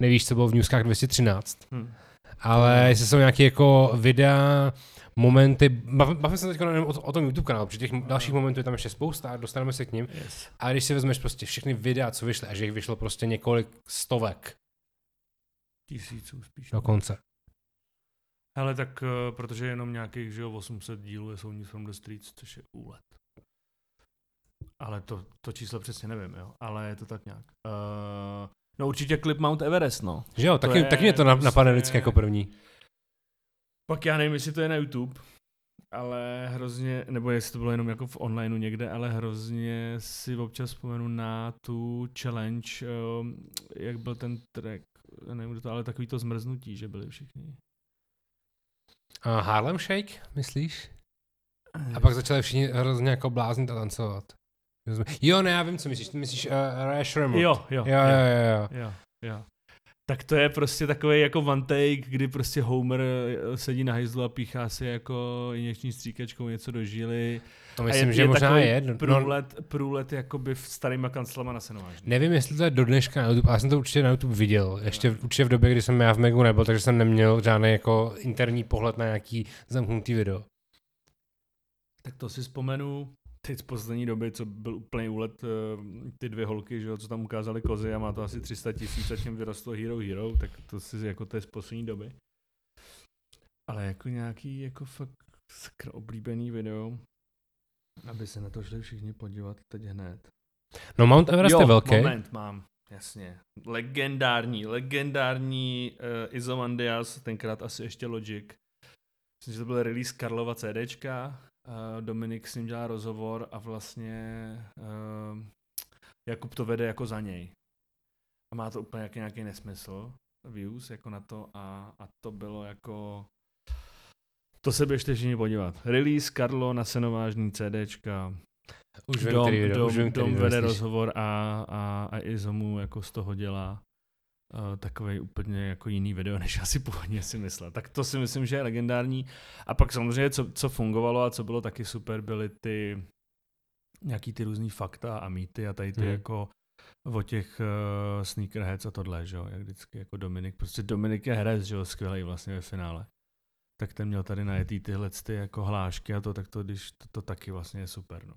nevíš, 0.00 0.26
co 0.26 0.34
bylo 0.34 0.48
v 0.48 0.54
newskách 0.54 0.82
213. 0.82 1.58
Hmm. 1.72 1.92
Ale 2.40 2.84
jestli 2.88 3.06
jsou 3.06 3.18
nějaké 3.18 3.44
jako 3.44 3.90
videa, 3.94 4.72
momenty, 5.18 5.68
bavíme 5.68 6.38
se 6.38 6.48
teď 6.48 6.60
o, 6.60 6.86
o 6.86 7.12
tom 7.12 7.24
YouTube 7.24 7.46
kanálu, 7.46 7.66
protože 7.66 7.78
těch 7.78 7.92
dalších 7.92 8.34
momentů 8.34 8.60
je 8.60 8.64
tam 8.64 8.72
ještě 8.72 8.90
spousta 8.90 9.30
a 9.30 9.36
dostaneme 9.36 9.72
se 9.72 9.86
k 9.86 9.92
ním. 9.92 10.08
Yes. 10.14 10.48
A 10.58 10.72
když 10.72 10.84
si 10.84 10.94
vezmeš 10.94 11.18
prostě 11.18 11.46
všechny 11.46 11.74
videa, 11.74 12.10
co 12.10 12.26
vyšly, 12.26 12.48
a 12.48 12.54
že 12.54 12.64
jich 12.64 12.72
vyšlo 12.72 12.96
prostě 12.96 13.26
několik 13.26 13.68
stovek. 13.86 14.56
Tisíců 15.88 16.42
spíš. 16.42 16.70
Dokonce. 16.70 17.18
Ale 18.56 18.74
tak, 18.74 19.02
uh, 19.02 19.36
protože 19.36 19.66
jenom 19.66 19.92
nějakých, 19.92 20.32
že 20.32 20.42
jo, 20.42 20.52
800 20.52 21.00
dílů 21.00 21.30
je 21.30 21.36
Sony 21.36 21.64
from 21.64 21.84
the 21.84 21.92
Streets, 21.92 22.32
což 22.36 22.56
je 22.56 22.62
úlet. 22.76 23.00
Ale 24.82 25.00
to, 25.00 25.26
to 25.44 25.52
číslo 25.52 25.80
přesně 25.80 26.08
nevím, 26.08 26.34
jo. 26.34 26.54
Ale 26.60 26.88
je 26.88 26.96
to 26.96 27.06
tak 27.06 27.26
nějak. 27.26 27.44
Uh, 27.66 28.48
no 28.78 28.88
určitě 28.88 29.16
klip 29.16 29.38
Mount 29.38 29.62
Everest, 29.62 30.02
no. 30.02 30.24
Že 30.36 30.46
jo, 30.46 30.58
taky, 30.58 30.84
taky 30.84 31.02
mě 31.02 31.12
to 31.12 31.24
prostě... 31.24 31.44
napadne 31.44 31.72
vždycky 31.72 31.96
jako 31.96 32.12
první. 32.12 32.52
Pak 33.90 34.06
já 34.06 34.16
nevím, 34.16 34.32
jestli 34.32 34.52
to 34.52 34.60
je 34.60 34.68
na 34.68 34.76
YouTube, 34.76 35.20
ale 35.92 36.48
hrozně, 36.48 37.04
nebo 37.10 37.30
jestli 37.30 37.52
to 37.52 37.58
bylo 37.58 37.70
jenom 37.70 37.88
jako 37.88 38.06
v 38.06 38.16
onlineu 38.20 38.56
někde, 38.56 38.90
ale 38.90 39.10
hrozně 39.10 39.94
si 39.98 40.36
občas 40.36 40.70
vzpomenu 40.70 41.08
na 41.08 41.54
tu 41.66 42.08
challenge, 42.20 42.70
um, 43.20 43.50
jak 43.76 43.98
byl 43.98 44.14
ten 44.14 44.38
track, 44.56 44.84
nevím 45.32 45.60
to, 45.60 45.70
ale 45.70 45.84
takový 45.84 46.06
to 46.06 46.18
zmrznutí, 46.18 46.76
že 46.76 46.88
byli 46.88 47.08
všichni. 47.08 47.56
Uh, 49.26 49.32
Harlem 49.32 49.78
Shake, 49.78 50.22
myslíš? 50.34 50.90
A 51.94 52.00
pak 52.00 52.14
začali 52.14 52.42
všichni 52.42 52.66
hrozně 52.66 53.10
jako 53.10 53.30
bláznit 53.30 53.70
a 53.70 53.74
tancovat. 53.74 54.24
Jo, 55.22 55.42
ne, 55.42 55.50
já 55.50 55.62
vím, 55.62 55.78
co 55.78 55.88
myslíš. 55.88 56.08
Ty 56.08 56.18
myslíš 56.18 56.46
uh, 56.46 56.52
Rash 56.84 57.16
Remote. 57.16 57.42
Jo, 57.42 57.66
jo, 57.70 57.84
jo, 57.86 57.94
jo, 57.94 58.08
jo, 58.08 58.68
jo. 58.70 58.80
jo, 58.80 58.92
jo 59.22 59.44
tak 60.08 60.24
to 60.24 60.36
je 60.36 60.48
prostě 60.48 60.86
takový 60.86 61.20
jako 61.20 61.40
one 61.40 61.62
take, 61.62 61.96
kdy 61.96 62.28
prostě 62.28 62.62
Homer 62.62 63.00
eh, 63.00 63.56
sedí 63.56 63.84
na 63.84 63.92
hajzlu 63.92 64.22
a 64.22 64.28
píchá 64.28 64.68
si 64.68 64.86
jako 64.86 65.50
injekční 65.54 65.92
stříkačkou 65.92 66.48
něco 66.48 66.70
do 66.70 66.84
žily. 66.84 67.40
To 67.76 67.82
myslím, 67.82 68.08
je, 68.08 68.14
že 68.14 68.22
je 68.22 68.28
možná 68.28 68.58
je. 68.58 68.80
No, 68.80 68.94
průlet, 68.94 69.54
průlet 69.68 70.12
jakoby 70.12 70.54
v 70.54 70.58
starýma 70.58 71.08
kanclama 71.08 71.52
na 71.52 71.60
senovážní. 71.60 72.10
Nevím, 72.10 72.32
jestli 72.32 72.56
to 72.56 72.64
je 72.64 72.70
do 72.70 72.84
dneška 72.84 73.22
na 73.22 73.28
YouTube, 73.28 73.48
ale 73.48 73.54
já 73.54 73.60
jsem 73.60 73.70
to 73.70 73.78
určitě 73.78 74.02
na 74.02 74.10
YouTube 74.10 74.34
viděl. 74.34 74.80
Ještě 74.82 75.10
určitě 75.10 75.44
v 75.44 75.48
době, 75.48 75.70
kdy 75.70 75.82
jsem 75.82 76.00
já 76.00 76.12
v 76.12 76.18
Megu 76.18 76.42
nebyl, 76.42 76.64
takže 76.64 76.80
jsem 76.80 76.98
neměl 76.98 77.40
žádný 77.40 77.72
jako 77.72 78.14
interní 78.18 78.64
pohled 78.64 78.98
na 78.98 79.04
nějaký 79.04 79.46
zamknutý 79.68 80.14
video. 80.14 80.44
Tak 82.02 82.16
to 82.16 82.28
si 82.28 82.40
vzpomenu, 82.40 83.12
teď 83.48 83.58
z 83.58 83.62
poslední 83.62 84.06
doby, 84.06 84.32
co 84.32 84.44
byl 84.44 84.74
úplný 84.74 85.08
úlet, 85.08 85.44
eh, 85.44 85.48
ty 86.18 86.28
dvě 86.28 86.46
holky, 86.46 86.80
že 86.80 86.88
jo, 86.88 86.96
co 86.96 87.08
tam 87.08 87.20
ukázali 87.20 87.62
kozy 87.62 87.94
a 87.94 87.98
má 87.98 88.12
to 88.12 88.22
asi 88.22 88.40
300 88.40 88.72
tisíc 88.72 89.10
a 89.10 89.16
tím 89.16 89.36
vyrostlo 89.36 89.72
Hero 89.72 89.98
Hero, 89.98 90.36
tak 90.36 90.50
to 90.66 90.80
si 90.80 91.06
jako 91.06 91.26
to 91.26 91.36
je 91.36 91.40
z 91.40 91.46
poslední 91.46 91.86
doby. 91.86 92.12
Ale 93.70 93.86
jako 93.86 94.08
nějaký 94.08 94.60
jako 94.60 94.84
fakt 94.84 95.12
skr 95.52 95.90
oblíbený 95.92 96.50
video, 96.50 96.98
aby 98.10 98.26
se 98.26 98.40
na 98.40 98.50
to 98.50 98.62
šli 98.62 98.80
všichni 98.80 99.12
podívat 99.12 99.56
teď 99.72 99.82
hned. 99.82 100.28
No 100.98 101.06
Mount 101.06 101.28
Everest 101.28 101.52
jo, 101.52 101.60
je 101.60 101.66
velký. 101.66 101.96
moment 101.96 102.32
mám, 102.32 102.64
jasně. 102.90 103.40
Legendární, 103.66 104.66
legendární 104.66 105.92
uh, 105.92 106.36
Izomandias, 106.36 107.20
tenkrát 107.20 107.62
asi 107.62 107.82
ještě 107.82 108.06
Logic. 108.06 108.44
Myslím, 109.40 109.54
že 109.54 109.58
to 109.58 109.64
byl 109.64 109.82
release 109.82 110.12
Karlova 110.12 110.54
CDčka, 110.54 111.47
Dominik 112.00 112.46
s 112.46 112.54
ním 112.54 112.66
dělá 112.66 112.86
rozhovor 112.86 113.48
a 113.52 113.58
vlastně 113.58 114.56
uh, 114.76 115.44
Jakub 116.28 116.54
to 116.54 116.64
vede 116.64 116.86
jako 116.86 117.06
za 117.06 117.20
něj. 117.20 117.50
A 118.52 118.56
má 118.56 118.70
to 118.70 118.80
úplně 118.80 118.98
nějaký, 118.98 119.18
nějaký 119.18 119.44
nesmysl, 119.44 120.12
views 120.48 120.90
jako 120.90 121.10
na 121.10 121.20
to 121.20 121.50
a, 121.54 121.94
a 121.98 122.08
to 122.24 122.32
bylo 122.32 122.64
jako 122.64 123.26
to 124.60 124.72
se 124.72 124.86
běžte 124.86 125.14
všichni 125.14 125.36
podívat. 125.36 125.80
Release 125.84 126.30
Karlo 126.30 126.72
na 126.72 126.84
senovážní 126.84 127.52
CDčka. 127.52 128.34
Už 129.06 129.24
vím, 129.24 129.32
Dom, 129.32 129.46
který 129.46 129.60
video, 129.60 129.78
Dom, 129.78 129.86
už 129.86 129.96
vím, 129.96 130.10
který 130.12 130.26
Dom 130.26 130.42
vede 130.42 130.60
rozhovor 130.60 131.12
a, 131.14 131.64
a, 131.68 132.08
a 132.12 132.18
Izomu 132.18 132.78
jako 132.78 133.02
z 133.02 133.12
toho 133.12 133.34
dělá 133.34 133.82
uh, 134.54 134.76
takový 134.76 135.20
úplně 135.20 135.66
jako 135.66 135.88
jiný 135.88 136.14
video, 136.14 136.38
než 136.44 136.58
asi 136.58 136.78
původně 136.80 137.22
si 137.22 137.38
myslel. 137.38 137.70
Tak 137.70 137.88
to 137.88 138.04
si 138.04 138.18
myslím, 138.18 138.46
že 138.46 138.56
je 138.56 138.62
legendární. 138.62 139.26
A 139.66 139.74
pak 139.74 139.92
samozřejmě, 139.92 140.30
co, 140.30 140.52
co 140.52 140.68
fungovalo 140.68 141.22
a 141.22 141.30
co 141.30 141.44
bylo 141.44 141.60
taky 141.60 141.84
super, 141.84 142.20
byly 142.20 142.48
ty 142.48 143.04
nějaký 144.04 144.32
ty 144.32 144.44
různý 144.44 144.70
fakta 144.70 145.18
a 145.18 145.28
mýty 145.28 145.68
a 145.68 145.72
tady 145.72 145.92
ty 145.92 146.00
Hmm. 146.00 146.10
jako 146.10 146.48
o 147.06 147.22
těch 147.22 147.60
uh, 147.60 148.22
sneakerheads 148.22 148.86
a 148.86 148.90
tohle, 148.90 149.26
že 149.26 149.36
jo, 149.36 149.46
jak 149.50 149.60
vždycky 149.60 149.98
jako 149.98 150.16
Dominik, 150.16 150.56
prostě 150.56 150.82
Dominik 150.82 151.26
je 151.26 151.34
herec, 151.34 151.62
že 151.62 151.74
jo, 151.74 151.84
skvělý 151.84 152.22
vlastně 152.22 152.54
ve 152.54 152.60
finále. 152.60 153.06
Tak 153.80 153.94
ten 153.94 154.08
měl 154.08 154.22
tady 154.22 154.44
najetý 154.44 154.80
tyhle 154.80 155.10
ty 155.10 155.34
jako 155.34 155.64
hlášky 155.64 156.14
a 156.14 156.20
to, 156.20 156.34
tak 156.34 156.48
to, 156.48 156.62
když 156.62 156.92
to, 156.92 157.06
to 157.12 157.22
taky 157.22 157.50
vlastně 157.50 157.80
je 157.80 157.86
super, 157.86 158.26
no. 158.26 158.34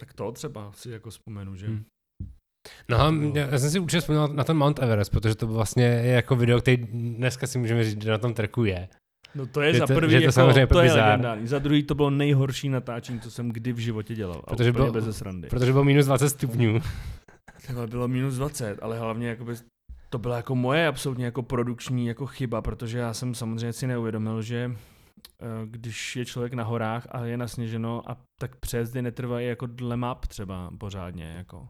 Tak 0.00 0.12
to 0.12 0.32
třeba 0.32 0.72
si 0.72 0.90
jako 0.90 1.10
vzpomenu, 1.10 1.56
že? 1.56 1.66
Hmm. 1.66 1.84
No 2.88 3.00
a 3.00 3.12
já 3.34 3.58
jsem 3.58 3.70
si 3.70 3.78
určitě 3.78 4.00
vzpomněl 4.00 4.28
na 4.28 4.44
ten 4.44 4.56
Mount 4.56 4.78
Everest, 4.82 5.10
protože 5.12 5.34
to 5.34 5.46
vlastně 5.46 5.84
je 5.84 6.12
jako 6.12 6.36
video, 6.36 6.60
který 6.60 6.76
dneska 6.92 7.46
si 7.46 7.58
můžeme 7.58 7.84
říct, 7.84 8.02
že 8.02 8.10
na 8.10 8.18
tom 8.18 8.34
tracku 8.34 8.64
je. 8.64 8.88
No 9.34 9.46
to 9.46 9.60
je 9.60 9.72
Že 9.72 9.78
za 9.78 9.86
to- 9.86 9.94
prvý, 9.94 10.10
že 10.12 10.18
to 10.18 10.22
jako, 10.22 10.32
samozřejmě 10.32 10.66
to 10.66 10.78
je 10.78 10.84
bizár. 10.84 11.04
legendární. 11.06 11.46
Za 11.46 11.58
druhý 11.58 11.82
to 11.82 11.94
bylo 11.94 12.10
nejhorší 12.10 12.68
natáčení, 12.68 13.20
co 13.20 13.30
jsem 13.30 13.48
kdy 13.48 13.72
v 13.72 13.78
životě 13.78 14.14
dělal. 14.14 14.42
Protože 14.48 14.72
bylo- 14.72 14.92
bez 14.92 15.16
srandy. 15.18 15.48
Protože 15.48 15.72
bylo 15.72 15.84
minus 15.84 16.06
20 16.06 16.28
stupňů. 16.30 16.80
Třeba 17.56 17.86
bylo 17.86 18.08
minus 18.08 18.34
20, 18.34 18.78
ale 18.82 18.98
hlavně 18.98 19.28
jakoby, 19.28 19.54
to 20.10 20.18
byla 20.18 20.36
jako 20.36 20.54
moje 20.54 20.86
absolutně 20.86 21.24
jako 21.24 21.42
produkční 21.42 22.06
jako 22.06 22.26
chyba, 22.26 22.62
protože 22.62 22.98
já 22.98 23.14
jsem 23.14 23.34
samozřejmě 23.34 23.72
si 23.72 23.86
neuvědomil, 23.86 24.42
že 24.42 24.70
eh, 25.42 25.46
když 25.64 26.16
je 26.16 26.24
člověk 26.24 26.52
na 26.54 26.64
horách 26.64 27.06
a 27.10 27.24
je 27.24 27.36
nasněženo, 27.36 28.02
a 28.10 28.16
tak 28.40 28.56
přejezdy 28.56 29.02
netrvají 29.02 29.48
jako 29.48 29.66
dle 29.66 29.96
map 29.96 30.26
třeba 30.26 30.70
pořádně. 30.78 31.34
Jako. 31.36 31.68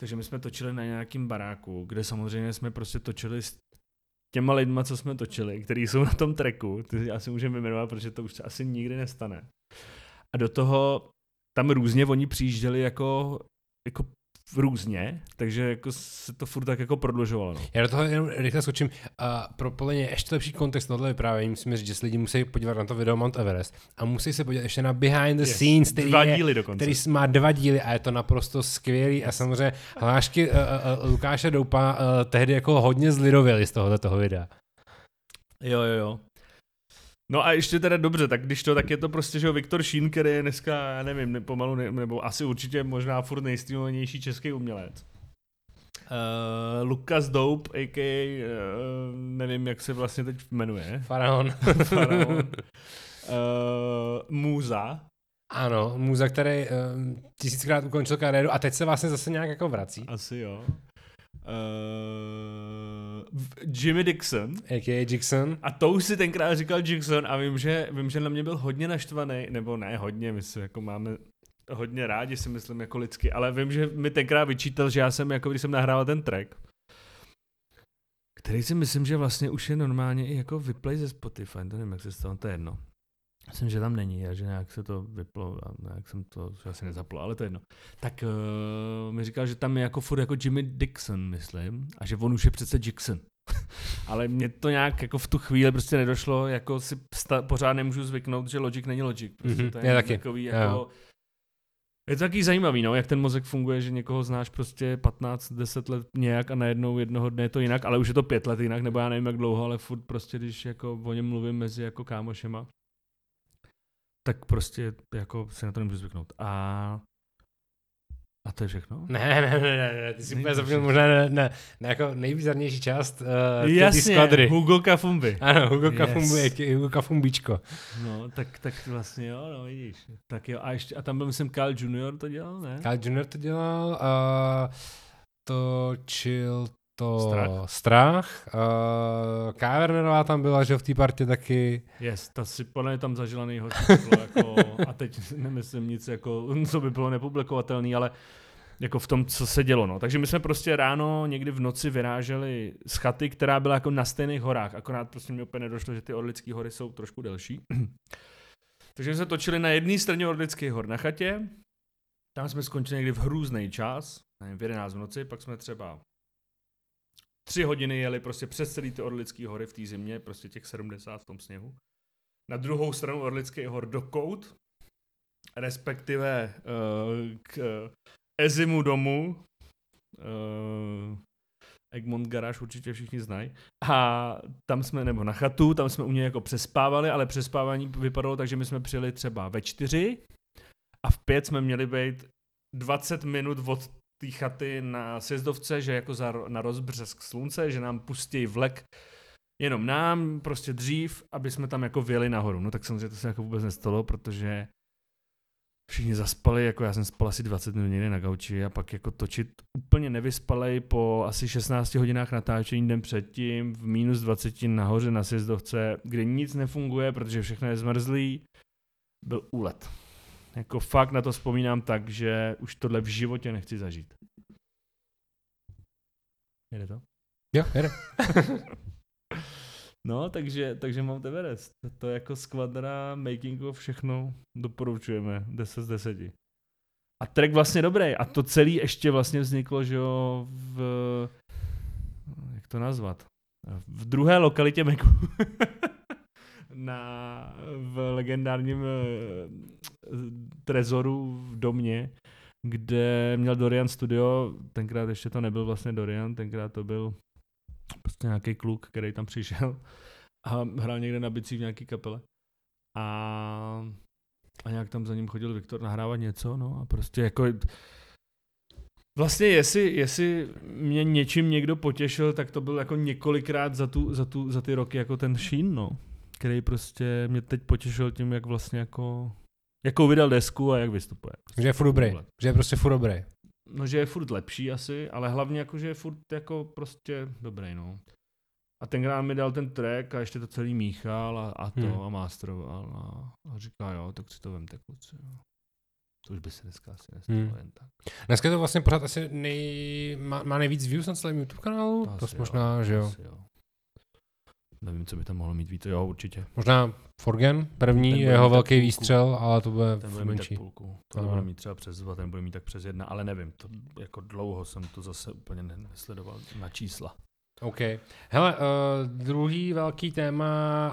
Takže 0.00 0.16
my 0.16 0.24
jsme 0.24 0.38
točili 0.38 0.72
na 0.72 0.84
nějakým 0.84 1.28
baráku, 1.28 1.84
kde 1.84 2.04
samozřejmě 2.04 2.52
jsme 2.52 2.70
prostě 2.70 2.98
točili 2.98 3.42
s 3.42 3.58
těma 4.34 4.54
lidma, 4.54 4.84
co 4.84 4.96
jsme 4.96 5.14
točili, 5.14 5.62
který 5.62 5.86
jsou 5.86 6.04
na 6.04 6.10
tom 6.10 6.34
treku, 6.34 6.82
ty 6.82 7.06
já 7.06 7.20
si 7.20 7.30
můžeme 7.30 7.52
vyjmenovat, 7.52 7.88
protože 7.88 8.10
to 8.10 8.22
už 8.22 8.34
se 8.34 8.42
asi 8.42 8.66
nikdy 8.66 8.96
nestane. 8.96 9.48
A 10.34 10.38
do 10.38 10.48
toho 10.48 11.10
tam 11.56 11.70
různě 11.70 12.06
oni 12.06 12.26
přijížděli 12.26 12.80
jako, 12.80 13.38
jako 13.88 14.06
různě, 14.56 15.20
takže 15.36 15.68
jako 15.70 15.92
se 15.92 16.32
to 16.32 16.46
furt 16.46 16.64
tak 16.64 16.78
jako 16.78 16.96
prodlužovalo. 16.96 17.52
No. 17.54 17.60
Já 17.74 17.82
do 17.82 17.88
toho 17.88 18.02
jenom 18.02 18.28
rychle 18.36 18.62
skočím. 18.62 18.90
A 19.18 19.48
pro 19.56 19.70
Poleně 19.70 20.08
ještě 20.10 20.34
lepší 20.34 20.52
kontext 20.52 20.88
tohle 20.88 21.08
vyprávění 21.08 21.50
musím 21.50 21.76
říct, 21.76 21.86
že 21.86 21.94
se 21.94 22.06
lidi 22.06 22.18
musí 22.18 22.44
podívat 22.44 22.76
na 22.76 22.84
to 22.84 22.94
video 22.94 23.16
Mount 23.16 23.36
Everest 23.38 23.74
a 23.98 24.04
musí 24.04 24.32
se 24.32 24.44
podívat 24.44 24.62
ještě 24.62 24.82
na 24.82 24.92
behind 24.92 25.36
the 25.40 25.42
Yes. 25.46 25.56
scenes, 25.56 25.92
který, 25.92 26.10
Dva 26.10 26.24
je, 26.24 26.36
díly 26.36 26.54
dokonce. 26.54 26.84
který 26.84 26.96
má 27.08 27.26
dva 27.26 27.52
díly 27.52 27.80
a 27.80 27.92
je 27.92 27.98
to 27.98 28.10
naprosto 28.10 28.62
skvělý 28.62 29.24
a 29.24 29.32
samozřejmě 29.32 29.72
hlášky 29.96 30.50
uh, 30.50 30.56
uh, 31.04 31.10
Lukáše 31.10 31.50
Doupa 31.50 31.92
uh, 31.92 32.30
tehdy 32.30 32.52
jako 32.52 32.80
hodně 32.80 33.12
zlidověly 33.12 33.66
z 33.66 33.72
tohoto 33.72 33.98
toho 33.98 34.16
videa. 34.16 34.48
Jo, 35.62 35.80
jo, 35.82 35.94
jo. 35.98 36.20
No 37.32 37.46
a 37.46 37.52
ještě 37.52 37.80
teda 37.80 37.96
dobře, 37.96 38.28
tak 38.28 38.46
když 38.46 38.62
to, 38.62 38.74
tak 38.74 38.90
je 38.90 38.96
to 38.96 39.08
prostě, 39.08 39.40
že 39.40 39.46
jo, 39.46 39.52
Viktor 39.52 39.82
Šín, 39.82 40.10
který 40.10 40.30
je 40.30 40.42
dneska, 40.42 40.92
já 40.92 41.02
nevím, 41.02 41.32
ne, 41.32 41.40
pomalu, 41.40 41.74
ne, 41.74 41.92
nebo 41.92 42.24
asi 42.24 42.44
určitě 42.44 42.84
možná 42.84 43.22
furt 43.22 43.42
nejstreamovanější 43.42 44.20
český 44.20 44.52
umělec. 44.52 45.06
Uh, 46.10 46.88
Lukas 46.88 47.28
Dope, 47.28 47.78
a.k.a. 47.78 48.44
Uh, 48.44 49.16
nevím, 49.16 49.66
jak 49.66 49.80
se 49.80 49.92
vlastně 49.92 50.24
teď 50.24 50.36
jmenuje. 50.50 51.02
Faraon. 51.06 51.50
Faraon. 51.84 52.38
uh, 52.38 52.44
Můza. 54.28 55.00
ano, 55.52 55.94
muza, 55.96 56.28
který 56.28 56.66
um, 56.68 57.22
tisíckrát 57.40 57.84
ukončil 57.84 58.16
kariéru 58.16 58.52
a 58.52 58.58
teď 58.58 58.74
se 58.74 58.84
vlastně 58.84 59.08
zase 59.08 59.30
nějak 59.30 59.48
jako 59.48 59.68
vrací. 59.68 60.04
Asi 60.08 60.36
jo. 60.38 60.64
Uh, 61.48 62.99
Jimmy 63.72 64.04
Dixon. 64.04 64.54
A.k.a. 64.70 65.06
Jackson. 65.10 65.58
A 65.62 65.70
to 65.70 65.92
už 65.92 66.04
si 66.04 66.16
tenkrát 66.16 66.54
říkal 66.54 66.80
Jackson 66.88 67.26
a 67.26 67.36
vím, 67.36 67.58
že, 67.58 67.88
vím, 67.92 68.10
že 68.10 68.20
na 68.20 68.28
mě 68.28 68.42
byl 68.42 68.56
hodně 68.56 68.88
naštvaný, 68.88 69.46
nebo 69.50 69.76
ne 69.76 69.96
hodně, 69.96 70.32
my 70.32 70.42
se 70.42 70.60
jako 70.60 70.80
máme 70.80 71.16
hodně 71.70 72.06
rádi, 72.06 72.36
si 72.36 72.48
myslím, 72.48 72.80
jako 72.80 72.98
lidsky, 72.98 73.32
ale 73.32 73.52
vím, 73.52 73.72
že 73.72 73.86
mi 73.86 74.10
tenkrát 74.10 74.44
vyčítal, 74.44 74.90
že 74.90 75.00
já 75.00 75.10
jsem, 75.10 75.30
jako 75.30 75.50
když 75.50 75.62
jsem 75.62 75.70
nahrával 75.70 76.04
ten 76.04 76.22
track, 76.22 76.56
který 78.38 78.62
si 78.62 78.74
myslím, 78.74 79.06
že 79.06 79.16
vlastně 79.16 79.50
už 79.50 79.70
je 79.70 79.76
normálně 79.76 80.26
i 80.26 80.36
jako 80.36 80.58
vyplay 80.58 80.96
ze 80.96 81.08
Spotify, 81.08 81.58
to 81.70 81.76
nevím, 81.76 81.92
jak 81.92 82.00
se 82.00 82.12
stalo, 82.12 82.36
to 82.36 82.48
je 82.48 82.54
jedno. 82.54 82.78
Myslím, 83.48 83.70
že 83.70 83.80
tam 83.80 83.96
není 83.96 84.26
a 84.26 84.34
že 84.34 84.44
nějak 84.44 84.70
se 84.70 84.82
to 84.82 85.02
vyplo 85.02 85.58
a 85.68 85.72
nějak 85.82 86.08
jsem 86.08 86.24
to 86.24 86.50
že 86.62 86.70
asi 86.70 86.84
nezaplo, 86.84 87.20
ale 87.20 87.34
to 87.34 87.42
je 87.42 87.46
jedno. 87.46 87.60
Tak 88.00 88.24
uh, 89.06 89.12
mi 89.14 89.24
říkal, 89.24 89.46
že 89.46 89.54
tam 89.54 89.76
je 89.76 89.82
jako 89.82 90.00
furt 90.00 90.18
jako 90.20 90.34
Jimmy 90.44 90.62
Dixon, 90.62 91.28
myslím, 91.30 91.88
a 91.98 92.06
že 92.06 92.16
on 92.16 92.32
už 92.32 92.44
je 92.44 92.50
přece 92.50 92.78
Jackson. 92.86 93.20
ale 94.06 94.28
mě 94.28 94.48
to 94.48 94.70
nějak 94.70 95.02
jako 95.02 95.18
v 95.18 95.26
tu 95.28 95.38
chvíli 95.38 95.72
prostě 95.72 95.96
nedošlo, 95.96 96.48
jako 96.48 96.80
si 96.80 97.00
sta- 97.14 97.42
pořád 97.42 97.72
nemůžu 97.72 98.04
zvyknout, 98.04 98.48
že 98.48 98.58
Logic 98.58 98.86
není 98.86 99.02
Logic. 99.02 99.32
Prostě 99.36 99.62
Mhm, 99.62 99.70
to 99.70 99.78
já 99.78 99.94
taky. 99.94 100.16
Takový 100.16 100.44
Jo. 100.44 100.54
jako, 100.54 100.88
je 102.10 102.16
to 102.16 102.20
taky 102.20 102.44
zajímavý, 102.44 102.82
no, 102.82 102.94
jak 102.94 103.06
ten 103.06 103.20
mozek 103.20 103.44
funguje, 103.44 103.80
že 103.80 103.90
někoho 103.90 104.22
znáš 104.22 104.48
prostě 104.48 104.96
15-10 104.96 105.90
let 105.90 106.06
nějak 106.16 106.50
a 106.50 106.54
najednou 106.54 106.98
jednoho 106.98 107.30
dne 107.30 107.42
je 107.42 107.48
to 107.48 107.60
jinak, 107.60 107.84
ale 107.84 107.98
už 107.98 108.08
je 108.08 108.14
to 108.14 108.22
pět 108.22 108.46
let 108.46 108.60
jinak, 108.60 108.82
nebo 108.82 108.98
já 108.98 109.08
nevím 109.08 109.26
jak 109.26 109.36
dlouho, 109.36 109.64
ale 109.64 109.78
furt 109.78 110.00
prostě, 110.06 110.38
když 110.38 110.64
jako 110.64 111.00
o 111.04 111.12
něm 111.12 111.28
mluvím 111.28 111.58
mezi 111.58 111.82
jako 111.82 112.04
kámošema, 112.04 112.66
tak 114.32 114.44
prostě 114.44 114.92
jako 115.14 115.48
si 115.50 115.66
na 115.66 115.72
to 115.72 115.80
nemůžu 115.80 115.98
zvyknout. 115.98 116.32
A, 116.38 117.00
a 118.46 118.52
to 118.52 118.64
je 118.64 118.68
všechno? 118.68 119.06
Ne, 119.08 119.18
ne, 119.18 119.40
ne, 119.40 119.60
ne, 119.60 119.92
ne, 119.92 120.14
ty 120.14 120.22
si 120.22 120.34
úplně 120.34 120.54
zapomněl 120.54 120.80
možná 120.80 121.08
na, 121.08 121.28
na, 121.28 121.50
na 121.80 121.88
jako 121.88 122.14
nejbizarnější 122.14 122.80
část 122.80 123.20
uh, 123.20 123.26
té 123.66 123.72
Jasně, 123.72 124.00
skvadry. 124.02 124.48
Hugo 124.48 124.80
Kafumbi. 124.80 125.38
Ano, 125.40 125.68
Hugo 125.68 125.86
Yes. 125.86 125.98
Kafumbu, 125.98 126.36
yes. 126.36 126.58
Hugo 126.74 126.88
Kafumbíčko. 126.88 127.60
No, 128.02 128.28
tak, 128.30 128.58
tak 128.58 128.86
vlastně 128.86 129.26
jo, 129.26 129.48
no 129.52 129.64
vidíš. 129.64 129.96
Tak 130.26 130.48
jo, 130.48 130.58
a, 130.62 130.72
ještě, 130.72 130.94
a 130.94 131.02
tam 131.02 131.18
byl, 131.18 131.26
myslím, 131.26 131.50
Carl 131.50 131.74
Junior 131.78 132.18
to 132.18 132.28
dělal, 132.28 132.60
ne? 132.60 132.78
Kyle 132.82 132.98
Junior 133.02 133.26
to 133.26 133.38
dělal, 133.38 133.88
uh, 133.88 134.74
točil 135.48 136.66
to 137.00 137.20
Strach. 137.20 137.70
Strach. 137.70 138.48
Uh, 138.54 139.52
Kavernerová 139.52 140.24
tam 140.24 140.42
byla, 140.42 140.64
že 140.64 140.78
v 140.78 140.82
té 140.82 140.94
partě 140.94 141.26
taky. 141.26 141.82
Yes, 142.00 142.28
ta 142.28 142.44
si 142.44 142.64
podle 142.64 142.90
mě 142.90 142.98
tam 142.98 143.16
zažila 143.16 143.46
nejhorší. 143.46 143.92
jako, 144.20 144.54
a 144.88 144.92
teď 144.92 145.32
nemyslím 145.36 145.88
nic, 145.88 146.08
jako, 146.08 146.54
co 146.70 146.80
by 146.80 146.90
bylo 146.90 147.10
nepublikovatelné, 147.10 147.94
ale 147.94 148.10
jako 148.80 148.98
v 148.98 149.06
tom, 149.06 149.24
co 149.24 149.46
se 149.46 149.64
dělo. 149.64 149.86
No. 149.86 149.98
Takže 149.98 150.18
my 150.18 150.26
jsme 150.26 150.38
prostě 150.40 150.76
ráno 150.76 151.26
někdy 151.26 151.50
v 151.50 151.60
noci 151.60 151.90
vyráželi 151.90 152.72
z 152.86 152.96
chaty, 152.96 153.30
která 153.30 153.60
byla 153.60 153.74
jako 153.74 153.90
na 153.90 154.04
stejných 154.04 154.42
horách, 154.42 154.74
akorát 154.74 155.10
prostě 155.10 155.32
mi 155.32 155.42
úplně 155.42 155.60
nedošlo, 155.60 155.94
že 155.94 156.02
ty 156.02 156.14
Orlické 156.14 156.54
hory 156.54 156.70
jsou 156.70 156.92
trošku 156.92 157.22
delší. 157.22 157.60
Takže 158.94 159.14
jsme 159.14 159.24
se 159.24 159.26
točili 159.26 159.58
na 159.58 159.68
jedné 159.68 159.98
straně 159.98 160.28
Orlických 160.28 160.72
hor 160.72 160.86
na 160.86 160.96
chatě, 160.96 161.48
tam 162.36 162.48
jsme 162.48 162.62
skončili 162.62 162.98
někdy 162.98 163.12
v 163.12 163.18
hrůzný 163.18 163.70
čas, 163.70 164.20
nevím, 164.42 164.58
v 164.58 164.62
11 164.62 164.94
v 164.94 164.98
noci, 164.98 165.24
pak 165.24 165.42
jsme 165.42 165.56
třeba 165.56 166.00
tři 167.50 167.62
hodiny 167.62 167.98
jeli 167.98 168.20
prostě 168.20 168.46
přes 168.46 168.74
celý 168.74 168.90
ty 168.90 169.02
Orlické 169.02 169.48
hory 169.48 169.66
v 169.66 169.72
té 169.72 169.86
zimě, 169.86 170.20
prostě 170.20 170.48
těch 170.48 170.66
70 170.66 171.22
v 171.22 171.24
tom 171.24 171.38
sněhu. 171.38 171.74
Na 172.50 172.56
druhou 172.56 172.92
stranu 172.92 173.20
Orlických 173.20 173.68
hor 173.68 173.86
do 173.86 174.02
Kout, 174.02 174.56
respektive 175.56 176.54
uh, 176.56 177.38
k 177.42 177.58
uh, 177.58 177.90
Ezimu 178.40 178.82
domu, 178.82 179.44
uh, 180.18 181.18
Egmont 181.94 182.28
Garage 182.28 182.60
určitě 182.60 182.92
všichni 182.92 183.20
znají. 183.20 183.54
A 183.84 184.38
tam 184.70 184.82
jsme, 184.82 185.04
nebo 185.04 185.24
na 185.24 185.32
chatu, 185.32 185.74
tam 185.74 185.88
jsme 185.88 186.04
u 186.04 186.12
něj 186.12 186.24
jako 186.24 186.40
přespávali, 186.40 187.10
ale 187.10 187.26
přespávání 187.26 187.86
vypadalo 187.98 188.36
tak, 188.36 188.48
že 188.48 188.56
my 188.56 188.64
jsme 188.64 188.80
přijeli 188.80 189.12
třeba 189.12 189.48
ve 189.48 189.62
čtyři 189.62 190.18
a 191.06 191.10
v 191.10 191.18
pět 191.24 191.46
jsme 191.46 191.60
měli 191.60 191.86
být 191.86 192.28
20 192.76 193.24
minut 193.24 193.58
od 193.68 193.99
té 194.20 194.30
chaty 194.30 194.82
na 194.82 195.20
sjezdovce, 195.20 195.82
že 195.82 195.92
jako 195.92 196.14
za, 196.14 196.32
na 196.48 196.62
rozbřesk 196.62 197.22
slunce, 197.22 197.70
že 197.70 197.80
nám 197.80 198.00
pustí 198.00 198.46
vlek 198.46 198.84
jenom 199.62 199.86
nám, 199.86 200.40
prostě 200.40 200.72
dřív, 200.72 201.22
aby 201.34 201.50
jsme 201.50 201.68
tam 201.68 201.82
jako 201.82 202.02
vyjeli 202.02 202.28
nahoru. 202.28 202.60
No 202.60 202.70
tak 202.70 202.84
samozřejmě 202.84 203.08
to 203.08 203.14
se 203.14 203.28
jako 203.28 203.42
vůbec 203.42 203.64
nestalo, 203.64 204.04
protože 204.04 204.68
všichni 205.90 206.14
zaspali, 206.14 206.66
jako 206.66 206.84
já 206.84 206.92
jsem 206.92 207.04
spal 207.04 207.28
asi 207.28 207.42
20 207.42 207.74
minut 207.74 207.88
někde 207.88 208.10
na 208.10 208.20
gauči 208.20 208.64
a 208.64 208.70
pak 208.70 208.92
jako 208.92 209.10
točit 209.10 209.62
úplně 209.78 210.10
nevyspalej 210.10 210.80
po 210.80 211.24
asi 211.26 211.48
16 211.48 211.94
hodinách 211.94 212.32
natáčení 212.32 212.88
den 212.88 213.00
předtím 213.00 213.74
v 213.74 213.82
minus 213.82 214.20
20 214.20 214.62
nahoře 214.62 215.10
na 215.10 215.24
sjezdovce, 215.24 216.00
kde 216.04 216.24
nic 216.24 216.54
nefunguje, 216.54 217.12
protože 217.12 217.42
všechno 217.42 217.68
je 217.68 217.76
zmrzlý, 217.76 218.42
byl 219.26 219.48
úlet. 219.50 219.90
Jako 220.56 220.80
fakt 220.80 221.12
na 221.12 221.22
to 221.22 221.32
vzpomínám 221.32 221.82
tak, 221.82 222.08
že 222.08 222.56
už 222.58 222.74
tohle 222.74 223.00
v 223.00 223.06
životě 223.06 223.52
nechci 223.52 223.78
zažít. 223.78 224.14
Jede 226.74 226.86
to? 226.86 227.02
Jo, 227.56 227.64
jede. 227.74 227.88
No, 230.06 230.30
takže, 230.30 230.74
takže 230.74 231.02
mám 231.02 231.26
Everest. 231.26 231.72
To 231.98 232.08
je 232.08 232.14
jako 232.14 232.36
skvadra, 232.36 233.14
making 233.14 233.62
of, 233.62 233.78
všechno 233.78 234.34
doporučujeme. 234.56 235.44
10 235.48 235.82
z 235.82 235.88
10. 235.88 236.18
A 237.22 237.26
track 237.26 237.52
vlastně 237.52 237.82
dobrý. 237.82 238.16
A 238.16 238.24
to 238.24 238.42
celé 238.42 238.70
ještě 238.70 239.10
vlastně 239.10 239.40
vzniklo, 239.40 239.84
že 239.84 239.94
jo, 239.94 240.46
v... 240.50 241.28
Jak 242.54 242.66
to 242.66 242.78
nazvat? 242.78 243.26
V 243.86 244.08
druhé 244.08 244.38
lokalitě 244.38 244.84
Meku. 244.84 245.06
na, 246.74 247.54
v 247.76 248.14
legendárním 248.14 248.84
trezoru 250.64 251.38
v 251.50 251.58
domě, 251.58 252.10
kde 252.66 253.36
měl 253.36 253.56
Dorian 253.56 253.88
studio, 253.88 254.54
tenkrát 254.72 255.08
ještě 255.08 255.30
to 255.30 255.40
nebyl 255.40 255.64
vlastně 255.64 255.92
Dorian, 255.92 256.34
tenkrát 256.34 256.72
to 256.72 256.84
byl 256.84 257.14
prostě 258.02 258.26
nějaký 258.26 258.54
kluk, 258.54 258.86
který 258.86 259.12
tam 259.12 259.26
přišel 259.26 259.80
a 260.46 260.64
hrál 260.78 261.00
někde 261.00 261.20
na 261.20 261.30
bicí 261.30 261.56
v 261.56 261.60
nějaký 261.60 261.86
kapele. 261.86 262.20
A, 262.96 263.86
a 264.64 264.70
nějak 264.70 264.88
tam 264.88 265.06
za 265.06 265.14
ním 265.14 265.28
chodil 265.28 265.54
Viktor 265.54 265.80
nahrávat 265.80 266.20
něco, 266.20 266.56
no 266.56 266.78
a 266.82 266.84
prostě 266.86 267.22
jako 267.22 267.44
Vlastně 269.18 269.46
jestli, 269.46 269.94
jestli 269.94 270.48
mě 270.62 271.04
něčím 271.04 271.50
někdo 271.50 271.76
potěšil, 271.76 272.32
tak 272.32 272.50
to 272.50 272.60
byl 272.60 272.78
jako 272.78 272.96
několikrát 272.96 273.74
za, 273.74 273.86
tu, 273.86 274.14
za, 274.14 274.24
tu, 274.24 274.50
za 274.50 274.62
ty 274.62 274.74
roky 274.74 274.98
jako 274.98 275.16
ten 275.16 275.36
Sheen, 275.36 275.74
no. 275.74 275.90
Který 276.38 276.60
prostě 276.60 277.28
mě 277.28 277.40
teď 277.40 277.62
potěšil 277.62 278.10
tím, 278.10 278.32
jak 278.32 278.46
vlastně 278.46 278.78
jako 278.78 279.32
jakou 279.86 280.08
vydal 280.08 280.28
desku 280.28 280.72
a 280.72 280.78
jak 280.78 280.90
vystupuje. 280.90 281.32
Že 281.58 281.68
je 281.68 281.72
furt 281.72 281.86
dobrý, 281.86 282.12
že 282.42 282.48
je 282.48 282.52
prostě 282.52 282.76
furt 282.76 282.92
dobrý. 282.92 283.24
No, 283.72 283.86
že 283.86 283.98
je 283.98 284.06
furt 284.06 284.30
lepší 284.30 284.72
asi, 284.72 285.10
ale 285.10 285.28
hlavně 285.28 285.58
jako, 285.58 285.78
že 285.78 285.88
je 285.88 285.94
furt 285.94 286.32
jako 286.32 286.64
prostě 286.64 287.28
dobrý, 287.40 287.74
no. 287.74 288.00
A 288.82 288.86
tenkrát 288.86 289.22
mi 289.22 289.34
dal 289.34 289.52
ten 289.52 289.70
track 289.70 290.14
a 290.14 290.20
ještě 290.20 290.40
to 290.40 290.46
celý 290.46 290.74
míchal 290.74 291.38
a, 291.38 291.50
a 291.50 291.70
to 291.70 291.80
hmm. 291.80 292.00
a 292.00 292.08
masteroval 292.08 292.84
a, 292.94 293.32
a 293.50 293.58
říká, 293.58 293.92
jo, 293.92 294.12
tak 294.12 294.32
si 294.32 294.40
to 294.40 294.52
vemte 294.52 294.78
kluci. 294.78 295.16
Jo. 295.22 295.38
To 296.26 296.34
už 296.34 296.40
by 296.40 296.50
se 296.50 296.62
dneska 296.62 296.92
asi 296.92 297.06
nestalo 297.14 297.38
hmm. 297.38 297.56
jen 297.56 297.70
tak. 297.70 297.88
Dneska 298.26 298.48
je 298.48 298.52
to 298.52 298.58
vlastně 298.58 298.80
pořád 298.80 299.02
asi 299.02 299.28
nej, 299.32 300.16
má, 300.16 300.42
má 300.42 300.58
nejvíc 300.58 300.86
views 300.86 301.06
na 301.06 301.14
celém 301.14 301.38
YouTube 301.38 301.62
kanálu? 301.62 302.06
To, 302.06 302.26
to 302.26 302.36
možná, 302.38 302.76
jo, 302.76 302.84
že 302.84 302.94
jo. 302.94 303.12
jo. 303.18 303.38
Nevím, 304.84 305.06
co 305.06 305.16
by 305.16 305.24
tam 305.24 305.36
mohlo 305.36 305.54
mít 305.54 305.70
víc, 305.70 305.86
jo, 305.86 306.06
určitě. 306.06 306.44
Možná 306.56 306.92
Forgen, 307.20 307.66
první, 307.78 308.20
jeho 308.20 308.50
velký 308.50 308.74
půlku. 308.74 308.80
výstřel, 308.80 309.38
ale 309.40 309.60
to 309.60 309.70
bude 309.70 309.96
ten 309.96 310.10
bude 310.10 310.24
menší. 310.24 310.54
Mít 310.54 310.58
půlku. 310.58 310.96
To 311.08 311.22
bude 311.22 311.42
mít 311.42 311.56
třeba 311.56 311.74
přes 311.74 311.98
dva, 311.98 312.14
ten 312.14 312.30
bude 312.30 312.42
mít 312.42 312.50
tak 312.50 312.62
přes 312.62 312.84
jedna, 312.84 313.04
ale 313.04 313.24
nevím, 313.24 313.52
to 313.52 313.68
jako 314.00 314.20
dlouho 314.20 314.64
jsem 314.64 314.82
to 314.82 315.02
zase 315.02 315.32
úplně 315.32 315.62
nesledoval 315.62 316.40
na 316.60 316.68
čísla. 316.68 317.14
OK. 317.60 317.80
Hele, 318.30 318.56
uh, 318.56 318.60
druhý 319.06 319.72
velký 319.72 320.12
téma 320.12 320.92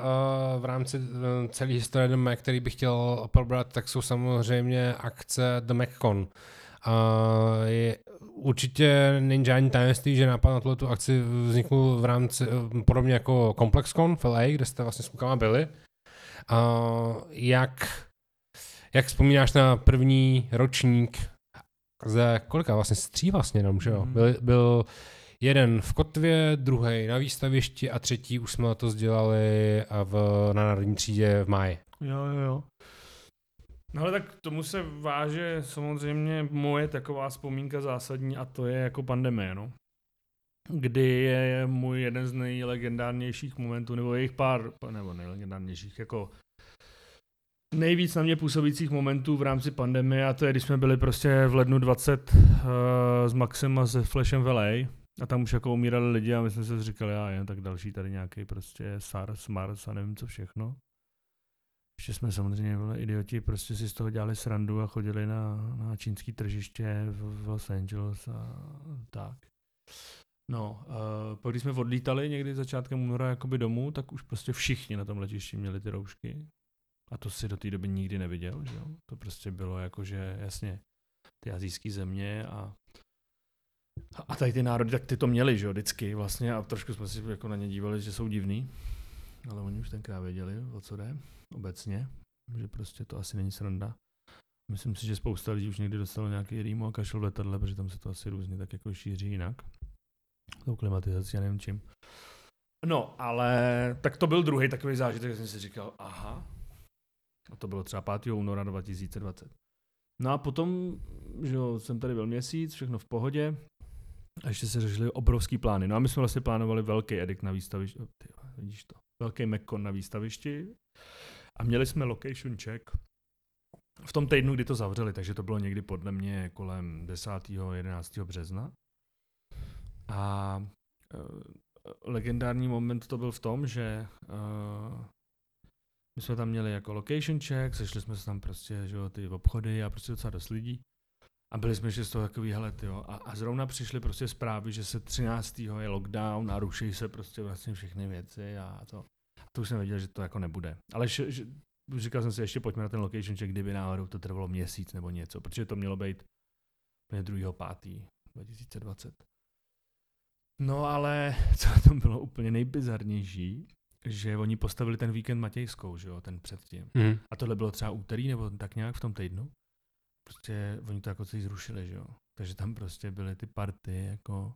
uh, 0.56 0.62
v 0.62 0.66
rámci 0.66 1.00
uh, 1.00 1.04
celé 1.50 1.74
historie 1.74 2.08
The 2.08 2.16
Mac, 2.16 2.40
který 2.40 2.60
bych 2.60 2.74
chtěl 2.74 3.28
probrat, 3.32 3.74
tak 3.74 3.90
jsou 3.90 4.02
samozřejmě 4.02 4.96
akce 4.96 5.62
The 5.66 5.74
MacCon. 5.74 6.18
Uh, 6.18 6.94
je, 7.66 7.98
určitě 8.20 9.18
není 9.20 9.46
žádný 9.46 9.70
tajemství, 9.70 10.16
že 10.16 10.28
nápad 10.28 10.54
na 10.54 10.60
tuto 10.60 10.90
akci 10.90 11.22
vznikl 11.22 11.98
v 12.02 12.06
rámci, 12.06 12.48
uh, 12.48 12.84
podobně 12.84 13.14
jako 13.14 13.56
ComplexCon 13.60 14.16
v 14.16 14.24
LA, 14.24 14.48
kde 14.48 14.66
jste 14.66 14.84
vlastně 14.84 15.04
s 15.04 15.10
klukama 15.10 15.36
byli. 15.36 15.68
Uh, 16.52 17.22
jak, 17.30 18.04
jak 18.94 19.06
vzpomínáš 19.06 19.54
na 19.54 19.78
první 19.78 20.50
ročník 20.52 21.18
ze 22.06 22.42
kolika 22.48 22.76
vlastně? 22.76 22.96
Z 22.96 23.10
tří 23.10 23.32
vlastně 23.32 23.60
jenom, 23.60 23.82
že 23.82 23.90
jo? 23.90 24.06
Mm. 24.06 24.14
Byl, 24.14 24.36
byl 24.42 24.86
jeden 25.42 25.82
v 25.82 25.94
Kotvě, 25.94 26.52
druhý 26.56 27.08
na 27.08 27.18
výstavišti 27.18 27.92
a 27.92 28.00
třetí 28.00 28.40
už 28.40 28.52
jsme 28.52 28.76
to 28.76 28.90
sdělali 28.90 29.84
v, 30.04 30.14
na 30.54 30.64
národní 30.64 30.96
třídě 30.96 31.44
v 31.44 31.48
máji. 31.48 31.78
Jo, 32.02 32.26
jo, 32.26 32.40
jo. 32.40 32.64
No 33.98 34.04
ale 34.04 34.12
tak 34.12 34.36
tomu 34.36 34.64
se 34.64 34.84
váže 34.84 35.58
samozřejmě 35.62 36.48
moje 36.52 36.88
taková 36.88 37.30
vzpomínka 37.30 37.82
zásadní 37.82 38.38
a 38.38 38.46
to 38.46 38.66
je 38.66 38.78
jako 38.78 39.04
pandemie, 39.04 39.56
no. 39.56 39.72
Kdy 40.70 41.10
je 41.10 41.68
můj 41.68 42.02
jeden 42.02 42.28
z 42.28 42.34
nejlegendárnějších 42.34 43.58
momentů, 43.58 43.96
nebo 43.96 44.16
jejich 44.16 44.32
pár, 44.32 44.72
nebo 44.92 45.14
nejlegendárnějších, 45.14 46.00
jako 46.00 46.30
nejvíc 47.76 48.16
na 48.16 48.24
mě 48.24 48.36
působících 48.36 48.90
momentů 48.90 49.38
v 49.38 49.42
rámci 49.42 49.72
pandemie 49.72 50.26
a 50.26 50.34
to 50.34 50.46
je, 50.46 50.52
když 50.52 50.64
jsme 50.64 50.78
byli 50.78 50.98
prostě 50.98 51.48
v 51.48 51.56
lednu 51.56 51.80
20 51.80 52.34
uh, 52.34 52.40
s 53.28 53.34
Maxem 53.34 53.80
a 53.80 53.88
se 53.88 54.04
Flashem 54.04 54.44
v 54.44 54.48
LA 54.48 54.88
a 55.22 55.26
tam 55.28 55.44
už 55.44 55.54
jako 55.54 55.74
umírali 55.74 56.12
lidi 56.12 56.34
a 56.34 56.42
my 56.42 56.50
jsme 56.50 56.64
si 56.64 56.84
říkali, 56.84 57.14
já 57.14 57.30
jen 57.30 57.46
tak 57.46 57.62
další 57.62 57.92
tady 57.92 58.10
nějaký 58.10 58.46
prostě 58.46 58.96
SARS, 58.98 59.48
MARS 59.48 59.88
a 59.88 59.94
nevím 59.94 60.16
co 60.16 60.28
všechno. 60.28 60.76
Ještě 62.00 62.14
jsme 62.14 62.32
samozřejmě 62.32 62.78
byli 62.78 63.02
idioti, 63.02 63.42
prostě 63.42 63.76
si 63.76 63.90
z 63.90 63.94
toho 63.94 64.10
dělali 64.10 64.36
srandu 64.36 64.82
a 64.82 64.88
chodili 64.88 65.26
na, 65.26 65.76
na 65.76 65.96
čínský 65.96 66.34
tržiště 66.34 67.06
v, 67.10 67.44
v 67.44 67.48
Los 67.48 67.70
Angeles 67.70 68.28
a 68.28 68.66
tak. 69.10 69.38
No, 70.52 70.86
uh, 70.88 71.40
pak 71.42 71.52
když 71.52 71.64
jsme 71.64 71.72
odlítali 71.72 72.30
někdy 72.30 72.56
začátkem 72.56 73.02
února 73.02 73.30
jakoby 73.30 73.58
domů, 73.58 73.92
tak 73.92 74.12
už 74.12 74.22
prostě 74.22 74.54
všichni 74.54 74.98
na 74.98 75.06
tom 75.06 75.18
letišti 75.18 75.58
měli 75.58 75.80
ty 75.80 75.90
roušky. 75.90 76.48
A 77.12 77.18
to 77.18 77.30
si 77.30 77.48
do 77.48 77.58
té 77.58 77.72
doby 77.72 77.88
nikdy 77.88 78.18
neviděl, 78.18 78.66
že 78.66 78.76
jo? 78.76 78.88
To 79.10 79.16
prostě 79.16 79.52
bylo 79.52 79.80
jako, 79.80 80.04
že 80.04 80.38
jasně, 80.40 80.80
ty 81.44 81.52
azijské 81.52 81.92
země 81.92 82.46
a 82.46 82.74
a 84.28 84.36
tady 84.36 84.54
ty 84.54 84.64
národy, 84.64 84.92
tak 84.92 85.06
ty 85.06 85.18
to 85.18 85.28
měli, 85.28 85.58
že 85.58 85.66
jo, 85.66 85.72
vždycky 85.72 86.16
vlastně 86.16 86.54
a 86.54 86.62
trošku 86.62 86.94
jsme 86.94 87.08
si 87.08 87.24
jako 87.30 87.48
na 87.48 87.56
ně 87.56 87.68
dívali, 87.68 88.02
že 88.02 88.14
jsou 88.14 88.28
divný, 88.28 88.70
ale 89.50 89.62
oni 89.62 89.80
už 89.80 89.90
tenkrát 89.90 90.20
věděli, 90.20 90.54
o 90.74 90.82
co 90.82 90.96
jde 90.96 91.18
obecně, 91.56 92.08
že 92.56 92.68
prostě 92.68 93.06
to 93.06 93.18
asi 93.18 93.38
není 93.38 93.52
sranda. 93.52 93.96
Myslím 94.72 94.96
si, 94.96 95.06
že 95.06 95.16
spousta 95.16 95.52
lidí 95.52 95.70
už 95.70 95.78
někdy 95.78 95.98
dostalo 95.98 96.30
nějaký 96.30 96.62
rýmu 96.62 96.86
a 96.86 96.92
kašel 96.92 97.20
v 97.20 97.24
letadle, 97.24 97.60
protože 97.60 97.76
tam 97.76 97.90
se 97.90 98.00
to 98.00 98.10
asi 98.10 98.30
různě 98.30 98.58
tak 98.58 98.74
jako 98.74 98.94
šíří 98.94 99.28
jinak. 99.28 99.56
Tou 100.66 100.76
klimatizací, 100.76 101.38
já 101.38 101.42
nevím 101.42 101.60
čím. 101.60 101.82
No, 102.86 103.22
ale 103.22 103.98
tak 104.02 104.18
to 104.18 104.28
byl 104.28 104.44
druhý 104.44 104.70
takový 104.70 104.96
zážitek, 104.96 105.36
jsem 105.36 105.48
si 105.48 105.60
říkal, 105.60 105.94
aha, 106.00 106.48
a 107.52 107.56
to 107.56 107.68
bylo 107.68 107.84
třeba 107.84 108.20
5. 108.20 108.34
února 108.34 108.64
2020. 108.64 109.52
No 110.22 110.32
a 110.32 110.38
potom, 110.38 111.00
že 111.44 111.56
jo, 111.56 111.80
jsem 111.80 112.00
tady 112.00 112.14
byl 112.14 112.28
měsíc, 112.28 112.74
všechno 112.74 113.00
v 113.00 113.06
pohodě, 113.06 113.58
a 114.44 114.48
ještě 114.48 114.68
se 114.68 114.82
řešili 114.82 115.12
obrovský 115.12 115.58
plány. 115.58 115.88
No 115.88 115.96
a 115.96 116.00
my 116.00 116.10
jsme 116.10 116.22
vlastně 116.22 116.42
plánovali 116.42 116.82
velký 116.82 117.20
edik 117.20 117.44
na 117.44 117.52
výstavišti. 117.52 118.00
Vidíš 118.58 118.84
to. 118.84 119.00
Velký 119.24 119.46
Mekon 119.46 119.84
na 119.84 119.92
výstavišti. 119.92 120.76
A 121.60 121.64
měli 121.64 121.86
jsme 121.86 122.06
location 122.06 122.58
check 122.58 122.92
v 124.06 124.14
tom 124.14 124.28
týdnu, 124.28 124.54
kdy 124.54 124.66
to 124.66 124.76
zavřeli, 124.76 125.14
takže 125.14 125.34
to 125.34 125.44
bylo 125.44 125.60
někdy 125.60 125.82
podle 125.82 126.12
mě 126.12 126.50
kolem 126.50 127.06
10. 127.06 127.32
11. 127.74 128.18
března. 128.18 128.72
A 130.08 130.58
uh, 131.14 131.42
legendární 132.06 132.68
moment 132.68 133.08
to 133.08 133.18
byl 133.18 133.32
v 133.32 133.40
tom, 133.40 133.68
že 133.68 134.08
uh, 134.30 135.06
my 136.16 136.22
jsme 136.22 136.36
tam 136.36 136.50
měli 136.50 136.72
jako 136.72 136.94
location 136.94 137.40
check, 137.40 137.76
sešli 137.76 138.02
jsme 138.02 138.16
se 138.16 138.26
tam 138.26 138.40
prostě, 138.40 138.88
že 138.88 138.96
jo, 138.96 139.10
ty 139.10 139.28
obchody 139.28 139.84
a 139.84 139.90
prostě 139.90 140.12
docela 140.12 140.32
dost 140.32 140.50
lidí. 140.50 140.82
A 141.54 141.58
byli 141.58 141.76
jsme 141.76 141.88
ještě 141.88 142.04
z 142.06 142.10
toho 142.10 142.28
takový, 142.28 142.52
hele, 142.52 142.74
jo. 142.84 143.04
A, 143.08 143.16
a 143.16 143.36
zrovna 143.36 143.66
přišly 143.66 144.00
prostě 144.00 144.28
zprávy, 144.28 144.72
že 144.72 144.84
se 144.86 145.00
13. 145.00 145.60
je 145.60 145.88
lockdown 145.88 146.52
a 146.52 146.60
ruší 146.60 146.94
se 146.94 147.08
prostě 147.08 147.44
vlastně 147.44 147.74
všechny 147.74 148.08
věci 148.08 148.58
a 148.58 148.86
to. 148.86 149.06
To 149.52 149.62
už 149.62 149.70
jsem 149.70 149.78
věděl, 149.78 150.00
že 150.00 150.08
to 150.08 150.22
jako 150.22 150.40
nebude. 150.40 150.78
Ale 150.94 151.08
že, 151.08 151.32
že, 151.32 151.46
říkal 151.98 152.22
jsem 152.22 152.32
si, 152.32 152.42
ještě 152.42 152.60
pojďme 152.60 152.84
na 152.84 152.90
ten 152.90 153.00
location 153.00 153.38
check, 153.38 153.52
kdyby 153.52 153.74
náhodou 153.74 154.08
to 154.08 154.20
trvalo 154.20 154.48
měsíc 154.48 154.94
nebo 154.94 155.10
něco, 155.10 155.42
protože 155.42 155.66
to 155.66 155.76
mělo 155.76 155.96
být 155.96 156.24
2. 157.22 157.54
5. 157.76 158.02
2020. 158.36 159.24
No 160.62 160.86
ale 160.86 161.36
co 161.58 161.70
tam 161.90 162.00
bylo 162.00 162.20
úplně 162.20 162.52
nejbizarnější, 162.52 163.68
že 164.06 164.38
oni 164.38 164.56
postavili 164.56 164.98
ten 164.98 165.12
víkend 165.12 165.40
Matějskou, 165.40 165.98
že 165.98 166.08
jo, 166.08 166.22
ten 166.22 166.40
předtím. 166.40 166.90
Mm. 166.94 167.20
A 167.32 167.36
tohle 167.36 167.56
bylo 167.56 167.72
třeba 167.72 167.92
úterý 167.92 168.28
nebo 168.28 168.50
tak 168.50 168.76
nějak 168.76 168.96
v 168.96 169.00
tom 169.00 169.14
týdnu 169.14 169.52
prostě 170.28 170.80
oni 170.88 171.02
to 171.02 171.10
jako 171.10 171.26
celý 171.26 171.42
zrušili, 171.42 171.88
že 171.88 171.96
jo. 171.96 172.06
Takže 172.38 172.56
tam 172.56 172.76
prostě 172.76 173.12
byly 173.12 173.36
ty 173.36 173.48
party 173.48 174.06
jako 174.06 174.56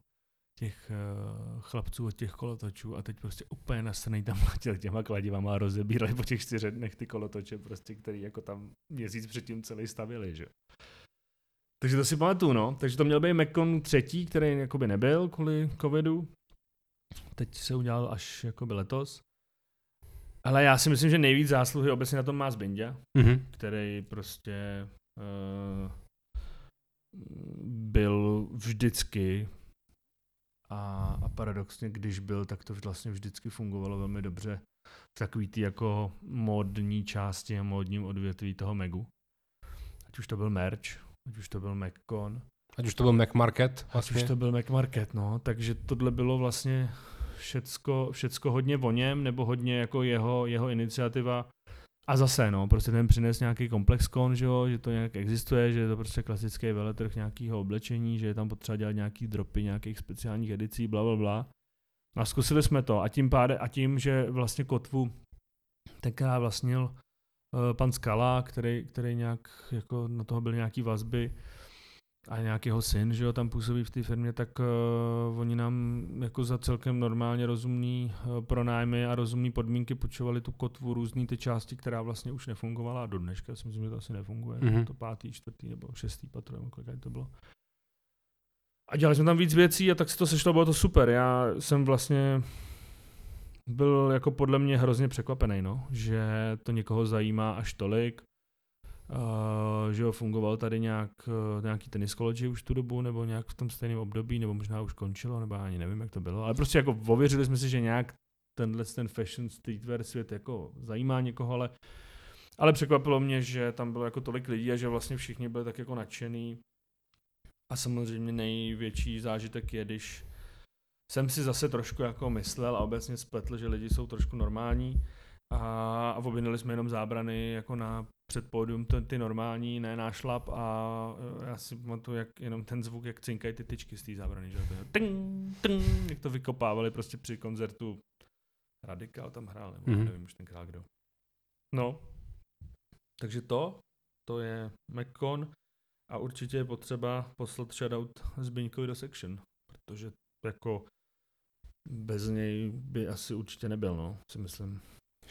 těch 0.60 0.92
uh, 0.92 1.62
chlapců 1.62 2.06
od 2.06 2.16
těch 2.16 2.32
kolotočů 2.32 2.96
a 2.96 3.02
teď 3.02 3.20
prostě 3.20 3.46
úplně 3.50 3.84
nasrnej 3.84 4.24
tam 4.24 4.40
letěl 4.52 4.78
těma 4.78 5.04
kladivama 5.04 5.54
a 5.54 5.58
rozebírali 5.58 6.14
po 6.14 6.24
těch 6.24 6.42
čtyřech 6.42 6.74
dnech 6.74 6.96
ty 6.96 7.08
kolotoče 7.08 7.58
prostě, 7.58 7.96
který 7.96 8.22
jako 8.22 8.42
tam 8.42 8.72
měsíc 8.94 9.28
předtím 9.28 9.64
celý 9.64 9.88
stavili, 9.88 10.36
že. 10.36 10.46
Takže 11.82 11.98
to 11.98 12.06
si 12.06 12.18
pamatuju, 12.18 12.54
no. 12.54 12.78
Takže 12.80 12.98
to 12.98 13.06
měl 13.06 13.20
být 13.20 13.34
Mekon 13.34 13.82
třetí, 13.82 14.26
který 14.26 14.58
jakoby 14.58 14.88
nebyl 14.88 15.30
kvůli 15.30 15.70
covidu. 15.82 16.28
Teď 17.36 17.56
se 17.56 17.76
udělal 17.76 18.12
až 18.12 18.44
jakoby 18.44 18.74
letos. 18.74 19.22
Ale 20.44 20.64
já 20.64 20.78
si 20.78 20.90
myslím, 20.90 21.10
že 21.10 21.18
nejvíc 21.18 21.48
zásluhy 21.48 21.92
obecně 21.92 22.16
na 22.16 22.24
tom 22.24 22.36
má 22.36 22.52
Zbindě, 22.52 22.96
mm-hmm. 23.18 23.46
který 23.52 24.02
prostě 24.02 24.88
byl 27.64 28.48
vždycky 28.52 29.50
a, 30.72 31.20
a 31.24 31.30
paradoxně, 31.30 31.90
když 31.90 32.20
byl, 32.20 32.46
tak 32.46 32.64
to 32.64 32.74
vlastně 32.84 33.12
vždycky 33.12 33.50
fungovalo 33.50 33.98
velmi 33.98 34.22
dobře 34.22 34.62
v 34.88 35.20
takový 35.20 35.48
ty 35.48 35.62
jako 35.62 36.12
modní 36.22 37.04
části 37.04 37.60
a 37.60 37.64
modním 37.64 38.06
odvětví 38.06 38.54
toho 38.54 38.76
Megu. 38.76 39.08
Ať 40.08 40.20
už 40.20 40.28
to 40.28 40.38
byl 40.38 40.50
merch, 40.50 40.82
ať 41.28 41.38
už 41.38 41.50
to 41.50 41.60
byl 41.60 41.76
MacCon, 41.76 42.42
Ať 42.78 42.88
už 42.88 42.96
to 42.96 43.04
byl 43.04 43.14
Mac 43.14 43.34
Market 43.34 43.88
vlastně. 43.94 44.18
Ať 44.18 44.24
už 44.24 44.28
to 44.28 44.36
byl 44.36 44.52
Mac 44.52 44.68
Market, 44.68 45.14
no. 45.14 45.40
Takže 45.40 45.76
tohle 45.76 46.12
bylo 46.12 46.38
vlastně 46.38 46.90
všecko, 47.38 48.10
všecko 48.12 48.52
hodně 48.52 48.78
o 48.78 48.92
něm, 48.92 49.24
nebo 49.24 49.46
hodně 49.46 49.80
jako 49.80 50.04
jeho, 50.04 50.46
jeho 50.46 50.70
iniciativa. 50.70 51.50
A 52.12 52.16
zase, 52.18 52.52
no, 52.52 52.68
prostě 52.68 52.92
ten 52.92 53.08
přines 53.08 53.40
nějaký 53.40 53.70
komplex 53.70 54.08
kon, 54.08 54.36
že, 54.36 54.46
jo, 54.46 54.70
že 54.70 54.78
to 54.78 54.92
nějak 54.92 55.16
existuje, 55.16 55.72
že 55.72 55.80
je 55.80 55.88
to 55.88 55.98
prostě 55.98 56.24
klasický 56.24 56.72
veletrh 56.72 57.16
nějakého 57.16 57.60
oblečení, 57.60 58.20
že 58.20 58.28
je 58.28 58.34
tam 58.34 58.50
potřeba 58.50 58.76
dělat 58.76 58.92
nějaký 58.92 59.28
dropy 59.28 59.64
nějakých 59.64 59.98
speciálních 59.98 60.52
edicí, 60.52 60.88
bla, 60.88 61.04
bla, 61.04 61.16
bla. 61.16 61.48
A 62.16 62.26
zkusili 62.26 62.64
jsme 62.64 62.82
to 62.82 63.02
a 63.02 63.10
tím, 63.10 63.30
páde, 63.30 63.58
a 63.58 63.68
tím 63.68 64.00
že 64.00 64.32
vlastně 64.32 64.64
kotvu 64.64 65.12
tenkrát 66.02 66.40
vlastnil 66.40 66.84
uh, 66.84 67.74
pan 67.74 67.92
Skala, 67.92 68.42
který, 68.42 68.86
který 68.86 69.16
nějak, 69.16 69.70
jako 69.72 70.08
na 70.08 70.24
toho 70.24 70.42
byly 70.42 70.56
nějaký 70.56 70.82
vazby, 70.82 71.36
a 72.28 72.42
nějakého 72.42 72.82
syn, 72.82 73.14
že 73.14 73.24
jo, 73.24 73.34
tam 73.34 73.50
působí 73.50 73.84
v 73.84 73.90
té 73.90 74.04
firmě, 74.04 74.34
tak 74.34 74.60
uh, 74.60 75.40
oni 75.40 75.56
nám 75.56 76.06
jako 76.22 76.44
za 76.44 76.58
celkem 76.58 77.00
normálně 77.00 77.46
rozumný 77.46 78.14
uh, 78.26 78.46
pronájmy 78.46 79.06
a 79.06 79.16
rozumné 79.16 79.52
podmínky 79.52 79.96
počovali 79.96 80.42
tu 80.42 80.52
kotvu 80.52 80.94
různý 80.94 81.28
ty 81.28 81.38
části, 81.38 81.76
která 81.76 82.02
vlastně 82.02 82.32
už 82.32 82.48
nefungovala 82.48 83.04
a 83.04 83.06
do 83.06 83.18
dneška 83.18 83.56
si 83.56 83.68
myslím, 83.68 83.84
že 83.84 83.90
to 83.90 83.98
asi 83.98 84.14
nefunguje. 84.14 84.60
Mm-hmm. 84.60 84.86
To 84.86 84.94
pátý, 84.94 85.32
čtvrtý 85.32 85.70
nebo 85.70 85.88
šestý 85.94 86.28
patro, 86.28 86.58
nebo 86.58 86.70
kolik 86.70 87.00
to 87.00 87.10
bylo. 87.10 87.28
A 88.90 88.98
dělali 88.98 89.16
jsme 89.16 89.26
tam 89.26 89.38
víc 89.38 89.54
věcí 89.54 89.92
a 89.92 89.96
tak 89.96 90.10
se 90.10 90.18
to 90.18 90.28
sešlo, 90.28 90.54
bylo 90.54 90.66
to 90.66 90.74
super. 90.74 91.10
Já 91.10 91.48
jsem 91.60 91.86
vlastně 91.86 92.42
byl 93.70 94.10
jako 94.14 94.32
podle 94.32 94.60
mě 94.60 94.78
hrozně 94.78 95.08
překvapený, 95.08 95.62
no, 95.62 95.88
že 95.92 96.22
to 96.64 96.72
někoho 96.72 97.06
zajímá 97.06 97.52
až 97.52 97.74
tolik 97.74 98.22
Uh, 99.12 99.92
že 99.92 100.04
jo, 100.04 100.12
fungoval 100.12 100.58
tady 100.58 100.80
nějak, 100.80 101.12
uh, 101.28 101.64
nějaký 101.64 101.90
tennis 101.90 102.12
college 102.12 102.48
už 102.48 102.64
tu 102.64 102.74
dobu, 102.74 103.02
nebo 103.02 103.26
nějak 103.26 103.48
v 103.48 103.54
tom 103.54 103.70
stejném 103.70 104.00
období, 104.00 104.40
nebo 104.40 104.54
možná 104.54 104.82
už 104.82 104.94
končilo, 104.94 105.40
nebo 105.40 105.56
ani 105.56 105.78
nevím, 105.78 106.02
jak 106.02 106.12
to 106.12 106.20
bylo. 106.20 106.44
Ale 106.44 106.54
prostě 106.54 106.78
jako 106.78 107.00
ověřili 107.08 107.46
jsme 107.46 107.58
si, 107.58 107.70
že 107.70 107.82
nějak 107.82 108.14
tenhle 108.58 108.86
ten 108.86 109.08
fashion 109.08 109.50
streetwear 109.50 110.04
svět 110.04 110.32
jako 110.32 110.72
zajímá 110.82 111.22
někoho, 111.22 111.54
ale, 111.54 111.70
ale 112.58 112.74
překvapilo 112.74 113.20
mě, 113.20 113.42
že 113.42 113.72
tam 113.72 113.92
bylo 113.92 114.06
jako 114.06 114.22
tolik 114.22 114.48
lidí 114.48 114.72
a 114.72 114.76
že 114.76 114.88
vlastně 114.88 115.18
všichni 115.18 115.50
byli 115.50 115.64
tak 115.64 115.78
jako 115.78 115.96
nadšený. 115.96 116.58
A 117.72 117.76
samozřejmě 117.76 118.32
největší 118.32 119.20
zážitek 119.20 119.74
je, 119.74 119.86
když 119.86 120.26
jsem 121.12 121.30
si 121.30 121.44
zase 121.44 121.70
trošku 121.70 122.02
jako 122.02 122.30
myslel 122.30 122.76
a 122.76 122.80
obecně 122.80 123.18
spletl, 123.18 123.58
že 123.58 123.68
lidi 123.68 123.90
jsou 123.90 124.08
trošku 124.08 124.36
normální 124.36 125.04
a, 125.52 126.12
a 126.12 126.18
objednali 126.18 126.58
jsme 126.58 126.74
jenom 126.74 126.90
zábrany 126.90 127.52
jako 127.52 127.76
na 127.76 128.08
před 128.32 128.50
pódium 128.50 128.86
to, 128.86 129.02
ty 129.02 129.18
normální, 129.18 129.80
ne 129.80 129.96
nášlap 129.96 130.50
a 130.50 131.16
e, 131.42 131.50
já 131.50 131.58
si 131.58 131.76
pamatuju, 131.76 132.18
jak 132.18 132.40
jenom 132.40 132.66
ten 132.66 132.84
zvuk, 132.84 133.06
jak 133.06 133.22
cinkají 133.22 133.54
ty 133.54 133.64
tyčky 133.64 133.98
z 133.98 134.04
té 134.04 134.16
zábrany, 134.16 134.52
že 134.52 134.58
to 134.68 134.74
je 134.74 134.86
ting, 134.92 135.58
ting, 135.62 136.10
jak 136.10 136.20
to 136.20 136.30
vykopávali 136.30 136.92
prostě 136.92 137.18
při 137.18 137.38
koncertu 137.38 138.00
Radikál 138.88 139.32
tam 139.32 139.46
hrál, 139.46 139.74
nebo 139.74 139.86
mm-hmm. 139.86 140.04
nevím 140.04 140.24
už 140.24 140.34
tenkrát 140.34 140.66
kdo. 140.66 140.84
No, 141.76 142.02
takže 143.20 143.42
to, 143.42 143.80
to 144.30 144.40
je 144.40 144.72
McCon 144.92 145.52
a 146.12 146.18
určitě 146.18 146.58
je 146.58 146.66
potřeba 146.66 147.32
poslat 147.38 147.74
shoutout 147.74 148.20
Zbyňkovi 148.38 148.88
do 148.88 148.96
section, 148.96 149.40
protože 149.72 150.12
jako 150.46 150.86
bez 151.90 152.30
něj 152.30 152.72
by 152.72 153.08
asi 153.08 153.34
určitě 153.34 153.70
nebyl, 153.70 153.96
no, 153.96 154.20
si 154.32 154.40
myslím. 154.40 154.82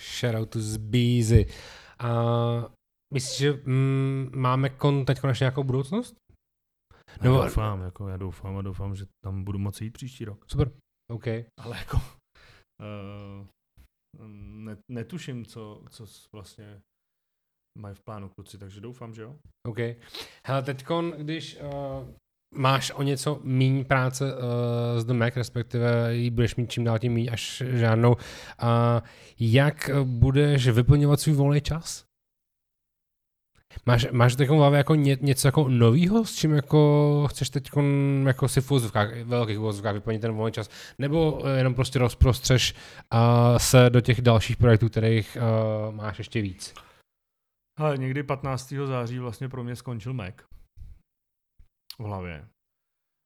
Shoutout 0.00 0.56
z 0.56 0.76
Beezy. 0.76 1.46
A 1.98 2.10
Myslíš, 3.14 3.38
že 3.38 3.52
mm, 3.52 4.30
máme 4.34 4.68
kon 4.68 5.04
teď 5.04 5.20
konečně 5.20 5.44
nějakou 5.44 5.64
budoucnost? 5.64 6.16
Nebo... 7.22 7.36
Já 7.36 7.44
doufám, 7.44 7.82
jako 7.82 8.08
já 8.08 8.16
doufám 8.16 8.56
a 8.56 8.62
doufám, 8.62 8.94
že 8.94 9.06
tam 9.24 9.44
budu 9.44 9.58
moci 9.58 9.84
jít 9.84 9.90
příští 9.90 10.24
rok. 10.24 10.44
Super, 10.50 10.72
OK. 11.12 11.26
Ale 11.60 11.78
jako 11.78 11.96
uh, 11.96 13.46
ne, 14.36 14.76
netuším, 14.90 15.46
co, 15.46 15.84
co 15.90 16.06
vlastně 16.34 16.80
mají 17.78 17.94
v 17.94 18.00
plánu 18.00 18.28
kluci, 18.28 18.58
takže 18.58 18.80
doufám, 18.80 19.14
že 19.14 19.22
jo. 19.22 19.36
OK. 19.68 19.78
Hele, 20.46 20.62
teď, 20.62 20.84
když 21.16 21.58
uh, 21.60 22.08
máš 22.54 22.92
o 22.94 23.02
něco 23.02 23.40
méně 23.42 23.84
práce 23.84 24.34
uh, 24.34 24.40
s 25.00 25.04
The 25.04 25.12
Mac, 25.12 25.36
respektive 25.36 26.16
ji 26.16 26.30
budeš 26.30 26.56
mít 26.56 26.70
čím 26.70 26.84
dál 26.84 26.98
tím 26.98 27.14
méně 27.14 27.30
až 27.30 27.62
žádnou, 27.66 28.12
uh, 28.12 28.18
jak 29.40 29.90
budeš 30.04 30.68
vyplňovat 30.68 31.20
svůj 31.20 31.34
volný 31.34 31.60
čas? 31.60 32.04
Máš, 33.86 34.06
máš 34.12 34.36
teď 34.36 34.48
hlavě 34.48 34.76
jako 34.76 34.94
ně, 34.94 35.16
něco 35.20 35.48
jako 35.48 35.68
novýho, 35.68 36.24
s 36.24 36.34
čím 36.34 36.52
jako 36.52 37.26
chceš 37.30 37.50
teď 37.50 37.70
jako 38.26 38.48
si 38.48 38.60
v 38.60 38.70
velkých 39.24 39.60
úzovkách 39.60 39.94
vyplnit 39.94 40.20
ten 40.20 40.32
volný 40.32 40.52
čas, 40.52 40.70
nebo 40.98 41.42
jenom 41.56 41.74
prostě 41.74 41.98
rozprostřeš 41.98 42.74
uh, 43.14 43.20
se 43.58 43.90
do 43.90 44.00
těch 44.00 44.22
dalších 44.22 44.56
projektů, 44.56 44.88
kterých 44.88 45.38
uh, 45.88 45.94
máš 45.94 46.18
ještě 46.18 46.42
víc? 46.42 46.74
Ale 47.78 47.98
někdy 47.98 48.22
15. 48.22 48.72
září 48.84 49.18
vlastně 49.18 49.48
pro 49.48 49.64
mě 49.64 49.76
skončil 49.76 50.12
Mac 50.12 50.34
v 52.00 52.02
hlavě. 52.02 52.48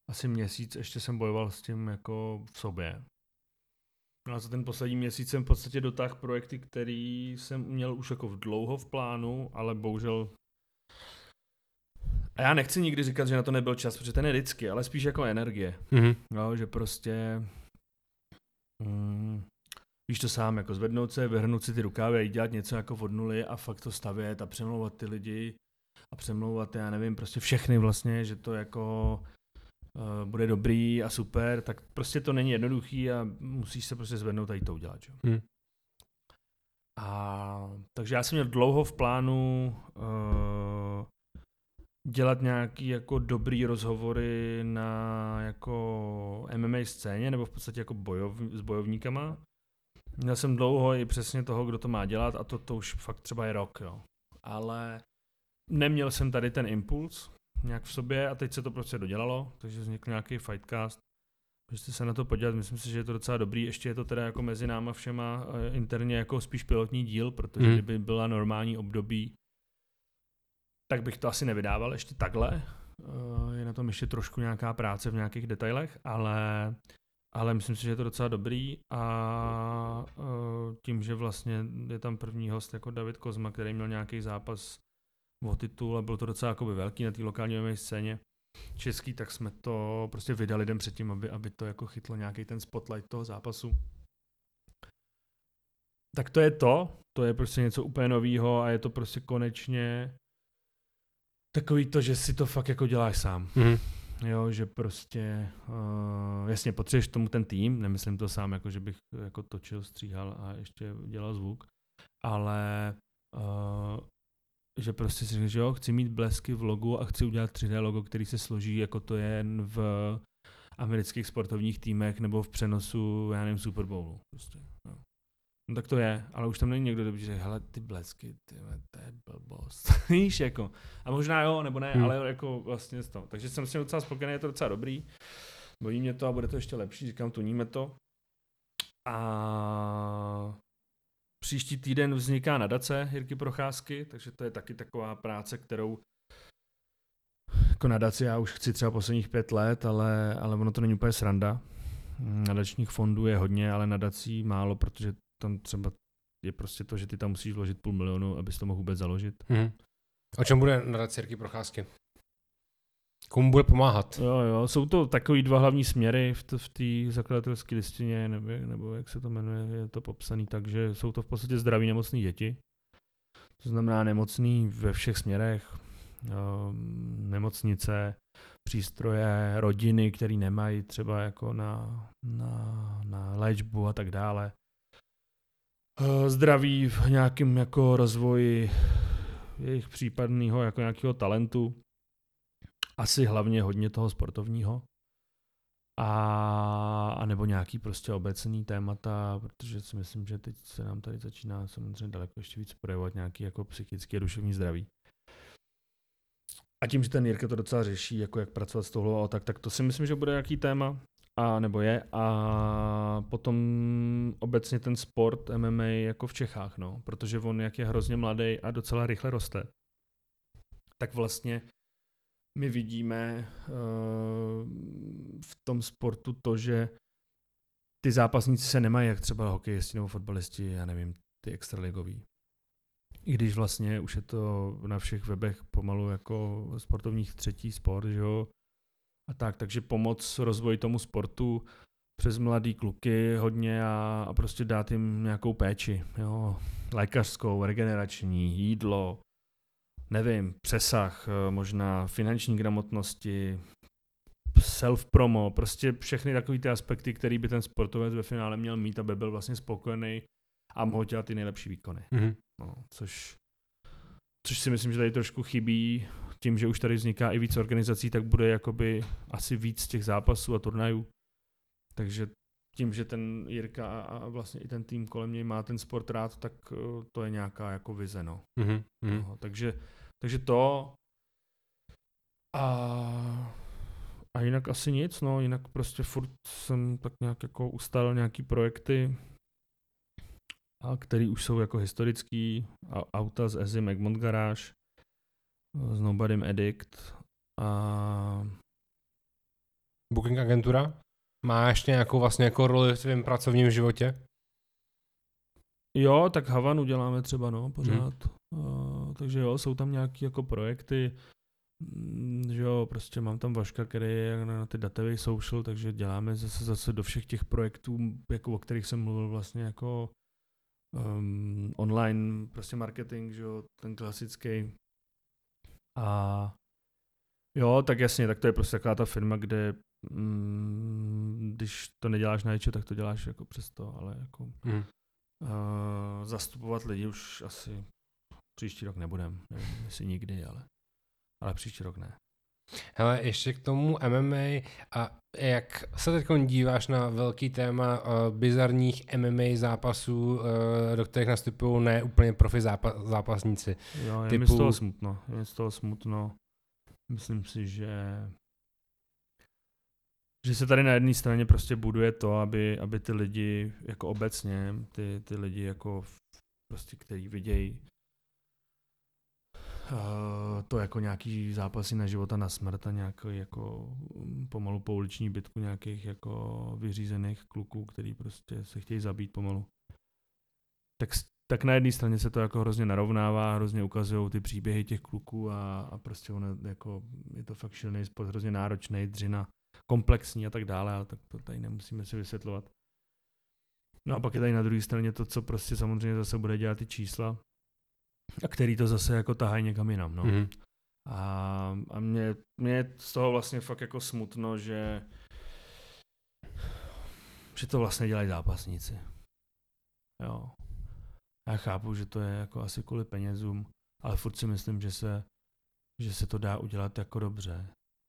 Asi 0.09 0.27
měsíc 0.27 0.75
ještě 0.75 0.99
jsem 0.99 1.17
bojoval 1.17 1.51
s 1.51 1.61
tím 1.61 1.87
jako 1.87 2.43
v 2.51 2.57
sobě. 2.57 3.03
No 4.27 4.33
a 4.33 4.39
za 4.39 4.49
ten 4.49 4.65
poslední 4.65 4.95
měsíc 4.95 5.29
jsem 5.29 5.43
v 5.43 5.47
podstatě 5.47 5.81
dotáhl 5.81 6.15
projekty, 6.15 6.59
který 6.59 7.35
jsem 7.37 7.63
měl 7.63 7.95
už 7.95 8.09
jako 8.09 8.27
v 8.27 8.39
dlouho 8.39 8.77
v 8.77 8.89
plánu, 8.89 9.49
ale 9.53 9.75
bohužel 9.75 10.29
a 12.35 12.41
já 12.41 12.53
nechci 12.53 12.81
nikdy 12.81 13.03
říkat, 13.03 13.27
že 13.27 13.35
na 13.35 13.43
to 13.43 13.51
nebyl 13.51 13.75
čas, 13.75 13.97
protože 13.97 14.13
ten 14.13 14.25
je 14.25 14.31
vždycky, 14.31 14.69
ale 14.69 14.83
spíš 14.83 15.03
jako 15.03 15.23
energie. 15.23 15.79
Mm-hmm. 15.91 16.15
No, 16.33 16.55
že 16.55 16.67
prostě 16.67 17.41
mm, 18.83 19.43
víš 20.11 20.19
to 20.19 20.29
sám, 20.29 20.57
jako 20.57 20.75
zvednout 20.75 21.11
se, 21.11 21.27
vyhrnout 21.27 21.63
si 21.63 21.73
ty 21.73 21.81
rukávy 21.81 22.17
a 22.17 22.21
jít 22.21 22.33
dělat 22.33 22.51
něco 22.51 22.75
jako 22.75 22.95
od 22.95 23.11
nuly 23.11 23.45
a 23.45 23.55
fakt 23.55 23.81
to 23.81 23.91
stavět 23.91 24.41
a 24.41 24.45
přemlouvat 24.45 24.97
ty 24.97 25.05
lidi 25.05 25.55
a 26.11 26.15
přemlouvat, 26.15 26.75
já 26.75 26.89
nevím, 26.89 27.15
prostě 27.15 27.39
všechny 27.39 27.77
vlastně, 27.77 28.25
že 28.25 28.35
to 28.35 28.53
jako 28.53 29.19
uh, 29.95 30.29
bude 30.29 30.47
dobrý 30.47 31.03
a 31.03 31.09
super, 31.09 31.61
tak 31.61 31.81
prostě 31.81 32.21
to 32.21 32.33
není 32.33 32.51
jednoduchý 32.51 33.11
a 33.11 33.27
musíš 33.39 33.85
se 33.85 33.95
prostě 33.95 34.17
zvednout 34.17 34.49
a 34.49 34.53
jít 34.53 34.65
to 34.65 34.73
udělat. 34.73 35.01
Že? 35.01 35.13
Hmm. 35.25 35.39
A, 36.99 37.71
takže 37.97 38.15
já 38.15 38.23
jsem 38.23 38.35
měl 38.35 38.45
dlouho 38.45 38.83
v 38.83 38.93
plánu 38.93 39.75
uh, 39.95 41.05
dělat 42.07 42.41
nějaký 42.41 42.87
jako 42.87 43.19
dobrý 43.19 43.65
rozhovory 43.65 44.59
na 44.63 45.41
jako 45.41 46.47
MMA 46.57 46.77
scéně, 46.83 47.31
nebo 47.31 47.45
v 47.45 47.49
podstatě 47.49 47.79
jako 47.79 47.93
bojov, 47.93 48.37
s 48.51 48.61
bojovníkama. 48.61 49.37
Měl 50.17 50.35
jsem 50.35 50.55
dlouho 50.55 50.93
i 50.93 51.05
přesně 51.05 51.43
toho, 51.43 51.65
kdo 51.65 51.77
to 51.77 51.87
má 51.87 52.05
dělat 52.05 52.35
a 52.35 52.43
to, 52.43 52.59
to 52.59 52.75
už 52.75 52.93
fakt 52.93 53.21
třeba 53.21 53.45
je 53.45 53.53
rok, 53.53 53.79
jo. 53.81 54.01
Ale 54.43 55.01
neměl 55.69 56.11
jsem 56.11 56.31
tady 56.31 56.51
ten 56.51 56.67
impuls, 56.67 57.31
nějak 57.63 57.83
v 57.83 57.91
sobě 57.91 58.29
a 58.29 58.35
teď 58.35 58.53
se 58.53 58.61
to 58.61 58.71
prostě 58.71 58.97
dodělalo, 58.97 59.53
takže 59.57 59.81
vznikl 59.81 60.09
nějaký 60.09 60.37
fightcast. 60.37 60.99
Můžete 61.71 61.91
se 61.91 62.05
na 62.05 62.13
to 62.13 62.25
podívat, 62.25 62.55
myslím 62.55 62.77
si, 62.77 62.89
že 62.89 62.99
je 62.99 63.03
to 63.03 63.13
docela 63.13 63.37
dobrý. 63.37 63.63
Ještě 63.63 63.89
je 63.89 63.95
to 63.95 64.05
teda 64.05 64.25
jako 64.25 64.41
mezi 64.41 64.67
náma 64.67 64.93
všema 64.93 65.47
eh, 65.47 65.75
interně 65.75 66.15
jako 66.15 66.41
spíš 66.41 66.63
pilotní 66.63 67.03
díl, 67.03 67.31
protože 67.31 67.67
mm. 67.67 67.73
kdyby 67.73 67.99
byla 67.99 68.27
normální 68.27 68.77
období, 68.77 69.33
tak 70.91 71.03
bych 71.03 71.17
to 71.17 71.27
asi 71.27 71.45
nevydával 71.45 71.93
ještě 71.93 72.15
takhle. 72.15 72.63
Eh, 73.03 73.57
je 73.57 73.65
na 73.65 73.73
tom 73.73 73.87
ještě 73.87 74.07
trošku 74.07 74.41
nějaká 74.41 74.73
práce 74.73 75.11
v 75.11 75.13
nějakých 75.13 75.47
detailech, 75.47 75.99
ale, 76.03 76.75
ale 77.35 77.53
myslím 77.53 77.75
si, 77.75 77.83
že 77.83 77.89
je 77.89 77.95
to 77.95 78.03
docela 78.03 78.29
dobrý 78.29 78.77
a 78.93 80.05
eh, 80.09 80.75
tím, 80.85 81.01
že 81.01 81.15
vlastně 81.15 81.65
je 81.87 81.99
tam 81.99 82.17
první 82.17 82.49
host 82.49 82.73
jako 82.73 82.91
David 82.91 83.17
Kozma, 83.17 83.51
který 83.51 83.73
měl 83.73 83.87
nějaký 83.87 84.21
zápas 84.21 84.79
o 85.43 85.55
titul 85.55 85.97
a 85.97 86.01
byl 86.01 86.17
to 86.17 86.25
docela 86.25 86.49
jakoby 86.49 86.73
velký 86.73 87.03
na 87.03 87.11
té 87.11 87.23
lokální 87.23 87.59
MMA 87.59 87.75
scéně 87.75 88.19
český, 88.77 89.13
tak 89.13 89.31
jsme 89.31 89.51
to 89.51 90.07
prostě 90.11 90.33
vydali 90.33 90.59
lidem 90.59 90.77
předtím, 90.77 91.11
aby, 91.11 91.29
aby 91.29 91.49
to 91.49 91.65
jako 91.65 91.85
chytlo 91.85 92.15
nějaký 92.15 92.45
ten 92.45 92.59
spotlight 92.59 93.09
toho 93.09 93.25
zápasu. 93.25 93.71
Tak 96.15 96.29
to 96.29 96.39
je 96.39 96.51
to, 96.51 96.97
to 97.17 97.23
je 97.23 97.33
prostě 97.33 97.61
něco 97.61 97.83
úplně 97.83 98.07
novýho 98.07 98.61
a 98.61 98.69
je 98.69 98.79
to 98.79 98.89
prostě 98.89 99.19
konečně 99.19 100.15
takový 101.55 101.85
to, 101.85 102.01
že 102.01 102.15
si 102.15 102.33
to 102.33 102.45
fakt 102.45 102.69
jako 102.69 102.87
děláš 102.87 103.17
sám. 103.17 103.47
Mm-hmm. 103.47 103.79
Jo, 104.25 104.51
že 104.51 104.65
prostě, 104.65 105.51
uh, 105.67 106.49
jasně, 106.49 106.71
potřebuješ 106.71 107.07
tomu 107.07 107.29
ten 107.29 107.43
tým, 107.43 107.81
nemyslím 107.81 108.17
to 108.17 108.29
sám, 108.29 108.51
jako 108.51 108.71
že 108.71 108.79
bych 108.79 108.97
jako 109.23 109.43
točil, 109.43 109.83
stříhal 109.83 110.37
a 110.39 110.53
ještě 110.53 110.93
dělal 111.07 111.33
zvuk, 111.33 111.67
ale 112.25 112.95
uh, 113.35 113.99
že 114.79 114.93
prostě 114.93 115.25
si 115.25 115.33
říkáš, 115.35 115.51
že 115.51 115.59
jo, 115.59 115.73
chci 115.73 115.91
mít 115.91 116.07
blesky 116.07 116.53
v 116.53 116.63
logu 116.63 117.01
a 117.01 117.05
chci 117.05 117.25
udělat 117.25 117.51
3D 117.51 117.81
logo, 117.81 118.03
který 118.03 118.25
se 118.25 118.37
složí, 118.37 118.77
jako 118.77 118.99
to 118.99 119.15
je 119.15 119.45
v 119.59 119.79
amerických 120.77 121.27
sportovních 121.27 121.79
týmech 121.79 122.19
nebo 122.19 122.43
v 122.43 122.49
přenosu, 122.49 123.31
já 123.33 123.43
nevím, 123.43 123.57
Super 123.57 123.85
Bowlu. 123.85 124.19
Prostě, 124.35 124.59
no. 124.87 124.97
no. 125.69 125.75
tak 125.75 125.87
to 125.87 125.97
je, 125.97 126.25
ale 126.33 126.47
už 126.47 126.59
tam 126.59 126.69
není 126.69 126.85
někdo, 126.85 127.03
kdo 127.03 127.11
by 127.11 127.25
řekl, 127.25 127.43
hele, 127.43 127.59
ty 127.59 127.79
blesky, 127.79 128.35
ty, 128.49 128.55
to 128.91 128.99
je 129.01 129.13
blbost. 129.29 129.91
Víš, 130.09 130.39
jako. 130.39 130.71
A 131.05 131.11
možná 131.11 131.41
jo, 131.41 131.63
nebo 131.63 131.79
ne, 131.79 131.93
hmm. 131.93 132.03
ale 132.03 132.27
jako 132.27 132.59
vlastně 132.59 133.03
to. 133.03 133.21
Takže 133.21 133.49
jsem 133.49 133.67
si 133.67 133.77
docela 133.77 134.01
spokojený, 134.01 134.33
je 134.33 134.39
to 134.39 134.47
docela 134.47 134.67
dobrý. 134.67 135.05
Bojí 135.83 135.99
mě 135.99 136.13
to 136.13 136.27
a 136.27 136.31
bude 136.31 136.47
to 136.47 136.55
ještě 136.55 136.75
lepší, 136.75 137.05
říkám, 137.05 137.31
tuníme 137.31 137.65
to. 137.65 137.95
A 139.07 140.57
příští 141.45 141.77
týden 141.77 142.13
vzniká 142.15 142.57
nadace 142.57 143.09
Jirky 143.11 143.35
Procházky, 143.35 144.05
takže 144.05 144.31
to 144.31 144.43
je 144.43 144.51
taky 144.51 144.73
taková 144.73 145.15
práce, 145.15 145.57
kterou 145.57 145.99
jako 147.69 147.87
nadaci 147.87 148.25
já 148.25 148.37
už 148.37 148.51
chci 148.51 148.73
třeba 148.73 148.91
posledních 148.91 149.29
pět 149.29 149.51
let, 149.51 149.85
ale, 149.85 150.33
ale 150.33 150.55
ono 150.55 150.71
to 150.71 150.81
není 150.81 150.93
úplně 150.93 151.11
sranda. 151.11 151.61
Nadačních 152.19 152.89
fondů 152.89 153.27
je 153.27 153.37
hodně, 153.37 153.71
ale 153.71 153.87
nadací 153.87 154.43
málo, 154.43 154.75
protože 154.75 155.13
tam 155.41 155.59
třeba 155.59 155.91
je 156.45 156.51
prostě 156.51 156.83
to, 156.83 156.97
že 156.97 157.07
ty 157.07 157.17
tam 157.17 157.29
musíš 157.29 157.53
vložit 157.53 157.81
půl 157.81 157.93
milionu, 157.93 158.37
abys 158.37 158.57
to 158.57 158.65
mohl 158.65 158.77
vůbec 158.77 158.99
založit. 158.99 159.35
Hmm. 159.47 159.71
O 160.37 160.43
čem 160.43 160.59
bude 160.59 160.83
nadace 160.85 161.21
Jirky 161.21 161.35
Procházky? 161.35 161.85
Komu 163.29 163.51
bude 163.51 163.63
pomáhat? 163.63 164.19
Jo, 164.23 164.37
jo, 164.39 164.67
jsou 164.67 164.85
to 164.85 165.07
takový 165.07 165.43
dva 165.43 165.59
hlavní 165.59 165.83
směry 165.83 166.33
v, 166.33 166.43
t- 166.43 166.57
v 166.57 166.69
té 166.69 167.11
zakladatelské 167.11 167.75
listině, 167.75 168.29
nebo, 168.29 168.47
nebo 168.65 168.93
jak 168.93 169.09
se 169.09 169.21
to 169.21 169.29
jmenuje, 169.29 169.77
je 169.77 169.87
to 169.87 170.01
popsané 170.01 170.45
tak, 170.45 170.67
že 170.67 170.95
jsou 170.95 171.11
to 171.11 171.21
v 171.21 171.25
podstatě 171.25 171.57
zdraví 171.57 171.87
nemocní 171.87 172.21
děti. 172.21 172.57
To 173.63 173.69
znamená 173.69 174.03
nemocný 174.03 174.67
ve 174.67 174.93
všech 174.93 175.17
směrech, 175.17 175.77
Ehm, 176.31 177.29
nemocnice, 177.29 178.15
přístroje, 178.63 179.53
rodiny, 179.57 180.11
které 180.11 180.33
nemají 180.33 180.83
třeba 180.83 181.21
jako 181.21 181.53
na, 181.53 182.09
na, 182.25 183.01
na 183.05 183.35
léčbu 183.35 183.87
a 183.87 183.93
tak 183.93 184.11
dále. 184.11 184.51
Ehm, 185.99 186.29
zdraví 186.29 186.89
v 186.89 187.09
nějakém 187.09 187.57
jako 187.57 187.97
rozvoji 187.97 188.71
jejich 189.59 189.89
případného 189.89 190.63
jako 190.63 190.81
nějakého 190.81 191.13
talentu. 191.13 191.75
Asi 192.97 193.25
hlavně 193.25 193.61
hodně 193.61 193.89
toho 193.89 194.09
sportovního. 194.09 194.81
A, 195.99 197.09
a 197.09 197.25
nebo 197.25 197.45
nějaký 197.45 197.79
prostě 197.79 198.13
obecný 198.13 198.65
témata, 198.65 199.39
protože 199.39 199.81
si 199.81 199.95
myslím, 199.95 200.25
že 200.25 200.37
teď 200.37 200.55
se 200.55 200.83
nám 200.83 201.01
tady 201.01 201.17
začíná 201.17 201.67
samozřejmě 201.67 202.07
daleko 202.07 202.33
ještě 202.37 202.59
víc 202.59 202.73
projevovat 202.73 203.15
nějaký 203.15 203.43
jako 203.43 203.63
psychický 203.63 204.17
a 204.17 204.19
duševní 204.19 204.53
zdraví. 204.53 204.87
A 206.83 206.87
tím, 206.87 207.03
že 207.03 207.09
ten 207.09 207.25
Jirka 207.25 207.47
to 207.47 207.55
docela 207.55 207.83
řeší, 207.83 208.17
jako 208.17 208.39
jak 208.39 208.49
pracovat 208.49 208.83
s 208.83 208.91
tohle 208.91 209.23
a 209.23 209.27
tak, 209.27 209.43
tak 209.43 209.59
to 209.59 209.69
si 209.69 209.83
myslím, 209.83 210.05
že 210.05 210.15
bude 210.15 210.31
nějaký 210.31 210.57
téma. 210.57 210.99
A 211.39 211.59
nebo 211.59 211.81
je. 211.81 212.03
A 212.11 213.21
potom 213.29 213.55
obecně 214.39 214.79
ten 214.79 214.95
sport 214.95 215.49
MMA 215.57 215.83
jako 215.83 216.27
v 216.27 216.33
Čechách, 216.33 216.77
no. 216.77 217.01
Protože 217.05 217.39
on, 217.39 217.61
jak 217.61 217.79
je 217.79 217.85
hrozně 217.85 218.17
mladý 218.17 218.59
a 218.59 218.71
docela 218.71 219.07
rychle 219.07 219.29
roste, 219.29 219.63
tak 220.97 221.13
vlastně 221.13 221.61
my 222.57 222.69
vidíme 222.69 223.51
uh, 223.67 223.75
v 225.41 225.55
tom 225.67 225.81
sportu 225.81 226.33
to, 226.33 226.57
že 226.57 226.89
ty 228.05 228.11
zápasníci 228.11 228.65
se 228.65 228.79
nemají 228.79 229.07
jak 229.07 229.21
třeba 229.21 229.49
hokejisti 229.49 229.97
nebo 229.97 230.07
fotbalisti, 230.07 230.71
já 230.71 230.85
nevím, 230.85 231.15
ty 231.45 231.51
extraligoví 231.51 232.21
i 233.25 233.33
když 233.33 233.55
vlastně 233.55 233.99
už 233.99 234.15
je 234.15 234.21
to 234.21 234.71
na 234.87 234.99
všech 234.99 235.27
webech 235.27 235.63
pomalu 235.71 236.09
jako 236.09 236.67
sportovních 236.77 237.35
třetí 237.35 237.71
sport, 237.71 238.07
že 238.07 238.19
jo, 238.19 238.47
a 239.29 239.33
tak, 239.33 239.57
takže 239.57 239.81
pomoc 239.81 240.39
rozvoji 240.39 240.77
tomu 240.77 240.99
sportu 240.99 241.61
přes 242.21 242.37
mladý 242.37 242.73
kluky 242.73 243.35
hodně 243.35 243.83
a, 243.83 244.25
a 244.29 244.33
prostě 244.33 244.65
dát 244.65 244.91
jim 244.91 245.23
nějakou 245.23 245.53
péči, 245.53 246.03
jo, 246.17 246.57
lékařskou, 246.93 247.65
regenerační, 247.65 248.57
jídlo, 248.57 249.19
nevím, 250.09 250.55
přesah, 250.61 251.27
možná 251.49 252.07
finanční 252.07 252.57
gramotnosti, 252.57 253.59
self-promo, 254.59 255.51
prostě 255.51 255.91
všechny 255.91 256.33
takové 256.33 256.59
ty 256.59 256.69
aspekty, 256.69 257.13
které 257.13 257.39
by 257.39 257.47
ten 257.47 257.61
sportovec 257.61 258.13
ve 258.13 258.23
finále 258.23 258.57
měl 258.57 258.77
mít, 258.77 258.99
aby 258.99 259.15
byl 259.15 259.31
vlastně 259.31 259.55
spokojený 259.55 260.21
a 260.75 260.85
mohl 260.85 261.05
dělat 261.05 261.25
ty 261.25 261.35
nejlepší 261.35 261.69
výkony. 261.69 262.05
Mm-hmm. 262.13 262.35
No, 262.61 262.75
což, 262.89 263.35
což 264.47 264.59
si 264.59 264.69
myslím, 264.69 264.91
že 264.91 264.97
tady 264.97 265.11
trošku 265.11 265.43
chybí 265.43 266.07
tím, 266.43 266.57
že 266.57 266.67
už 266.67 266.79
tady 266.79 266.95
vzniká 266.95 267.31
i 267.31 267.39
víc 267.39 267.57
organizací, 267.57 268.09
tak 268.09 268.25
bude 268.25 268.47
jakoby 268.47 269.01
asi 269.31 269.55
víc 269.55 269.87
těch 269.87 270.05
zápasů 270.05 270.55
a 270.55 270.59
turnajů. 270.59 271.07
Takže 271.95 272.27
tím, 272.77 272.93
že 272.93 273.05
ten 273.05 273.45
Jirka 273.47 274.01
a 274.01 274.27
vlastně 274.27 274.61
i 274.61 274.67
ten 274.67 274.83
tým 274.83 275.07
kolem 275.07 275.31
něj 275.31 275.43
má 275.43 275.63
ten 275.63 275.77
sport 275.77 276.09
rád, 276.09 276.37
tak 276.37 276.53
eh, 276.71 277.05
to 277.11 277.23
je 277.23 277.29
nějaká 277.29 277.71
jako 277.71 277.93
vize, 277.93 278.23
no. 278.23 278.41
Mm-hmm. 278.59 278.83
no 279.03 279.37
takže, 279.39 279.79
takže 280.23 280.39
to 280.39 280.93
a, 282.55 283.53
a 284.37 284.41
jinak 284.41 284.67
asi 284.67 284.91
nic, 284.91 285.21
no, 285.21 285.41
jinak 285.41 285.67
prostě 285.67 286.03
furt 286.03 286.29
jsem 286.47 286.97
tak 286.97 287.13
nějak 287.21 287.43
jako 287.43 287.69
ustal 287.69 288.15
nějaký 288.15 288.43
projekty, 288.43 289.17
a 290.83 290.97
který 290.97 291.29
už 291.29 291.43
jsou 291.43 291.59
jako 291.59 291.77
historický, 291.77 292.67
auta 293.13 293.47
z 293.47 293.55
Ezim 293.55 293.89
Egmont 293.89 294.17
Garage, 294.17 294.63
s 295.93 295.99
Nobodym 295.99 296.43
Edict 296.43 297.15
a 297.61 298.47
Booking 300.13 300.39
agentura? 300.39 300.93
Má 301.45 301.69
ještě 301.69 301.91
nějakou 301.91 302.19
vlastně 302.19 302.45
jako 302.45 302.67
roli 302.67 302.93
v 302.93 302.99
svém 302.99 303.23
pracovním 303.23 303.71
životě? 303.71 304.21
Jo, 305.97 306.29
tak 306.33 306.49
Havanu 306.49 306.83
děláme 306.83 307.21
třeba, 307.21 307.51
no, 307.51 307.69
pořád. 307.69 308.13
Hmm. 308.53 308.65
Uh, 308.65 309.13
takže 309.13 309.39
jo, 309.39 309.57
jsou 309.57 309.75
tam 309.75 309.91
nějaké 309.91 310.25
jako 310.25 310.43
projekty, 310.43 311.15
mm, 311.83 312.43
že 312.49 312.61
jo, 312.61 312.87
prostě 312.89 313.21
mám 313.21 313.39
tam 313.39 313.53
Vaška, 313.53 313.85
který 313.85 314.13
je 314.13 314.45
na 314.45 314.65
ty 314.65 314.77
datový 314.77 315.17
social, 315.17 315.63
takže 315.63 315.93
děláme 315.93 316.35
zase, 316.35 316.65
zase 316.65 316.93
do 316.93 317.03
všech 317.03 317.25
těch 317.25 317.45
projektů, 317.45 317.97
jako 318.31 318.53
o 318.53 318.59
kterých 318.59 318.85
jsem 318.85 319.03
mluvil 319.03 319.29
vlastně 319.29 319.61
jako 319.61 320.09
um, 320.95 321.73
online 321.77 322.47
prostě 322.47 322.75
marketing, 322.75 323.33
že 323.33 323.41
jo, 323.41 323.63
ten 323.81 323.95
klasický. 323.95 324.71
A 325.97 326.53
jo, 327.57 327.83
tak 327.87 327.99
jasně, 327.99 328.27
tak 328.27 328.39
to 328.39 328.47
je 328.47 328.53
prostě 328.53 328.77
taková 328.77 328.95
ta 328.95 329.05
firma, 329.05 329.37
kde 329.37 329.73
mm, 330.11 331.51
když 331.55 331.89
to 332.03 332.09
neděláš 332.09 332.43
na 332.43 332.53
něčo, 332.53 332.71
tak 332.71 332.85
to 332.85 332.95
děláš 332.95 333.27
jako 333.27 333.45
přesto, 333.45 333.95
ale 333.95 334.15
jako 334.19 334.45
mm. 334.45 334.73
uh, 334.75 336.25
zastupovat 336.25 336.83
lidi 336.83 337.07
už 337.07 337.41
asi 337.41 337.85
příští 338.59 338.85
rok 338.85 338.95
nebudem, 338.95 339.41
nevím, 339.49 339.85
jestli 339.85 340.05
nikdy, 340.05 340.43
ale, 340.43 340.63
ale 341.43 341.53
příští 341.53 341.83
rok 341.83 341.97
ne. 341.97 342.17
Hele, 342.95 343.19
ještě 343.23 343.53
k 343.53 343.59
tomu 343.59 343.97
MMA 344.09 344.61
a 344.95 345.17
jak 345.37 345.83
se 345.95 346.11
teď 346.11 346.27
díváš 346.45 346.87
na 346.87 347.09
velký 347.09 347.49
téma 347.49 348.01
uh, 348.01 348.37
bizarních 348.37 349.13
MMA 349.17 349.43
zápasů, 349.53 350.35
uh, 350.35 350.41
do 350.95 351.05
kterých 351.05 351.29
nastupují 351.29 351.83
ne 351.83 352.03
úplně 352.03 352.33
profi 352.33 352.59
zápa- 352.59 353.07
zápasníci? 353.07 353.77
Jo, 354.05 354.23
je 354.23 354.29
typu... 354.29 354.39
mi 354.39 354.47
z 354.47 354.57
toho 354.57 354.73
smutno. 354.73 355.19
Je 355.29 355.35
mi 355.35 355.45
z 355.45 355.53
toho 355.53 355.71
smutno. 355.71 356.35
Myslím 357.11 357.45
si, 357.45 357.67
že 357.67 357.87
že 360.45 360.55
se 360.55 360.67
tady 360.67 360.83
na 360.83 360.93
jedné 360.93 361.13
straně 361.13 361.45
prostě 361.45 361.75
buduje 361.75 362.11
to, 362.11 362.39
aby, 362.39 362.79
aby 362.79 362.99
ty 362.99 363.13
lidi 363.13 363.73
jako 363.81 364.09
obecně, 364.09 364.75
ty, 364.91 365.21
ty 365.23 365.35
lidi 365.35 365.61
jako 365.61 366.03
prostě, 366.71 366.95
který 366.95 367.27
vidějí 367.27 367.79
Eh, 369.91 370.63
to 370.67 370.77
jako 370.77 370.99
nějaký 370.99 371.53
zápasy 371.53 371.95
na 371.95 372.07
život 372.07 372.33
a 372.33 372.37
na 372.37 372.49
smrt 372.49 372.87
a 372.87 372.91
nějaký 372.91 373.27
jako 373.31 373.93
pomalu 374.49 374.79
pouliční 374.79 375.29
bitku 375.29 375.59
nějakých 375.59 376.05
jako 376.05 376.77
vyřízených 376.79 377.43
kluků, 377.43 377.85
který 377.85 378.13
prostě 378.13 378.65
se 378.65 378.79
chtějí 378.79 378.99
zabít 378.99 379.33
pomalu. 379.33 379.65
Tak, 381.01 381.09
tak 381.51 381.63
na 381.63 381.73
jedné 381.73 381.91
straně 381.91 382.19
se 382.19 382.29
to 382.29 382.39
jako 382.39 382.59
hrozně 382.59 382.85
narovnává, 382.85 383.55
hrozně 383.55 383.83
ukazují 383.83 384.29
ty 384.29 384.39
příběhy 384.39 384.83
těch 384.83 385.01
kluků 385.01 385.51
a, 385.51 385.81
a 385.81 385.97
prostě 385.97 386.33
ono 386.33 386.57
jako, 386.67 387.03
je 387.33 387.43
to 387.43 387.55
fakt 387.55 387.73
šilný 387.73 388.05
sport, 388.05 388.27
hrozně 388.27 388.51
náročný, 388.51 389.07
dřina, 389.07 389.47
komplexní 389.91 390.47
a 390.47 390.49
tak 390.49 390.65
dále, 390.65 390.93
ale 390.93 391.05
tak 391.05 391.19
to 391.27 391.39
tady 391.39 391.59
nemusíme 391.59 392.05
si 392.05 392.15
vysvětlovat. 392.15 392.71
No 394.07 394.15
a 394.15 394.19
pak 394.19 394.33
je 394.33 394.39
tady 394.39 394.53
na 394.53 394.61
druhé 394.61 394.81
straně 394.81 395.11
to, 395.11 395.25
co 395.25 395.41
prostě 395.41 395.75
samozřejmě 395.75 396.15
zase 396.15 396.37
bude 396.37 396.57
dělat 396.57 396.77
ty 396.77 396.85
čísla, 396.85 397.37
a 398.43 398.47
který 398.47 398.75
to 398.75 398.87
zase 398.87 399.15
jako 399.15 399.35
tahají 399.35 399.63
někam 399.63 399.89
jinam, 399.89 400.15
no. 400.15 400.23
Mm. 400.23 400.47
A, 401.07 401.77
a 401.89 401.99
mě, 401.99 402.35
mě 402.61 402.71
je 402.71 402.95
z 402.99 403.13
toho 403.13 403.31
vlastně 403.31 403.61
fakt 403.61 403.81
jako 403.81 404.01
smutno, 404.01 404.57
že 404.57 405.05
že 407.57 407.67
to 407.67 407.79
vlastně 407.79 408.07
dělají 408.07 408.27
zápasníci. 408.27 408.99
Jo. 410.23 410.51
Já 411.49 411.57
chápu, 411.57 411.95
že 411.95 412.05
to 412.05 412.19
je 412.19 412.35
jako 412.35 412.61
asi 412.61 412.83
kvůli 412.83 413.05
penězům, 413.05 413.65
ale 414.03 414.17
furt 414.17 414.35
si 414.35 414.47
myslím, 414.47 414.81
že 414.81 414.91
se, 414.91 415.23
že 416.01 416.13
se 416.13 416.27
to 416.27 416.37
dá 416.37 416.57
udělat 416.57 416.97
jako 416.97 417.19
dobře. 417.19 417.67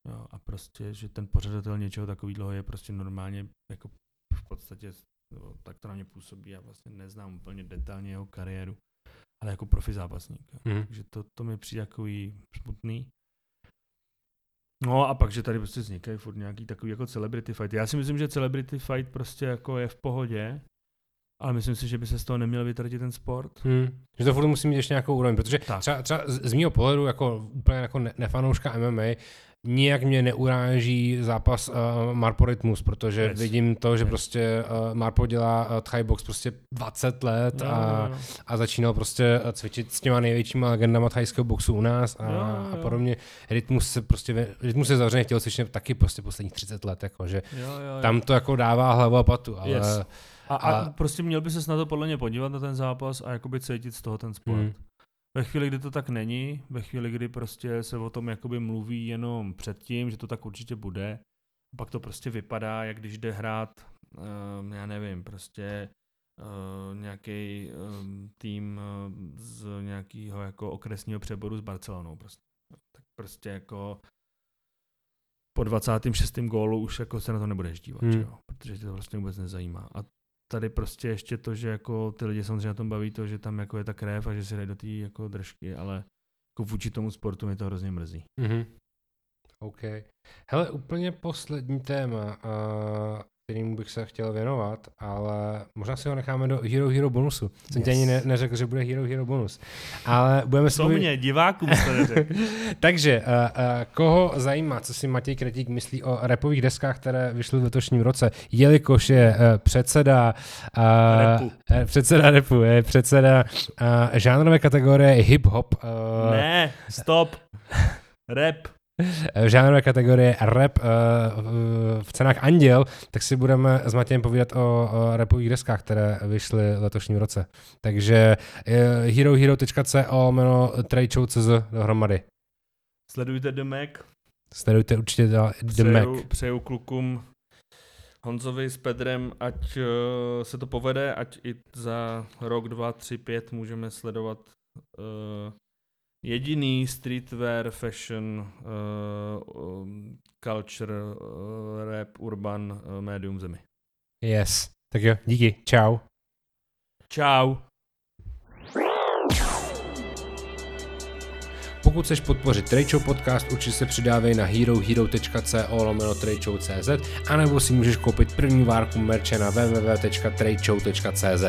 Jo, 0.09 0.27
a 0.31 0.39
prostě, 0.39 0.95
že 0.95 1.09
ten 1.09 1.27
pořadatel 1.27 1.79
něčeho 1.79 2.07
takového 2.07 2.53
je 2.53 2.63
prostě 2.63 2.93
normálně 2.93 3.49
jako 3.71 3.89
v 4.35 4.49
podstatě, 4.49 4.93
no, 5.35 5.55
tak 5.63 5.79
to 5.79 5.89
na 5.89 5.95
mě 5.95 6.05
působí, 6.05 6.51
já 6.51 6.61
vlastně 6.61 6.91
neznám 6.91 7.35
úplně 7.35 7.65
detailně 7.65 8.11
jeho 8.11 8.27
kariéru, 8.27 8.77
ale 9.43 9.51
jako 9.51 9.67
profi 9.67 9.93
zápasník. 9.93 10.53
Jo. 10.55 10.61
Mhm. 10.65 10.87
Takže 10.87 11.05
to, 11.15 11.25
to 11.39 11.45
mi 11.45 11.57
přijde 11.57 11.87
takový 11.87 12.35
smutný. 12.63 13.09
No 14.85 15.07
a 15.09 15.15
pak, 15.15 15.33
že 15.33 15.43
tady 15.43 15.59
prostě 15.59 15.81
vznikají 15.81 16.19
furt 16.19 16.37
nějaký 16.37 16.67
takový 16.67 16.91
jako 16.91 17.07
celebrity 17.07 17.53
fight. 17.55 17.73
Já 17.73 17.87
si 17.87 17.97
myslím, 17.97 18.19
že 18.19 18.29
celebrity 18.29 18.79
fight 18.79 19.13
prostě 19.13 19.45
jako 19.45 19.79
je 19.79 19.89
v 19.89 19.97
pohodě, 19.97 20.61
ale 21.43 21.53
myslím 21.53 21.75
si, 21.75 21.89
že 21.89 21.99
by 21.99 22.07
se 22.07 22.19
z 22.19 22.25
toho 22.25 22.39
neměl 22.39 22.65
vytratit 22.65 22.99
ten 22.99 23.13
sport. 23.13 23.65
Hmm. 23.65 24.05
Že 24.19 24.25
to 24.25 24.35
furt 24.35 24.47
musí 24.47 24.69
mít 24.69 24.77
ještě 24.77 24.95
nějakou 24.95 25.17
úroveň, 25.19 25.37
protože 25.37 25.59
Tak. 25.59 25.81
třeba, 25.81 26.03
třeba 26.03 26.25
z, 26.27 26.51
z 26.51 26.53
mého 26.53 26.71
pohledu, 26.71 27.07
jako 27.07 27.49
úplně 27.53 27.79
jako 27.79 27.99
ne, 27.99 28.15
nefanouška 28.19 28.79
MMA, 28.79 29.03
nijak 29.67 30.03
mě 30.03 30.23
neuráží 30.23 31.19
zápas 31.21 31.69
uh, 31.69 31.75
Marpo 32.13 32.45
Rytmus, 32.45 32.83
protože 32.83 33.23
Yes. 33.23 33.41
vidím 33.41 33.77
to, 33.77 33.97
že 33.97 34.05
Yes. 34.05 34.09
prostě 34.09 34.65
uh, 34.89 34.95
Marpo 34.95 35.27
dělá 35.27 35.71
uh, 35.71 35.81
Thai 35.81 36.03
box 36.03 36.23
prostě 36.25 36.53
20 36.73 37.25
let 37.25 37.55
Jo, 37.61 37.71
a, 37.71 38.07
jo, 38.07 38.13
jo. 38.13 38.19
a 38.47 38.57
začínal 38.57 38.93
prostě 38.95 39.41
eh, 39.45 39.53
cvičit 39.53 39.93
s 39.93 40.01
těma 40.01 40.21
největšíma 40.21 40.71
legendama 40.71 41.09
thajského 41.09 41.45
boxu 41.45 41.75
u 41.75 41.81
nás 41.81 42.17
a, 42.19 42.25
Jo, 42.25 42.31
jo, 42.33 42.67
a 42.73 42.77
podobně. 42.83 43.17
Rytmus 43.51 43.89
se 43.91 44.03
prostě, 44.03 44.49
Rytmus 44.63 44.89
se 44.89 44.97
zavřeně 44.97 45.25
chtěl 45.25 45.41
cvičit 45.41 45.71
taky 45.71 45.95
prostě 45.95 46.23
posledních 46.23 46.53
30 46.53 46.85
let, 46.85 47.03
jako, 47.03 47.27
že 47.27 47.43
Jo, 47.59 47.67
jo, 47.67 47.73
jo. 47.97 48.03
tam 48.03 48.21
to 48.21 48.33
jako 48.33 48.57
dává 48.57 48.93
hlavu 48.93 49.17
a 49.17 49.25
patu, 49.25 49.59
ale 49.61 49.71
Yes. 49.71 50.01
A, 50.49 50.55
a, 50.57 50.71
a- 50.71 50.91
prostě 50.91 51.23
měl 51.23 51.41
by 51.41 51.51
se 51.51 51.71
na 51.71 51.77
to 51.77 51.87
podle 51.87 52.07
mě 52.07 52.19
podívat 52.19 52.53
na 52.53 52.61
ten 52.61 52.75
zápas 52.75 53.23
a 53.27 53.33
jakoby 53.33 53.61
cítit 53.61 53.95
z 53.95 54.03
toho 54.03 54.19
ten 54.19 54.35
sport. 54.35 54.57
Hmm. 54.57 54.73
Ve 55.37 55.45
chvíli, 55.45 55.69
kdy 55.69 55.79
to 55.79 55.91
tak 55.91 56.09
není, 56.09 56.63
ve 56.71 56.83
chvíli, 56.83 57.11
kdy 57.11 57.29
prostě 57.29 57.83
se 57.83 57.99
o 57.99 58.11
tom 58.11 58.29
jakoby 58.29 58.61
mluví 58.61 59.07
jenom 59.07 59.55
předtím, 59.55 60.11
že 60.11 60.17
to 60.17 60.27
tak 60.27 60.47
určitě 60.47 60.77
bude, 60.77 61.19
pak 61.77 61.91
to 61.91 62.01
prostě 62.01 62.31
vypadá, 62.31 62.85
jak 62.85 63.01
když 63.01 63.19
jde 63.19 63.33
hrát, 63.33 63.91
um, 64.61 64.73
já 64.73 64.87
nevím, 64.87 65.25
prostě 65.25 65.89
uh, 66.41 66.97
nějaký 66.97 67.71
um, 68.01 68.31
tým 68.39 68.81
z 69.35 69.67
nějakého 69.83 70.43
jako 70.43 70.71
okresního 70.71 71.21
přeboru 71.21 71.57
s 71.57 71.61
Barcelonou. 71.61 72.17
Prostě. 72.17 72.43
Tak 72.97 73.05
prostě 73.21 73.49
jako 73.49 74.01
po 75.57 75.65
26. 75.65 76.39
gólu 76.39 76.81
už 76.81 76.99
jako 76.99 77.21
se 77.21 77.33
na 77.33 77.39
to 77.39 77.47
nebudeš 77.47 77.81
dívat, 77.81 78.03
hmm. 78.03 78.21
jo? 78.21 78.39
protože 78.47 78.79
tě 78.79 78.85
to 78.85 78.93
vlastně 78.93 79.19
vůbec 79.19 79.39
nezajímá. 79.39 79.89
A 79.95 80.16
tady 80.49 80.69
prostě 80.69 81.09
ještě 81.09 81.37
to, 81.37 81.55
že 81.55 81.69
jako 81.69 82.13
ty 82.13 82.25
lidi 82.27 82.45
samozřejmě 82.45 82.69
na 82.69 82.75
tom 82.75 82.89
baví 82.89 83.11
to, 83.11 83.27
že 83.27 83.39
tam 83.39 83.59
jako 83.59 83.79
je 83.79 83.85
ta 83.85 83.95
krev 83.95 84.27
a 84.27 84.35
že 84.35 84.45
si 84.45 84.57
dají 84.57 84.67
do 84.67 84.75
té 84.75 84.87
jako 84.87 85.29
držky, 85.29 85.75
ale 85.75 86.05
jako 86.53 86.71
vůči 86.71 86.91
tomu 86.91 87.11
sportu 87.11 87.47
mě 87.47 87.57
to 87.57 87.67
hrozně 87.67 87.91
mrzí. 87.91 88.25
Mhm. 88.41 88.65
OK. 89.59 89.83
Hele, 90.51 90.71
úplně 90.71 91.13
poslední 91.13 91.81
téma, 91.81 92.45
uh, 92.45 93.23
kterým 93.51 93.77
bych 93.77 93.91
se 93.91 94.07
chtěl 94.07 94.33
věnovat, 94.33 94.79
ale 94.99 95.63
možná 95.75 95.97
si 95.97 96.09
ho 96.09 96.15
necháme 96.15 96.49
do 96.49 96.61
Hero 96.73 96.89
Hero 96.89 97.11
bonusu. 97.11 97.51
Jsem 97.73 97.83
ti 97.83 97.91
Yes. 97.91 97.99
ani 97.99 98.07
ne, 98.07 98.23
neřekl, 98.25 98.57
že 98.57 98.67
bude 98.67 98.83
Hero 98.83 99.03
Hero 99.05 99.27
bonus. 99.27 99.61
Ale 100.07 100.43
budeme 100.47 100.71
si 100.71 100.77
Co 100.77 100.89
mě, 100.89 101.17
divákům 101.17 101.69
jste 101.75 101.93
neřekl. 101.93 102.35
Takže, 102.81 103.21
uh, 103.27 103.33
uh, 103.33 103.85
koho 103.95 104.33
zajímá, 104.37 104.81
co 104.81 104.95
si 104.95 105.07
Matěj 105.09 105.37
Kretík 105.37 105.69
myslí 105.69 106.03
o 106.03 106.19
repových 106.23 106.63
deskách, 106.63 106.97
které 106.97 107.31
vyšly 107.33 107.59
v 107.61 107.65
letošním 107.65 108.01
roce, 108.01 108.31
jelikož 108.53 109.11
je 109.11 109.37
uh, 109.37 109.59
předseda 109.59 110.35
uh, 110.79 110.83
Repu. 111.21 111.53
předseda 111.87 112.31
repu, 112.31 112.63
je 112.63 112.83
předseda 112.83 113.45
uh, 113.81 113.87
žánrové 114.13 114.59
kategorie 114.59 115.23
hip-hop. 115.23 115.67
Uh, 115.75 116.31
ne, 116.33 116.73
stop. 116.89 117.37
Rap. 118.29 118.57
V 119.45 119.49
žánrové 119.49 119.83
kategorie 119.83 120.37
rap 120.41 120.79
uh, 120.79 120.85
v 122.03 122.13
cenách 122.13 122.45
Anděl, 122.45 122.85
tak 123.11 123.23
si 123.23 123.37
budeme 123.37 123.83
s 123.85 123.95
Matějem 123.95 124.23
povídat 124.23 124.53
o, 124.53 124.91
o 124.93 125.17
rapových 125.17 125.49
deskách, 125.49 125.81
které 125.81 126.19
vyšly 126.29 126.77
v 126.77 126.83
letošním 126.83 127.19
roce. 127.19 127.47
Takže 127.81 128.37
uh, 128.37 128.75
herohero.co 129.17 130.31
jméno 130.31 130.73
trade.cz 130.89 131.49
dohromady. 131.71 132.23
Sledujte 133.11 133.53
The 133.53 133.65
Mac. 133.65 133.91
Sledujte 134.55 134.97
určitě 134.97 135.27
The 135.27 135.39
Mac. 135.39 136.03
Přeju, 136.03 136.25
přeju 136.29 136.61
klukům 136.61 137.25
Honzovi 138.25 138.71
s 138.71 138.77
Pedrem, 138.77 139.33
ať 139.41 139.77
uh, 139.77 139.83
se 140.43 140.59
to 140.59 140.67
povede, 140.67 141.15
ať 141.15 141.39
i 141.45 141.55
za 141.77 142.27
rok, 142.41 142.69
dva, 142.69 142.93
tři, 142.93 143.19
pět 143.19 143.53
můžeme 143.53 143.91
sledovat 143.91 144.39
uh, 144.99 145.53
jediný 146.27 146.87
streetwear, 146.87 147.71
fashion, 147.71 148.53
uh, 148.61 149.87
culture, 150.45 151.03
uh, 151.03 151.91
rap, 151.91 152.09
urban 152.19 152.73
uh, 152.73 153.01
médium 153.01 153.37
v 153.37 153.41
zemi. 153.41 153.59
Yes. 154.25 154.71
Tak 154.93 155.03
jo, 155.03 155.17
díky. 155.27 155.55
Čau. 155.65 155.99
Čau. 157.09 157.57
Pokud 161.83 162.05
chceš 162.05 162.21
podpořit 162.21 162.69
Trade 162.69 162.99
podcast, 163.05 163.53
určitě 163.53 163.77
se 163.77 163.87
přidávej 163.87 164.35
na 164.35 164.45
herohero.co 164.45 165.85
lomeno 165.85 166.15
tradeshow.cz 166.15 166.89
anebo 167.29 167.61
si 167.61 167.73
můžeš 167.73 167.97
koupit 167.97 168.37
první 168.37 168.65
várku 168.65 168.99
merče 168.99 169.39
na 169.39 169.51
www.tradeshow.cz. 169.51 171.45